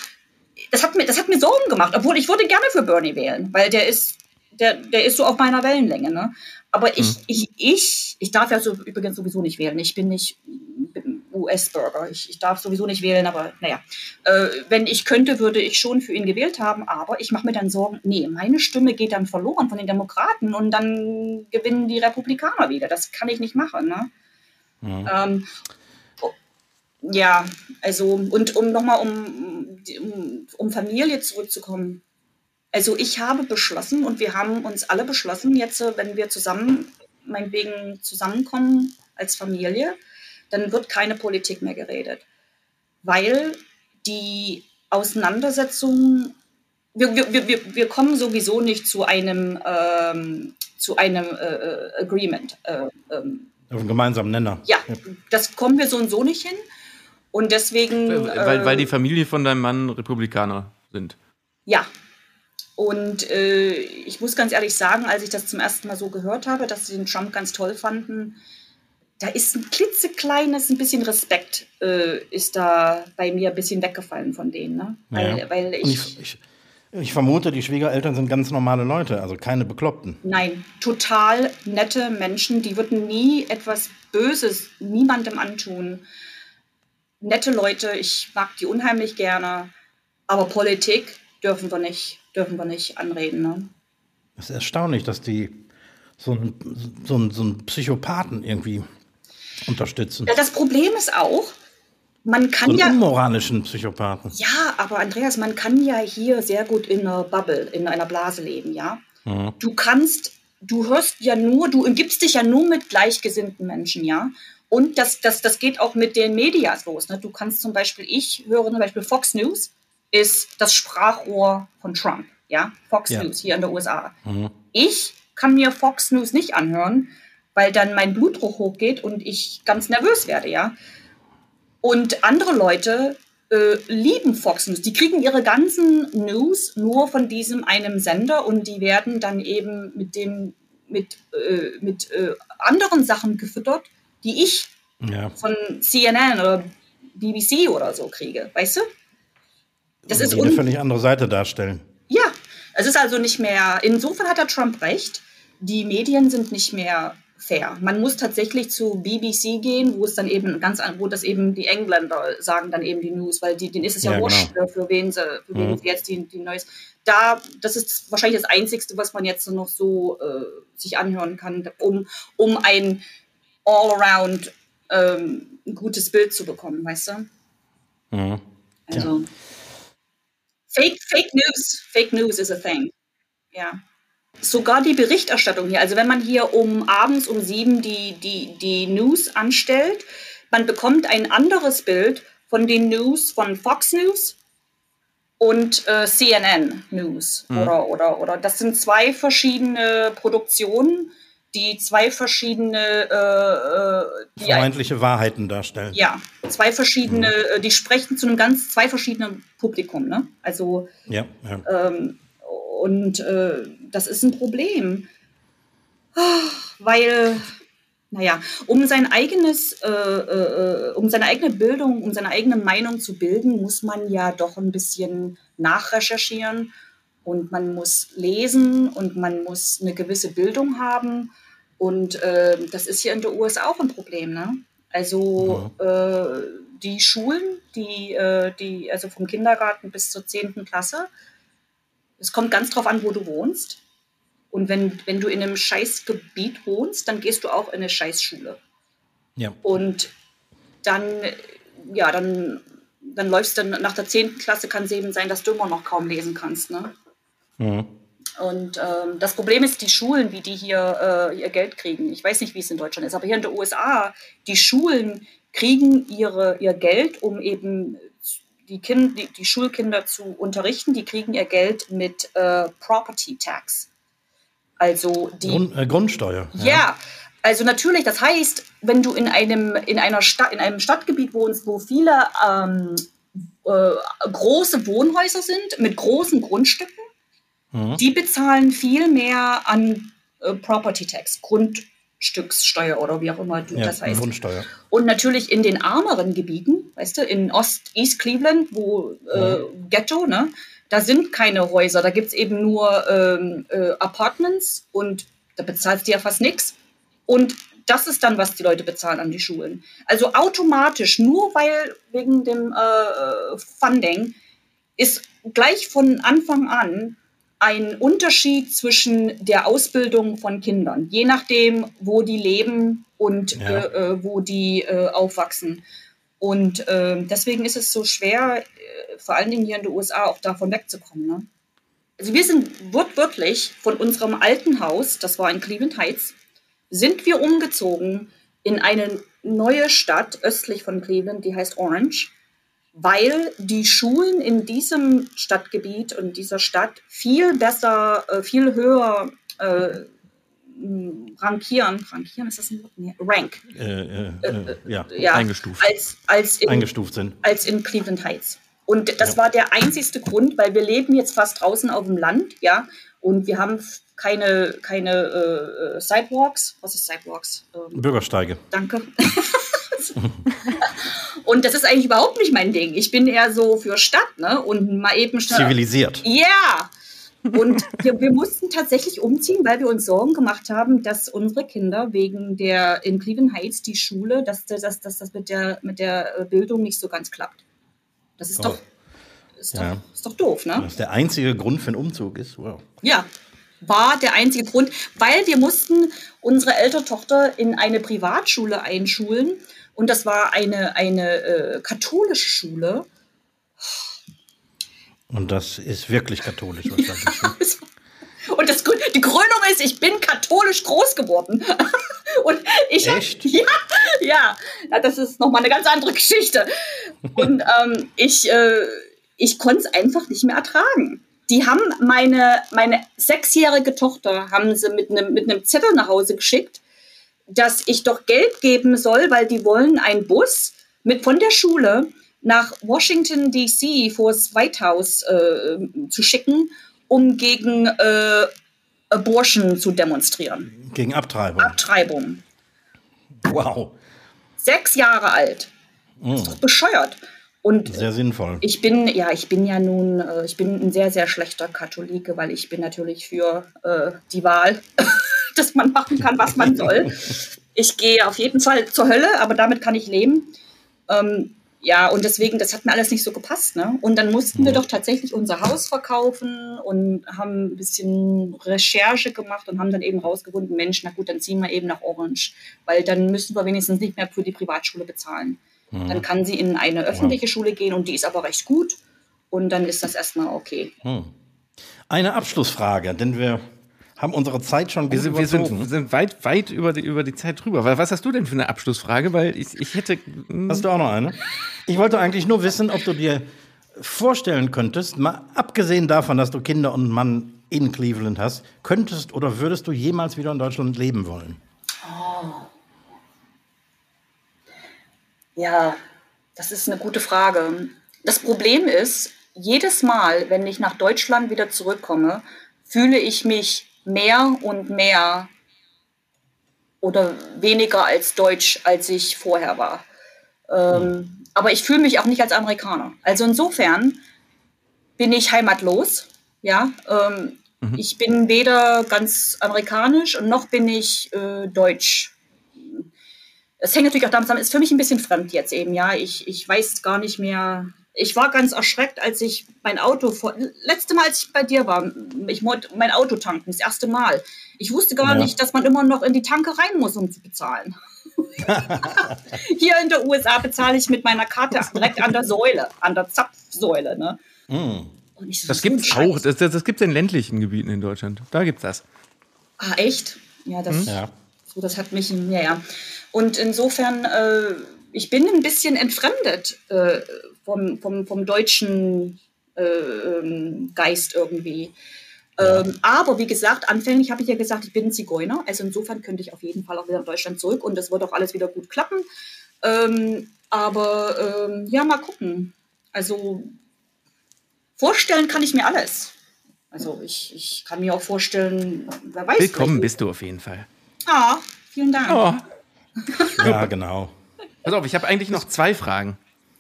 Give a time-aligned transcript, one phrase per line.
[0.71, 3.49] das hat mir, das hat mir Sorgen gemacht, obwohl ich würde gerne für Bernie wählen,
[3.53, 4.17] weil der ist,
[4.53, 6.13] der, der ist so auf meiner Wellenlänge.
[6.13, 6.33] Ne?
[6.71, 7.23] Aber ich, hm.
[7.27, 9.79] ich, ich, ich darf ja so, übrigens sowieso nicht wählen.
[9.81, 10.39] Ich bin nicht
[11.33, 12.11] US-Bürger.
[12.11, 13.83] Ich, ich darf sowieso nicht wählen, aber naja.
[14.25, 17.53] Äh, wenn ich könnte, würde ich schon für ihn gewählt haben, aber ich mache mir
[17.53, 21.99] dann Sorgen, nee, meine Stimme geht dann verloren von den Demokraten und dann gewinnen die
[21.99, 22.88] Republikaner wieder.
[22.88, 23.88] Das kann ich nicht machen.
[23.88, 24.11] Ne?
[24.81, 25.09] Mhm.
[25.12, 25.49] Ähm,
[27.03, 27.45] ja,
[27.81, 32.03] also, und um nochmal um, um, um Familie zurückzukommen
[32.73, 36.90] also ich habe beschlossen und wir haben uns alle beschlossen, jetzt, äh, wenn wir zusammen,
[37.25, 39.95] meinetwegen zusammenkommen als Familie,
[40.53, 42.20] dann wird keine Politik mehr geredet.
[43.03, 43.53] Weil
[44.07, 46.34] die Auseinandersetzung,
[46.94, 52.59] wir, wir, wir, wir kommen sowieso nicht zu einem, ähm, zu einem äh, äh Agreement.
[52.64, 54.61] Äh, ähm, Auf einen gemeinsamen Nenner.
[54.64, 54.76] Ja,
[55.30, 56.59] das kommen wir so und so nicht hin.
[57.30, 58.26] Und deswegen.
[58.26, 61.16] Weil, weil die Familie von deinem Mann Republikaner sind.
[61.64, 61.86] Ja,
[62.74, 66.46] und äh, ich muss ganz ehrlich sagen, als ich das zum ersten Mal so gehört
[66.46, 68.36] habe, dass sie den Trump ganz toll fanden,
[69.23, 74.35] da ist ein klitzekleines, ein bisschen Respekt äh, ist da bei mir ein bisschen weggefallen
[74.35, 74.77] von denen.
[74.77, 74.97] Ne?
[75.11, 75.51] Weil, ja.
[75.51, 76.39] weil ich, ich,
[76.95, 80.18] Ich vermute, die Schwiegereltern sind ganz normale Leute, also keine Bekloppten.
[80.25, 86.01] Nein, total nette Menschen, die würden nie etwas Böses niemandem antun.
[87.20, 89.70] Nette Leute, ich mag die unheimlich gerne,
[90.27, 93.43] aber Politik dürfen wir nicht, dürfen wir nicht anreden.
[93.43, 93.68] Ne?
[94.37, 95.51] Es ist erstaunlich, dass die
[96.18, 96.55] so einen,
[97.05, 98.83] so einen, so einen Psychopathen irgendwie
[99.69, 100.27] unterstützen.
[100.27, 101.53] Ja, das Problem ist auch,
[102.25, 102.87] man kann so einen ja.
[102.89, 104.31] unmoralischen Psychopathen.
[104.37, 108.43] Ja, aber Andreas, man kann ja hier sehr gut in einer Bubble, in einer Blase
[108.43, 108.99] leben, ja.
[109.25, 109.53] Mhm.
[109.59, 114.31] Du kannst, du hörst ja nur, du umgibst dich ja nur mit gleichgesinnten Menschen, ja.
[114.69, 117.09] Und das, das, das geht auch mit den Medias los.
[117.09, 117.19] Ne?
[117.19, 119.73] Du kannst zum Beispiel, ich höre zum Beispiel Fox News,
[120.11, 122.73] ist das Sprachrohr von Trump, ja.
[122.89, 123.23] Fox Ja.
[123.23, 124.15] News hier in der USA.
[124.25, 124.51] Mhm.
[124.73, 127.09] Ich kann mir Fox News nicht anhören,
[127.55, 130.74] weil dann mein Blutdruck hochgeht und ich ganz nervös werde, ja.
[131.80, 133.16] Und andere Leute
[133.50, 134.82] äh, lieben Fox News.
[134.82, 139.92] Die kriegen ihre ganzen News nur von diesem einem Sender und die werden dann eben
[139.96, 140.55] mit dem
[140.88, 143.82] mit, äh, mit äh, anderen Sachen gefüttert,
[144.24, 144.68] die ich
[145.00, 145.30] Ja.
[145.30, 146.64] von CNN oder
[147.14, 148.80] BBC oder so kriege, weißt du?
[150.07, 151.80] Das ist die eine völlig andere Seite darstellen.
[152.09, 152.24] ja,
[152.74, 155.22] es ist also nicht mehr, insofern hat der Trump recht,
[155.61, 157.76] die Medien sind nicht mehr fair.
[157.80, 161.55] Man muss tatsächlich zu BBC gehen, wo es dann eben ganz, an- wo das eben
[161.55, 164.55] die Engländer sagen dann eben die News, weil die, denen ist es ja, Ja, wurscht,
[164.55, 164.66] genau.
[164.66, 165.78] äh, für wen sie, für wen Mhm.
[165.78, 166.66] sie jetzt die, die Neues.
[167.05, 170.45] Da, das ist wahrscheinlich das Einzigste, was man jetzt noch so äh,
[170.76, 173.03] sich anhören kann, um, um ein
[173.64, 174.53] all-around
[174.90, 177.26] ähm, gutes Bild zu bekommen, weißt du?
[178.16, 178.40] Mhm.
[178.86, 179.22] Also
[180.68, 182.90] Fake, Fake News, Fake News is a thing.
[183.53, 183.72] Ja.
[184.43, 188.86] Sogar die Berichterstattung hier, also wenn man hier um abends um sieben die, die, die
[188.86, 190.05] News anstellt,
[190.51, 194.36] man bekommt ein anderes Bild von den News von Fox News
[195.38, 197.47] und äh, CNN News.
[197.51, 201.11] Oder, oder, oder das sind zwei verschiedene Produktionen,
[201.55, 202.78] die zwei verschiedene
[203.11, 205.93] äh, äh, die ein- Vermeintliche Wahrheiten darstellen.
[205.95, 210.26] ja, zwei verschiedene, äh, die sprechen zu einem ganz zwei verschiedenen Publikum, ne?
[210.43, 211.86] Also Ja, ja.
[211.88, 212.18] ähm,
[212.83, 215.09] und äh, das ist ein Problem,
[216.14, 216.41] Ah,
[216.78, 217.41] weil
[218.11, 223.18] naja, um sein eigenes, äh, äh, um seine eigene Bildung, um seine eigene Meinung zu
[223.18, 226.74] bilden, muss man ja doch ein bisschen nachrecherchieren
[227.24, 231.30] und man muss lesen und man muss eine gewisse Bildung haben.
[231.78, 234.35] Und äh, das ist hier in der USA auch ein Problem.
[234.35, 234.59] Ne?
[234.91, 236.47] Also äh,
[236.83, 237.43] die Schulen,
[237.74, 240.66] die, äh, die, also vom Kindergarten bis zur 10.
[240.66, 241.07] Klasse,
[242.23, 243.79] es kommt ganz drauf an, wo du wohnst.
[244.51, 248.59] Und wenn, wenn du in einem Scheißgebiet wohnst, dann gehst du auch in eine Scheißschule.
[249.37, 249.53] ja.
[249.62, 250.11] Und
[250.85, 251.05] dann,
[251.93, 252.61] ja, dann,
[253.01, 254.39] dann läufst du nach der 10.
[254.39, 256.70] Klasse, kann es eben sein, dass du immer noch kaum lesen kannst.
[256.70, 256.95] Ne?
[257.59, 257.87] Mhm.
[258.41, 262.12] Und ähm, das Problem ist, die Schulen, wie die hier äh, ihr Geld kriegen.
[262.12, 264.14] Ich weiß nicht, wie es in Deutschland ist, aber hier in den USA,
[264.47, 267.99] die Schulen kriegen ihre, ihr Geld, um eben
[268.73, 270.95] die, kind, die, die Schulkinder zu unterrichten.
[270.95, 273.91] Die kriegen ihr Geld mit äh, Property Tax.
[274.79, 276.49] Also die Grund, äh, Grundsteuer.
[276.55, 276.97] ja.
[277.43, 281.66] also natürlich, das heißt, wenn du in einem, in einer Stadt, in einem Stadtgebiet wohnst,
[281.66, 282.97] wo viele ähm,
[283.64, 283.91] äh,
[284.33, 286.95] große Wohnhäuser sind mit großen Grundstücken,
[287.73, 287.97] Mhm.
[287.97, 291.41] die bezahlen viel mehr an äh, Property Tax,
[292.23, 294.20] Grundstückssteuer oder wie auch immer du Ja, das heißt.
[294.20, 294.64] Grundsteuer.
[294.91, 299.59] Und natürlich in den ärmeren Gebieten, weißt du, in Ost, East Cleveland, wo äh,
[299.91, 300.49] Ghetto, ne,
[300.89, 306.07] da sind keine Häuser, da gibt es eben nur ähm, äh, Apartments und da bezahlst
[306.07, 306.75] du ja fast nichts.
[307.27, 307.57] Und
[307.87, 309.83] das ist dann, was die Leute bezahlen an die Schulen.
[310.07, 314.35] Also automatisch, nur weil wegen dem äh, Funding,
[314.97, 317.16] ist gleich von Anfang an
[317.63, 323.69] ein Unterschied zwischen der Ausbildung von Kindern, je nachdem, wo die leben und Ja.
[323.69, 325.85] äh, äh, wo die äh, aufwachsen.
[326.41, 330.25] Und äh, deswegen ist es so schwer, äh, vor allen Dingen hier in den USA
[330.25, 331.27] auch davon wegzukommen.
[331.29, 331.47] Ne?
[332.19, 336.35] Also wir sind wortwörtlich von unserem alten Haus, das war in Cleveland Heights,
[336.91, 338.33] sind wir umgezogen
[338.65, 342.33] in eine neue Stadt östlich von Cleveland, die heißt Orange,
[342.93, 350.01] weil die Schulen in diesem Stadtgebiet und dieser Stadt viel besser, äh, viel höher äh,
[351.40, 352.93] rankieren, rankieren ist das ein Wort?
[352.97, 355.07] Nee, rank, Äh, äh, äh, ja.
[355.16, 355.82] ja, Eingestuft.
[355.88, 357.34] als, als in, Eingestuft sind.
[357.43, 358.59] als in Cleveland Heights.
[358.84, 362.55] Und das war der einzigste Grund, weil wir leben jetzt fast draußen auf dem Land,
[362.61, 362.88] ja,
[363.20, 363.78] und wir haben
[364.16, 366.76] keine, keine äh, äh, Sidewalks.
[366.80, 367.64] Was ist Sidewalks?
[367.74, 368.59] Ähm, Bürgersteige.
[368.70, 369.01] danke.
[371.45, 372.95] Und das ist eigentlich überhaupt nicht mein Ding.
[372.95, 374.62] Ich bin eher so für Stadt, ne?
[374.62, 375.61] Und mal eben schnell.
[375.61, 376.22] Zivilisiert.
[376.24, 376.32] Ja.
[376.32, 376.90] Yeah.
[377.45, 382.12] Und wir, wir, mussten tatsächlich umziehen, weil wir uns Sorgen gemacht haben, dass unsere Kinder
[382.12, 386.47] wegen der in Cleveland Heights die Schule, dass, dass, dass das mit der, mit der
[386.49, 387.64] Bildung nicht so ganz klappt.
[388.38, 388.62] Das ist oh.
[388.62, 388.78] doch
[389.59, 389.95] ist, ja.
[389.95, 390.80] doch, ist doch doof, ne?
[390.82, 392.59] Das der einzige Grund für einen Umzug ist.
[392.59, 392.80] Wow.
[393.03, 393.24] Ja,
[393.80, 399.53] war der einzige Grund, weil wir mussten unsere ältere Tochter in eine Privatschule einschulen
[399.95, 403.05] und das war eine, eine äh, katholische Schule.
[405.28, 407.78] Und das ist wirklich katholisch wahrscheinlich.
[408.57, 408.84] und das,
[409.14, 411.64] die Krönung ist, ich bin katholisch groß geworden.
[412.45, 412.59] und
[412.90, 413.45] ich Echt?
[413.45, 414.57] Hab, ja,
[414.90, 416.66] ja, das ist nochmal eine ganz andere Geschichte.
[417.34, 418.86] Und ähm, ich, äh,
[419.36, 424.88] ich konnte es einfach nicht mehr ertragen die haben meine, meine sechsjährige Tochter, haben sie
[424.90, 426.80] mit einem mit einem Zettel nach Hause geschickt,
[427.47, 430.72] dass ich doch Geld geben soll, weil die wollen einen Bus
[431.03, 432.09] mit von der Schule
[432.40, 434.11] nach Washington D.C.
[434.11, 435.78] vor das White House äh,
[436.09, 436.70] zu schicken,
[437.09, 438.47] um gegen äh,
[439.11, 440.90] Abortion zu demonstrieren.
[440.95, 441.61] Gegen Abtreibung.
[441.61, 442.43] Abtreibung.
[443.45, 443.93] Wow.
[444.57, 445.68] Sechs Jahre alt.
[446.20, 446.34] Mm.
[446.34, 447.16] ist doch bescheuert.
[447.62, 448.59] Und sehr sinnvoll.
[448.61, 452.36] Ich bin, ja, ich bin ja nun, äh, ich bin ein sehr, sehr schlechter Katholike,
[452.36, 454.82] weil ich bin natürlich für äh, die Wahl,
[455.57, 457.12] dass man machen kann, was man soll.
[457.74, 460.42] Ich gehe auf jeden Fall zur Hölle, aber damit kann ich leben.
[461.09, 463.74] Ähm, ja, und deswegen, das hat mir alles nicht so gepasst.
[463.74, 463.98] Ne?
[464.03, 469.68] Und dann mussten wir doch tatsächlich unser Haus verkaufen und haben ein bisschen Recherche gemacht
[469.68, 472.53] und haben dann eben rausgefunden, Mensch, na gut, dann ziehen wir eben nach Orange,
[472.84, 475.59] weil dann müssen wir wenigstens nicht mehr für die Privatschule bezahlen.
[475.90, 476.09] Mhm.
[476.09, 478.94] Dann kann sie in eine öffentliche Schule gehen und die ist aber recht gut.
[479.50, 480.92] Und dann ist das erstmal okay.
[481.03, 481.24] Hm.
[482.09, 483.61] Eine Abschlussfrage, denn wir
[484.23, 487.35] haben unsere Zeit schon wir sind, wir sind, sind, weit, weit über die, über die
[487.35, 487.85] Zeit drüber.
[487.85, 489.33] Was hast du denn für eine Abschlussfrage?
[489.33, 490.16] Weil ich, ich hätte.
[490.49, 490.70] Hm.
[490.70, 491.35] Hast du auch noch eine?
[491.89, 493.43] Ich wollte eigentlich nur wissen, ob du dir
[494.01, 499.59] vorstellen könntest, mal abgesehen davon, dass du Kinder und Mann in Cleveland hast, könntest oder
[499.59, 501.57] würdest du jemals wieder in Deutschland leben wollen?
[502.09, 502.47] Oh.
[505.57, 505.97] Ja,
[506.55, 507.89] das ist eine gute Frage.
[508.25, 512.43] Das Problem ist, jedes Mal, wenn ich nach Deutschland wieder zurückkomme,
[512.85, 515.48] fühle ich mich mehr und mehr
[517.00, 520.05] oder weniger als Deutsch, als ich vorher war.
[520.70, 523.12] Ähm, aber ich fühle mich auch nicht als Amerikaner.
[523.22, 524.18] Also insofern
[525.16, 526.28] bin ich heimatlos.
[526.62, 527.98] Ja, ähm, mhm.
[527.98, 532.32] ich bin weder ganz amerikanisch und noch bin ich äh, deutsch
[533.84, 536.14] es hängt natürlich auch damit zusammen, ist für mich ein bisschen fremd jetzt eben, ja.
[536.14, 537.88] Ich, ich weiß gar nicht mehr.
[538.15, 540.55] Ich war ganz erschreckt, als ich mein Auto vor.
[540.85, 542.13] Letzte Mal, als ich bei dir war,
[542.47, 544.43] ich wollte mein Auto tanken, das erste Mal.
[544.79, 545.43] Ich wusste gar ja.
[545.43, 547.95] nicht, dass man immer noch in die Tanke rein muss, um zu bezahlen.
[549.79, 553.29] Hier in der USA bezahle ich mit meiner Karte direkt an der Säule, an der
[553.29, 554.19] Zapfsäule.
[554.19, 554.39] Ne?
[554.69, 555.07] Mm.
[555.51, 556.39] So, das gibt es auch.
[556.39, 558.43] Das, das, das gibt es in ländlichen Gebieten in Deutschland.
[558.51, 559.03] Da gibt es das.
[559.79, 560.39] Ah, echt?
[560.65, 561.07] Ja, das, hm?
[561.07, 561.29] ja.
[561.67, 562.31] So, das hat mich.
[562.31, 562.83] Ja, ja.
[563.33, 564.75] Und insofern, äh,
[565.13, 567.21] ich bin ein bisschen entfremdet äh,
[567.65, 569.39] vom, vom, vom deutschen
[569.75, 571.93] äh, ähm, Geist irgendwie.
[572.59, 575.65] Ähm, aber wie gesagt, anfänglich habe ich ja gesagt, ich bin Zigeuner.
[575.67, 578.23] Also insofern könnte ich auf jeden Fall auch wieder in Deutschland zurück und das wird
[578.23, 579.19] auch alles wieder gut klappen.
[579.83, 582.73] Ähm, aber ähm, ja, mal gucken.
[583.13, 583.63] Also
[584.97, 586.33] vorstellen kann ich mir alles.
[586.91, 589.59] Also ich, ich kann mir auch vorstellen, wer weiß.
[589.59, 590.87] Willkommen bist du auf jeden Fall.
[591.27, 591.57] Ah,
[591.91, 592.29] vielen Dank.
[592.31, 592.55] Oh.
[593.65, 594.31] Ja, genau.
[594.83, 596.37] Pass auf, ich habe eigentlich noch zwei Fragen.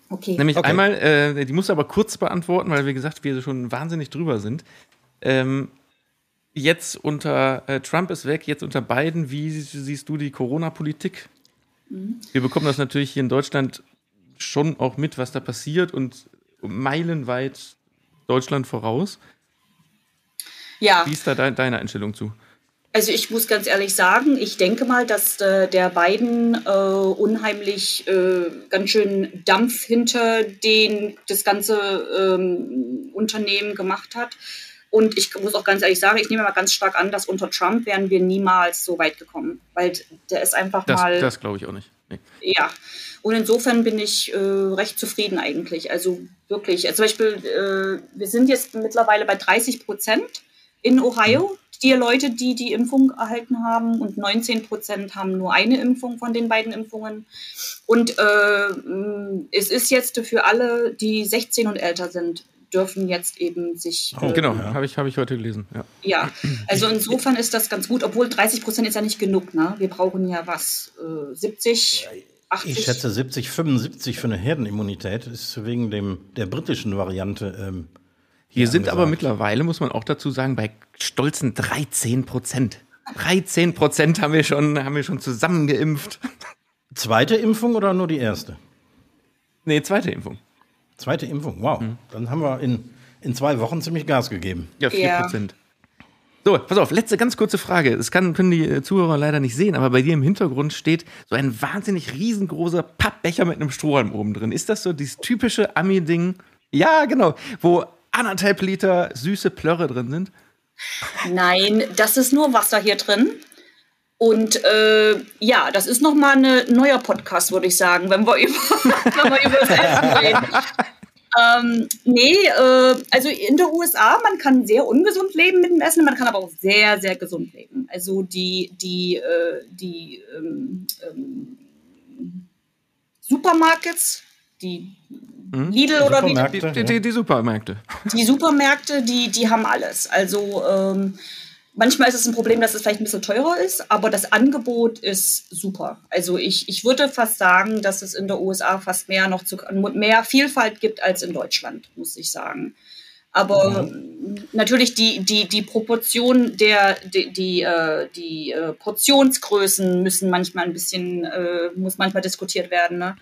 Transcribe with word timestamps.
Okay. 0.08 0.36
Nämlich 0.36 0.56
okay. 0.56 0.68
einmal, 0.68 0.94
äh, 0.94 1.44
die 1.44 1.52
musst 1.52 1.68
du 1.68 1.72
aber 1.72 1.84
kurz 1.84 2.18
beantworten, 2.18 2.70
weil 2.70 2.84
wie 2.86 2.94
gesagt, 2.94 3.24
wir 3.24 3.40
schon 3.40 3.72
wahnsinnig 3.72 4.10
drüber 4.10 4.40
sind. 4.40 4.64
Ähm, 5.22 5.68
jetzt 6.52 6.96
unter 6.96 7.62
äh, 7.66 7.80
Trump 7.80 8.10
ist 8.10 8.26
weg, 8.26 8.46
jetzt 8.46 8.62
unter 8.62 8.82
Biden, 8.82 9.30
wie 9.30 9.50
siehst 9.50 10.08
du 10.08 10.16
die 10.16 10.30
Corona-Politik? 10.30 11.28
Mhm. 11.88 12.20
Wir 12.32 12.42
bekommen 12.42 12.66
das 12.66 12.78
natürlich 12.78 13.12
hier 13.12 13.22
in 13.22 13.28
Deutschland 13.28 13.82
schon 14.36 14.78
auch 14.78 14.96
mit, 14.96 15.18
was 15.18 15.32
da 15.32 15.40
passiert 15.40 15.94
und 15.94 16.28
meilenweit 16.60 17.76
Deutschland 18.26 18.66
voraus. 18.66 19.18
Ja. 20.80 21.04
Wie 21.06 21.12
ist 21.12 21.26
da 21.26 21.34
de 21.34 21.52
deine 21.52 21.78
Einstellung 21.78 22.12
zu? 22.12 22.32
Also 22.94 23.10
ich 23.10 23.30
muss 23.30 23.48
ganz 23.48 23.66
ehrlich 23.66 23.94
sagen, 23.94 24.36
ich 24.36 24.58
denke 24.58 24.84
mal, 24.84 25.06
dass 25.06 25.40
äh, 25.40 25.66
der 25.66 25.88
Biden 25.88 26.66
äh, 26.66 26.68
unheimlich 26.68 28.06
äh, 28.06 28.50
ganz 28.68 28.90
schön 28.90 29.42
Dampf 29.46 29.84
hinter 29.84 30.42
den 30.42 31.16
das 31.26 31.42
ganze 31.42 31.78
ähm, 31.78 33.10
Unternehmen 33.14 33.74
gemacht 33.74 34.14
hat. 34.14 34.36
Und 34.90 35.16
ich 35.16 35.34
muss 35.40 35.54
auch 35.54 35.64
ganz 35.64 35.80
ehrlich 35.80 36.00
sagen, 36.00 36.18
ich 36.18 36.28
nehme 36.28 36.42
mal 36.42 36.50
ganz 36.50 36.74
stark 36.74 36.94
an, 37.00 37.10
dass 37.10 37.24
unter 37.24 37.48
Trump 37.48 37.86
wären 37.86 38.10
wir 38.10 38.20
niemals 38.20 38.84
so 38.84 38.98
weit 38.98 39.18
gekommen, 39.18 39.62
weil 39.72 39.94
der 40.30 40.42
ist 40.42 40.54
einfach 40.54 40.84
das, 40.84 41.00
mal. 41.00 41.18
Das 41.18 41.40
glaube 41.40 41.56
ich 41.56 41.64
auch 41.64 41.72
nicht. 41.72 41.90
Nee. 42.10 42.18
Ja. 42.42 42.70
Und 43.22 43.34
insofern 43.34 43.84
bin 43.84 43.98
ich 43.98 44.34
äh, 44.34 44.36
recht 44.36 44.98
zufrieden 44.98 45.38
eigentlich. 45.38 45.90
Also 45.90 46.20
wirklich. 46.48 46.86
Also 46.86 46.96
zum 46.96 47.04
Beispiel, 47.04 47.46
äh, 47.46 48.18
wir 48.18 48.26
sind 48.26 48.50
jetzt 48.50 48.74
mittlerweile 48.74 49.24
bei 49.24 49.36
30 49.36 49.86
Prozent 49.86 50.42
in 50.82 51.00
Ohio. 51.00 51.56
Die 51.82 51.92
Leute, 51.92 52.30
die 52.30 52.54
die 52.54 52.72
Impfung 52.72 53.10
erhalten 53.10 53.64
haben 53.64 54.00
und 54.00 54.16
19 54.16 54.62
Prozent 54.62 55.14
haben 55.14 55.36
nur 55.36 55.52
eine 55.52 55.80
Impfung 55.80 56.18
von 56.18 56.32
den 56.32 56.48
beiden 56.48 56.72
Impfungen. 56.72 57.26
Und 57.86 58.18
äh, 58.18 58.68
es 59.50 59.70
ist 59.70 59.90
jetzt 59.90 60.18
für 60.20 60.44
alle, 60.44 60.94
die 60.94 61.24
16 61.24 61.66
und 61.66 61.76
älter 61.76 62.08
sind, 62.08 62.44
dürfen 62.72 63.08
jetzt 63.08 63.38
eben 63.38 63.76
sich. 63.76 64.14
Oh, 64.20 64.32
genau, 64.32 64.54
ja. 64.54 64.74
habe 64.74 64.84
ich, 64.84 64.96
hab 64.96 65.06
ich 65.06 65.18
heute 65.18 65.36
gelesen. 65.36 65.66
Ja. 65.74 65.84
ja, 66.02 66.30
also 66.68 66.86
insofern 66.86 67.36
ist 67.36 67.52
das 67.52 67.68
ganz 67.68 67.88
gut, 67.88 68.02
obwohl 68.02 68.28
30 68.28 68.62
Prozent 68.62 68.88
ist 68.88 68.94
ja 68.94 69.02
nicht 69.02 69.18
genug. 69.18 69.52
Ne? 69.54 69.74
Wir 69.78 69.88
brauchen 69.88 70.28
ja 70.28 70.46
was, 70.46 70.92
äh, 70.98 71.34
70, 71.34 72.08
80. 72.48 72.78
Ich 72.78 72.84
schätze 72.84 73.10
70, 73.10 73.50
75 73.50 74.18
für 74.18 74.26
eine 74.26 74.36
Herdenimmunität 74.36 75.26
ist 75.26 75.64
wegen 75.64 75.90
dem, 75.90 76.18
der 76.36 76.46
britischen 76.46 76.96
Variante. 76.96 77.56
Ähm, 77.58 77.88
Hier 78.54 78.68
sind 78.68 78.88
aber 78.88 79.04
angesagt. 79.04 79.22
mittlerweile, 79.22 79.64
muss 79.64 79.80
man 79.80 79.90
auch 79.90 80.04
dazu 80.04 80.30
sagen, 80.30 80.56
bei 80.56 80.70
stolzen 81.00 81.54
13 81.54 82.26
Prozent. 82.26 82.84
13 83.16 83.72
Prozent 83.72 84.20
haben 84.20 84.34
wir 84.34 84.44
schon, 84.44 84.78
haben 84.84 84.94
wir 84.94 85.02
schon 85.02 85.20
zusammengeimpft. 85.20 86.20
Zweite 86.94 87.34
Impfung 87.34 87.74
oder 87.76 87.94
nur 87.94 88.06
die 88.08 88.18
erste? 88.18 88.56
Nee, 89.64 89.80
zweite 89.82 90.10
Impfung. 90.10 90.36
Zweite 90.98 91.24
Impfung, 91.24 91.62
wow. 91.62 91.80
Hm. 91.80 91.96
Dann 92.10 92.28
haben 92.28 92.42
wir 92.42 92.60
in, 92.60 92.90
in 93.22 93.34
zwei 93.34 93.58
Wochen 93.58 93.80
ziemlich 93.80 94.06
Gas 94.06 94.28
gegeben. 94.28 94.68
Ja, 94.78 94.90
4 94.90 95.00
Ja. 95.00 95.22
Prozent. 95.22 95.54
So, 96.44 96.58
pass 96.58 96.76
auf, 96.76 96.90
letzte 96.90 97.16
ganz 97.16 97.38
kurze 97.38 97.56
Frage. 97.56 97.96
Das 97.96 98.10
kann, 98.10 98.34
können 98.34 98.50
die 98.50 98.64
äh, 98.68 98.82
Zuhörer 98.82 99.16
leider 99.16 99.40
nicht 99.40 99.56
sehen, 99.56 99.76
aber 99.76 99.88
bei 99.88 100.02
dir 100.02 100.12
im 100.12 100.22
Hintergrund 100.22 100.74
steht 100.74 101.06
so 101.30 101.36
ein 101.36 101.62
wahnsinnig 101.62 102.12
riesengroßer 102.12 102.82
Pappbecher 102.82 103.46
mit 103.46 103.56
einem 103.56 103.70
Strohhalm 103.70 104.12
oben 104.12 104.34
drin. 104.34 104.52
Ist 104.52 104.68
das 104.68 104.82
so 104.82 104.92
dieses 104.92 105.16
typische 105.16 105.74
Ami-Ding? 105.74 106.34
Ja, 106.70 107.06
genau. 107.06 107.34
Wo 107.62 107.86
anderthalb 108.12 108.62
Liter 108.62 109.10
süße 109.14 109.50
Plörre 109.50 109.88
drin 109.88 110.10
sind? 110.10 110.32
Nein, 111.30 111.84
das 111.96 112.16
ist 112.16 112.32
nur 112.32 112.52
Wasser 112.52 112.78
hier 112.78 112.96
drin. 112.96 113.30
Und 114.18 114.62
äh, 114.64 115.16
ja, 115.40 115.72
das 115.72 115.88
ist 115.88 116.00
nochmal 116.00 116.36
ein 116.36 116.72
neuer 116.72 116.98
Podcast, 116.98 117.50
würde 117.50 117.66
ich 117.66 117.76
sagen, 117.76 118.08
wenn 118.08 118.24
wir 118.24 118.36
über, 118.38 118.54
wenn 118.54 119.32
wir 119.32 119.44
über 119.44 119.58
das 119.58 119.70
Essen 119.70 120.16
reden. 120.18 120.46
Ähm, 121.40 121.88
nee, 122.04 122.36
äh, 122.46 122.94
also 123.10 123.28
in 123.28 123.56
der 123.56 123.72
USA, 123.72 124.20
man 124.22 124.38
kann 124.38 124.66
sehr 124.66 124.86
ungesund 124.86 125.34
leben 125.34 125.60
mit 125.60 125.70
dem 125.70 125.80
Essen, 125.80 126.04
man 126.04 126.14
kann 126.14 126.28
aber 126.28 126.38
auch 126.38 126.50
sehr, 126.60 127.00
sehr 127.00 127.16
gesund 127.16 127.52
leben. 127.54 127.88
Also 127.90 128.22
die, 128.22 128.70
die, 128.80 129.16
äh, 129.16 129.64
die 129.70 130.22
ähm, 130.36 130.86
ähm, 131.08 131.58
Supermarkets, 133.20 134.22
die 134.62 134.96
Lidl 135.52 136.02
oder 136.02 136.24
wie, 136.24 136.30
Supermärkte, 136.30 136.72
Die, 136.72 136.72
die, 136.72 136.84
die, 136.84 137.00
die 137.00 137.10
Supermärkte. 137.10 137.76
die 138.14 138.24
Supermärkte, 138.24 139.02
die, 139.02 139.30
die 139.30 139.50
haben 139.50 139.66
alles. 139.66 140.08
Also 140.08 140.62
ähm, 140.66 141.18
manchmal 141.74 142.08
ist 142.08 142.14
es 142.14 142.26
ein 142.26 142.34
Problem, 142.34 142.60
dass 142.60 142.74
es 142.74 142.82
vielleicht 142.82 143.00
ein 143.00 143.04
bisschen 143.04 143.22
teurer 143.22 143.58
ist, 143.58 143.90
aber 143.90 144.08
das 144.08 144.32
Angebot 144.32 144.98
ist 145.00 145.50
super. 145.50 146.00
Also 146.08 146.38
ich, 146.38 146.68
ich 146.68 146.84
würde 146.84 147.08
fast 147.08 147.36
sagen, 147.36 147.82
dass 147.82 148.00
es 148.00 148.14
in 148.14 148.28
der 148.28 148.40
USA 148.40 148.78
fast 148.78 149.08
mehr 149.08 149.28
noch 149.28 149.44
zu, 149.44 149.58
mehr 149.92 150.24
Vielfalt 150.24 150.80
gibt 150.80 151.02
als 151.02 151.22
in 151.22 151.34
Deutschland, 151.34 151.90
muss 151.96 152.16
ich 152.16 152.30
sagen. 152.30 152.74
Aber 153.34 153.88
ähm, 153.90 154.36
natürlich 154.52 154.94
die, 154.94 155.20
die, 155.20 155.48
die 155.48 155.62
Proportion 155.62 156.56
der, 156.56 156.96
die, 157.02 157.32
die, 157.32 157.62
äh, 157.62 158.08
die 158.14 158.52
äh, 158.52 158.74
Portionsgrößen 158.74 160.02
müssen 160.02 160.28
manchmal 160.28 160.66
ein 160.66 160.74
bisschen, 160.74 161.24
äh, 161.24 161.70
muss 161.74 161.96
manchmal 161.96 162.22
diskutiert 162.22 162.70
werden. 162.70 162.98
Ne? 162.98 163.16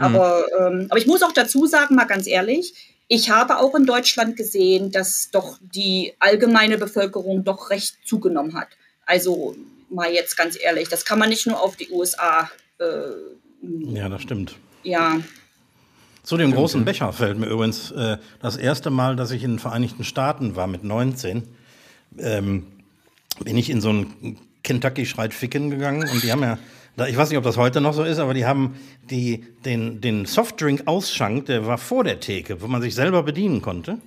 Aber, 0.00 0.46
ähm, 0.58 0.86
aber 0.88 0.98
ich 0.98 1.06
muss 1.06 1.22
auch 1.22 1.32
dazu 1.32 1.66
sagen, 1.66 1.94
mal 1.94 2.04
ganz 2.06 2.26
ehrlich, 2.26 2.74
ich 3.08 3.30
habe 3.30 3.58
auch 3.58 3.74
in 3.74 3.86
Deutschland 3.86 4.36
gesehen, 4.36 4.92
dass 4.92 5.30
doch 5.32 5.58
die 5.60 6.14
allgemeine 6.20 6.78
Bevölkerung 6.78 7.44
doch 7.44 7.70
recht 7.70 7.96
zugenommen 8.04 8.54
hat. 8.54 8.68
Also 9.04 9.56
mal 9.90 10.12
jetzt 10.12 10.36
ganz 10.36 10.56
ehrlich, 10.60 10.88
das 10.88 11.04
kann 11.04 11.18
man 11.18 11.28
nicht 11.28 11.46
nur 11.46 11.60
auf 11.60 11.76
die 11.76 11.90
USA. 11.90 12.48
Äh, 12.78 12.84
Ja, 13.92 14.08
das 14.08 14.22
stimmt. 14.22 14.56
ja, 14.84 15.20
Zu 16.22 16.36
dem 16.36 16.52
großen 16.52 16.84
Becher 16.84 17.12
fällt 17.12 17.38
mir 17.38 17.46
übrigens 17.46 17.90
äh, 17.90 18.18
das 18.40 18.56
erste 18.56 18.90
Mal, 18.90 19.16
dass 19.16 19.32
ich 19.32 19.42
in 19.42 19.52
den 19.52 19.58
Vereinigten 19.58 20.04
Staaten 20.04 20.54
war 20.54 20.66
mit 20.66 20.84
19, 20.84 21.42
ähm, 22.18 22.66
bin 23.42 23.56
ich 23.56 23.70
in 23.70 23.80
so 23.80 23.92
ein 23.92 24.38
Kentucky 24.62 25.06
Schreit 25.06 25.34
Ficken 25.34 25.70
gegangen 25.70 26.08
und 26.08 26.22
die 26.22 26.30
haben 26.30 26.42
ja, 26.42 26.58
ich 27.08 27.16
weiß 27.16 27.30
nicht, 27.30 27.38
ob 27.38 27.44
das 27.44 27.56
heute 27.56 27.80
noch 27.80 27.94
so 27.94 28.04
ist, 28.04 28.18
aber 28.18 28.34
die 28.34 28.44
haben 28.46 28.76
die, 29.10 29.44
den, 29.64 30.00
den 30.00 30.26
Softdrink-Ausschank, 30.26 31.46
der 31.46 31.66
war 31.66 31.78
vor 31.78 32.04
der 32.04 32.20
Theke, 32.20 32.60
wo 32.60 32.66
man 32.66 32.82
sich 32.82 32.94
selber 32.94 33.22
bedienen 33.22 33.62
konnte. 33.62 33.98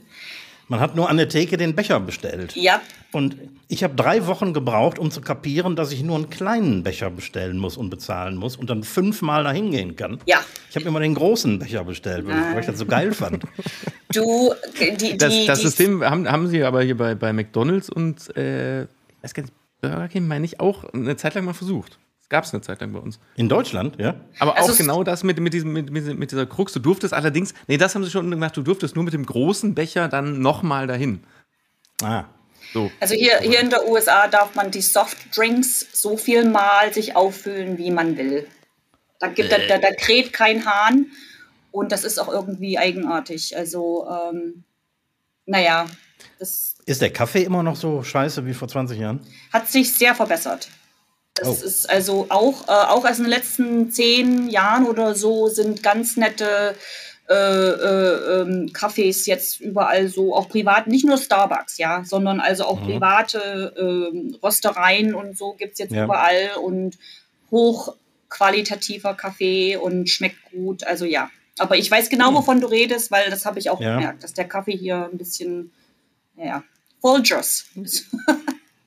Man 0.70 0.80
hat 0.80 0.96
nur 0.96 1.10
an 1.10 1.18
der 1.18 1.28
Theke 1.28 1.58
den 1.58 1.76
Becher 1.76 2.00
bestellt. 2.00 2.56
ja, 2.56 2.82
Und 3.12 3.36
ich 3.68 3.84
habe 3.84 3.96
drei 3.96 4.28
Wochen 4.28 4.54
gebraucht, 4.54 4.98
um 4.98 5.12
zu 5.12 5.20
kapieren, 5.20 5.76
dass 5.76 5.92
ich 5.92 6.04
nur 6.04 6.16
einen 6.16 6.30
kleinen 6.30 6.84
Becher 6.84 7.10
bestellen 7.10 7.58
muss 7.58 7.76
und 7.76 7.90
bezahlen 7.90 8.38
muss 8.38 8.56
und 8.56 8.70
dann 8.70 8.84
fünfmal 8.84 9.44
da 9.44 9.52
hingehen 9.52 9.96
kann. 9.96 10.20
ja. 10.26 10.40
Ich 10.70 10.76
habe 10.76 10.88
immer 10.88 11.02
den 11.02 11.14
großen 11.14 11.60
Becher 11.60 11.84
bestellt, 11.84 12.26
weil, 12.26 12.54
weil 12.54 12.60
ich 12.62 12.66
das 12.66 12.80
so 12.80 12.86
geil 12.86 13.14
fand. 13.14 13.44
Du, 14.14 14.54
die, 14.80 14.96
die, 14.96 15.18
Das, 15.18 15.34
das 15.48 15.60
die, 15.60 15.66
System 15.66 16.04
haben, 16.04 16.32
haben 16.32 16.48
sie 16.48 16.64
aber 16.64 16.84
hier 16.84 16.96
bei, 16.96 17.16
bei 17.16 17.34
McDonalds 17.34 17.90
und 17.90 18.36
äh, 18.38 18.84
ich 18.84 18.88
weiß 19.22 19.34
gar 19.34 19.42
nicht, 19.44 19.54
Burger 19.82 20.08
King 20.08 20.28
meine 20.28 20.46
ich 20.46 20.60
auch 20.60 20.84
eine 20.94 21.16
Zeit 21.16 21.34
lang 21.34 21.46
mal 21.46 21.54
versucht. 21.54 21.98
Das 22.24 22.30
gab 22.30 22.44
es 22.46 22.54
eine 22.54 22.62
Zeit 22.62 22.80
lang 22.80 22.94
bei 22.94 23.00
uns. 23.00 23.20
In 23.36 23.50
Deutschland, 23.50 24.00
ja? 24.00 24.16
Aber 24.40 24.58
Also 24.58 24.72
auch 24.72 24.78
genau 24.78 25.04
das 25.04 25.24
mit, 25.24 25.40
mit, 25.40 25.54
diesem, 25.54 25.74
mit, 25.74 25.92
mit, 25.92 26.32
dieser 26.32 26.46
Krux. 26.46 26.72
Du 26.72 26.80
durftest 26.80 27.14
allerdings, 27.14 27.54
nee, 27.68 27.78
das 27.78 27.96
haben 27.96 28.04
sie 28.04 28.10
schon 28.10 28.32
gemacht, 28.32 28.56
du 28.56 28.62
durftest 28.62 28.96
nur 28.96 29.04
mit 29.04 29.14
dem 29.14 29.26
großen 29.26 29.76
Becher 29.76 30.08
dann 30.08 30.40
nochmal 30.40 30.88
dahin. 30.88 31.24
Ah. 32.02 32.26
So. 32.74 32.90
Also 33.00 33.14
hier, 33.14 33.40
hier 33.40 33.60
in 33.60 33.70
der 33.70 33.88
USA 33.88 34.28
darf 34.28 34.56
man 34.56 34.72
die 34.72 34.82
Softdrinks 34.82 35.86
so 35.92 36.18
viel 36.18 36.50
mal 36.50 36.94
sich 36.94 37.16
auffüllen, 37.16 37.78
wie 37.78 37.92
man 37.92 38.18
will. 38.18 38.48
Da, 39.20 39.28
gibt, 39.28 39.52
da, 39.52 39.58
da, 39.58 39.78
da 39.78 39.92
kräht 39.92 40.34
kein 40.34 40.66
Hahn 40.66 41.12
und 41.72 41.92
das 41.92 42.04
ist 42.04 42.20
auch 42.20 42.30
irgendwie 42.30 42.78
eigenartig. 42.78 43.56
Also, 43.58 44.08
ähm, 44.10 44.64
naja, 45.46 45.88
das 46.40 46.76
Ist 46.86 47.02
der 47.02 47.12
Kaffee 47.12 47.44
immer 47.44 47.64
noch 47.64 47.76
so 47.76 48.02
scheiße 48.02 48.46
wie 48.46 48.54
vor 48.54 48.68
20 48.68 49.00
Jahren? 49.00 49.20
hat 49.52 49.70
sich 49.70 49.94
sehr 49.94 50.16
verbessert. 50.16 50.70
Das 51.36 51.48
Oh. 51.48 51.66
ist 51.66 51.90
also 51.90 52.26
auch, 52.30 52.68
äh, 52.68 52.72
auch 52.72 53.06
erst 53.06 53.20
in 53.20 53.26
den 53.26 53.32
letzten 53.32 53.92
zehn 53.92 54.50
Jahren 54.50 54.86
oder 54.86 55.16
so 55.16 55.48
sind 55.48 55.82
ganz 55.84 56.16
nette 56.18 56.76
äh, 57.30 57.34
äh, 57.34 58.42
ähm, 58.42 58.70
Cafés 58.74 59.26
jetzt 59.28 59.62
überall 59.62 60.10
so, 60.10 60.36
auch 60.36 60.50
privat, 60.50 60.88
nicht 60.88 61.06
nur 61.06 61.18
Starbucks, 61.18 61.78
ja, 61.78 62.04
sondern 62.04 62.42
also 62.42 62.66
auch 62.66 62.82
private 62.82 63.74
ähm, 63.80 64.38
Röstereien 64.44 65.16
und 65.16 65.38
so 65.38 65.54
gibt 65.54 65.74
es 65.74 65.80
jetzt 65.80 65.94
Ja. 65.94 66.04
überall 66.04 66.50
und 66.62 66.98
hochqualitativer 67.50 69.14
Kaffee 69.14 69.78
und 69.78 70.10
schmeckt 70.10 70.38
gut, 70.52 70.84
also 70.86 71.06
ja. 71.06 71.30
Aber 71.60 71.78
ich 71.78 71.90
weiß 71.90 72.10
genau, 72.10 72.34
wovon 72.34 72.60
du 72.60 72.68
redest, 72.68 73.10
weil 73.10 73.30
das 73.30 73.46
habe 73.46 73.58
ich 73.60 73.70
auch 73.70 73.80
Ja. 73.80 73.96
gemerkt, 73.96 74.24
dass 74.24 74.34
der 74.34 74.46
Kaffee 74.48 74.76
hier 74.76 75.08
ein 75.12 75.18
bisschen, 75.18 75.72
ja, 76.36 76.64
Folgers. 77.02 77.66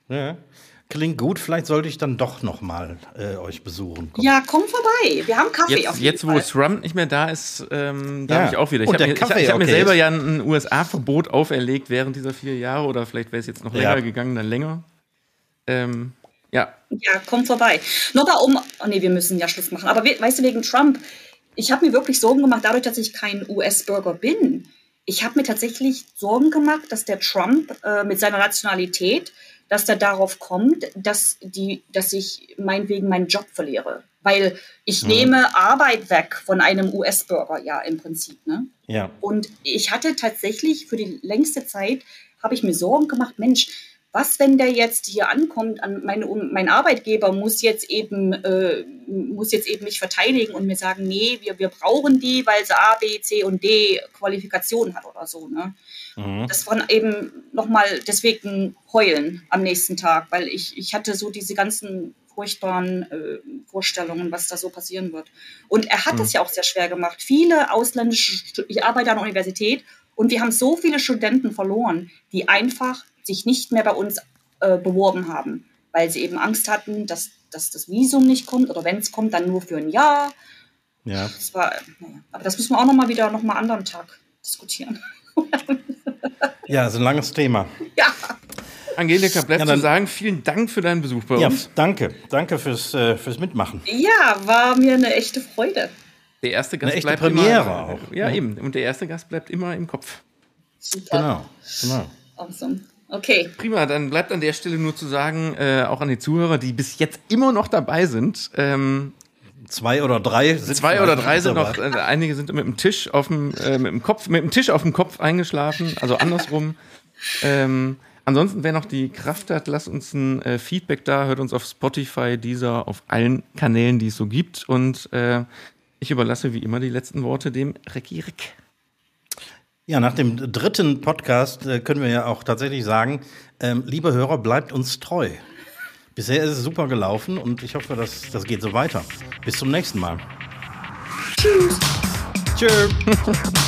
Ja. 0.09 0.37
Klingt 0.89 1.17
gut, 1.17 1.37
vielleicht 1.37 1.65
sollte 1.65 1.89
ich 1.89 1.97
dann 1.97 2.15
doch 2.17 2.43
noch 2.43 2.61
mal 2.61 2.97
äh, 3.17 3.35
euch 3.35 3.61
besuchen. 3.63 4.13
kommen. 4.13 4.25
Ja, 4.25 4.41
komm 4.47 4.63
vorbei. 4.63 5.21
Wir 5.25 5.37
haben 5.37 5.51
Kaffee 5.51 5.85
auf 5.87 5.95
Jetzt, 5.95 5.99
jeden 5.99 6.13
jetzt 6.13 6.25
wo 6.27 6.31
Fall. 6.31 6.41
Trump 6.69 6.81
nicht 6.81 6.95
mehr 6.95 7.07
da 7.07 7.29
ist, 7.29 7.65
ähm, 7.71 8.25
darf 8.27 8.43
Ja. 8.43 8.49
ich 8.51 8.55
auch 8.57 8.71
wieder. 8.71 8.83
Ich 8.83 8.89
Und 8.89 8.93
habe 8.93 9.03
der 9.03 9.07
mir, 9.07 9.13
ich, 9.35 9.43
ich 9.43 9.49
hab 9.49 9.57
mir 9.57 9.63
okay 9.65 9.71
selber 9.73 9.93
ja 9.95 10.07
ein 10.07 10.39
USA-Verbot 10.41 11.27
auferlegt 11.29 11.89
während 11.89 12.15
dieser 12.15 12.33
vier 12.33 12.57
Jahre 12.57 12.87
oder 12.87 13.05
vielleicht 13.05 13.33
wäre 13.33 13.41
es 13.41 13.47
jetzt 13.47 13.65
noch 13.65 13.73
Ja. 13.73 13.81
länger 13.93 14.01
gegangen, 14.01 14.35
dann 14.35 14.47
länger. 14.47 14.83
Ähm, 15.67 16.13
ja, 16.53 16.73
Ja, 16.89 17.21
komm 17.25 17.45
vorbei. 17.45 17.81
Nochmal 18.13 18.37
um. 18.45 18.57
Oh 18.79 18.87
nee, 18.87 19.01
wir 19.01 19.09
müssen 19.09 19.37
ja 19.37 19.49
Schluss 19.49 19.71
machen. 19.71 19.89
Aber 19.89 20.05
we 20.05 20.15
weißt 20.17 20.39
du, 20.39 20.43
wegen 20.43 20.61
Trump, 20.61 20.99
ich 21.55 21.71
habe 21.71 21.85
mir 21.85 21.91
wirklich 21.91 22.21
Sorgen 22.21 22.41
gemacht, 22.41 22.61
dadurch, 22.63 22.83
dass 22.83 22.97
ich 22.97 23.11
kein 23.11 23.45
US-Bürger 23.49 24.13
bin. 24.13 24.65
Ich 25.03 25.23
habe 25.25 25.37
mir 25.39 25.43
tatsächlich 25.43 26.05
Sorgen 26.15 26.49
gemacht, 26.49 26.83
dass 26.89 27.03
der 27.03 27.19
Trump 27.19 27.75
äh, 27.83 28.05
mit 28.05 28.19
seiner 28.21 28.37
Nationalität, 28.37 29.33
dass 29.69 29.85
der 29.85 29.95
darauf 29.95 30.39
kommt, 30.39 30.85
dass, 30.95 31.37
die, 31.41 31.83
dass 31.91 32.13
ich 32.13 32.55
meinetwegen 32.57 33.07
meinen 33.09 33.27
Job 33.27 33.45
verliere. 33.51 34.03
Weil 34.21 34.59
ich 34.83 35.03
nehme 35.03 35.55
Arbeit 35.55 36.09
weg 36.09 36.41
von 36.45 36.59
einem 36.59 36.93
US-Bürger, 36.93 37.61
ja, 37.63 37.79
im 37.81 37.97
Prinzip. 37.97 38.45
Ne? 38.45 38.65
Ja. 38.87 39.09
Und 39.21 39.49
ich 39.63 39.91
hatte 39.91 40.15
tatsächlich 40.15 40.87
für 40.87 40.97
die 40.97 41.19
längste 41.21 41.65
Zeit, 41.65 42.03
habe 42.43 42.53
ich 42.53 42.63
mir 42.63 42.73
Sorgen 42.73 43.07
gemacht, 43.07 43.35
Mensch, 43.37 43.96
was, 44.11 44.39
wenn 44.39 44.57
der 44.57 44.71
jetzt 44.71 45.05
hier 45.05 45.29
ankommt, 45.29 45.83
an 45.83 46.03
meine, 46.03 46.25
mein 46.25 46.69
Arbeitgeber 46.69 47.31
muss 47.33 47.61
jetzt 47.61 47.89
eben, 47.89 48.33
äh, 48.33 48.83
muss 49.05 49.51
jetzt 49.51 49.67
eben 49.67 49.83
mich 49.83 49.99
verteidigen 49.99 50.55
und 50.55 50.65
mir 50.65 50.75
sagen, 50.75 51.03
nee, 51.03 51.39
wir, 51.41 51.59
wir 51.59 51.69
brauchen 51.69 52.19
die, 52.19 52.45
weil 52.45 52.65
sie 52.65 52.73
A, 52.73 52.95
B, 52.99 53.19
C 53.21 53.43
und 53.43 53.63
D 53.63 53.99
Qualifikationen 54.13 54.95
hat 54.95 55.05
oder 55.05 55.27
so. 55.27 55.47
Ne? 55.47 55.75
Mhm. 56.15 56.47
Das 56.47 56.65
war 56.67 56.89
eben 56.89 57.31
nochmal 57.51 57.85
deswegen 58.07 58.75
heulen 58.91 59.45
am 59.49 59.61
nächsten 59.61 59.97
Tag, 59.97 60.27
weil 60.29 60.47
ich, 60.47 60.77
ich 60.77 60.93
hatte 60.93 61.13
so 61.13 61.29
diese 61.29 61.53
ganzen 61.53 62.15
furchtbaren 62.33 63.11
äh, 63.11 63.39
Vorstellungen, 63.65 64.31
was 64.31 64.47
da 64.47 64.57
so 64.57 64.69
passieren 64.69 65.11
wird. 65.11 65.29
Und 65.67 65.87
er 65.87 66.05
hat 66.05 66.19
es 66.19 66.33
ja 66.33 66.41
auch 66.41 66.49
sehr 66.49 66.63
schwer 66.63 66.87
gemacht. 66.87 67.21
Viele 67.21 67.73
ausländische, 67.73 68.63
ich 68.67 68.83
arbeite 68.83 69.09
an 69.09 69.17
der 69.17 69.23
Universität 69.23 69.83
und 70.15 70.31
wir 70.31 70.41
haben 70.41 70.51
so 70.51 70.77
viele 70.77 70.99
Studenten 70.99 71.51
verloren, 71.51 72.11
die 72.31 72.47
einfach 72.47 73.05
sich 73.27 73.45
nicht 73.45 73.71
mehr 73.71 73.83
bei 73.83 73.91
uns 73.91 74.17
äh, 74.59 74.77
beworben 74.77 75.27
haben, 75.27 75.65
weil 75.91 76.09
sie 76.09 76.23
eben 76.23 76.37
Angst 76.39 76.67
hatten, 76.67 77.05
dass, 77.05 77.29
dass 77.51 77.69
das 77.69 77.87
Visum 77.89 78.25
nicht 78.25 78.45
kommt 78.47 78.69
oder 78.71 78.83
wenn 78.83 78.97
es 78.97 79.11
kommt, 79.11 79.33
dann 79.33 79.47
nur 79.47 79.61
für 79.61 79.77
ein 79.77 79.89
Jahr. 79.89 80.31
Ja. 81.05 81.23
Das 81.27 81.53
war, 81.53 81.71
naja, 81.99 82.15
aber 82.31 82.43
das 82.43 82.57
müssen 82.57 82.73
wir 82.73 82.79
auch 82.79 82.85
nochmal 82.85 83.07
wieder 83.07 83.29
nochmal 83.31 83.57
anderen 83.57 83.85
Tag 83.85 84.19
diskutieren. 84.43 84.99
ja, 86.67 86.87
ist 86.87 86.95
ein 86.95 87.03
langes 87.03 87.31
Thema. 87.31 87.67
ja. 87.97 88.07
Angelika, 88.95 89.41
bleibt 89.43 89.59
Ja, 89.59 89.65
dann- 89.67 89.77
zu 89.77 89.81
sagen, 89.83 90.07
vielen 90.07 90.43
Dank 90.43 90.71
für 90.71 90.81
deinen 90.81 91.03
Besuch 91.03 91.23
bei 91.25 91.37
Ja, 91.37 91.47
uns. 91.49 91.69
danke. 91.75 92.15
Danke 92.29 92.57
fürs, 92.57 92.95
äh, 92.95 93.15
fürs 93.15 93.37
Mitmachen. 93.37 93.79
Ja, 93.85 94.35
war 94.45 94.75
mir 94.75 94.95
eine 94.95 95.13
echte 95.13 95.39
Freude. 95.39 95.89
Der 96.41 96.51
erste 96.51 96.79
Gast 96.79 96.91
Eine 96.93 96.97
echte 96.97 97.07
bleibt 97.07 97.21
Premiere 97.21 97.61
immer, 97.61 97.89
auch, 97.89 98.11
Ja, 98.11 98.29
ne? 98.29 98.35
eben. 98.35 98.57
Und 98.57 98.73
der 98.73 98.81
erste 98.81 99.05
Gast 99.07 99.29
bleibt 99.29 99.51
immer 99.51 99.75
im 99.75 99.85
Kopf. 99.85 100.23
Super. 100.79 101.17
Genau. 101.17 101.45
genau. 101.81 102.09
Awesome. 102.37 102.79
Okay. 103.09 103.49
Prima, 103.57 103.85
dann 103.85 104.09
bleibt 104.09 104.31
an 104.31 104.41
der 104.41 104.53
Stelle 104.53 104.77
nur 104.77 104.95
zu 104.95 105.07
sagen, 105.07 105.55
äh, 105.57 105.85
auch 105.87 106.01
an 106.01 106.09
die 106.09 106.19
Zuhörer, 106.19 106.57
die 106.57 106.73
bis 106.73 106.99
jetzt 106.99 107.19
immer 107.29 107.51
noch 107.51 107.67
dabei 107.67 108.05
sind. 108.05 108.51
Ähm, 108.55 109.13
Zwei 109.67 110.01
oder 110.03 110.19
drei 110.19 110.55
sind 110.55 110.75
zwei 110.75 111.01
oder 111.01 111.15
drei 111.15 111.41
sind 111.41 111.55
noch, 111.55 111.77
äh, 111.77 111.91
einige 111.99 112.35
sind 112.35 112.53
mit 112.53 112.65
dem 112.65 112.77
Tisch 112.77 113.11
auf 113.13 113.27
dem, 113.27 113.53
äh, 113.55 113.77
mit 113.77 113.91
dem 113.91 114.01
Kopf, 114.01 114.29
mit 114.29 114.41
dem 114.41 114.51
Tisch 114.51 114.69
auf 114.69 114.83
dem 114.83 114.93
Kopf 114.93 115.19
eingeschlafen, 115.19 115.93
also 115.99 116.17
andersrum. 116.17 116.75
ähm, 117.41 117.97
ansonsten, 118.23 118.63
wer 118.63 118.71
noch 118.71 118.85
die 118.85 119.09
Kraft 119.09 119.49
hat, 119.49 119.67
lasst 119.67 119.89
uns 119.89 120.13
ein 120.13 120.41
äh, 120.43 120.57
Feedback 120.57 121.03
da, 121.03 121.25
hört 121.25 121.39
uns 121.39 121.53
auf 121.53 121.65
Spotify, 121.65 122.37
dieser, 122.37 122.87
auf 122.87 123.03
allen 123.07 123.43
Kanälen, 123.57 123.99
die 123.99 124.07
es 124.07 124.15
so 124.15 124.27
gibt. 124.27 124.69
Und 124.69 125.11
äh, 125.11 125.43
ich 125.99 126.11
überlasse 126.11 126.53
wie 126.53 126.59
immer 126.59 126.79
die 126.79 126.89
letzten 126.89 127.23
Worte 127.23 127.51
dem 127.51 127.73
Recki 127.93 128.21
Rick. 128.21 128.53
Ja, 129.89 130.01
nach 130.01 130.15
dem 130.15 130.51
dritten 130.51 130.99
Podcast 130.99 131.65
äh, 131.65 131.79
können 131.79 132.01
wir 132.01 132.09
ja 132.09 132.25
auch 132.25 132.43
tatsächlich 132.43 132.83
sagen, 132.83 133.21
ähm, 133.61 133.83
liebe 133.85 134.11
Hörer, 134.11 134.37
bleibt 134.37 134.73
uns 134.73 134.99
treu. 134.99 135.29
Bisher 136.13 136.43
ist 136.43 136.51
es 136.51 136.63
super 136.63 136.89
gelaufen 136.89 137.37
und 137.37 137.63
ich 137.63 137.73
hoffe, 137.73 137.95
dass 137.95 138.29
das 138.29 138.43
geht 138.43 138.61
so 138.61 138.73
weiter. 138.73 139.01
Bis 139.45 139.57
zum 139.57 139.71
nächsten 139.71 139.99
Mal. 139.99 140.17
Tschüss. 141.37 141.79
Tschüss. 142.57 143.53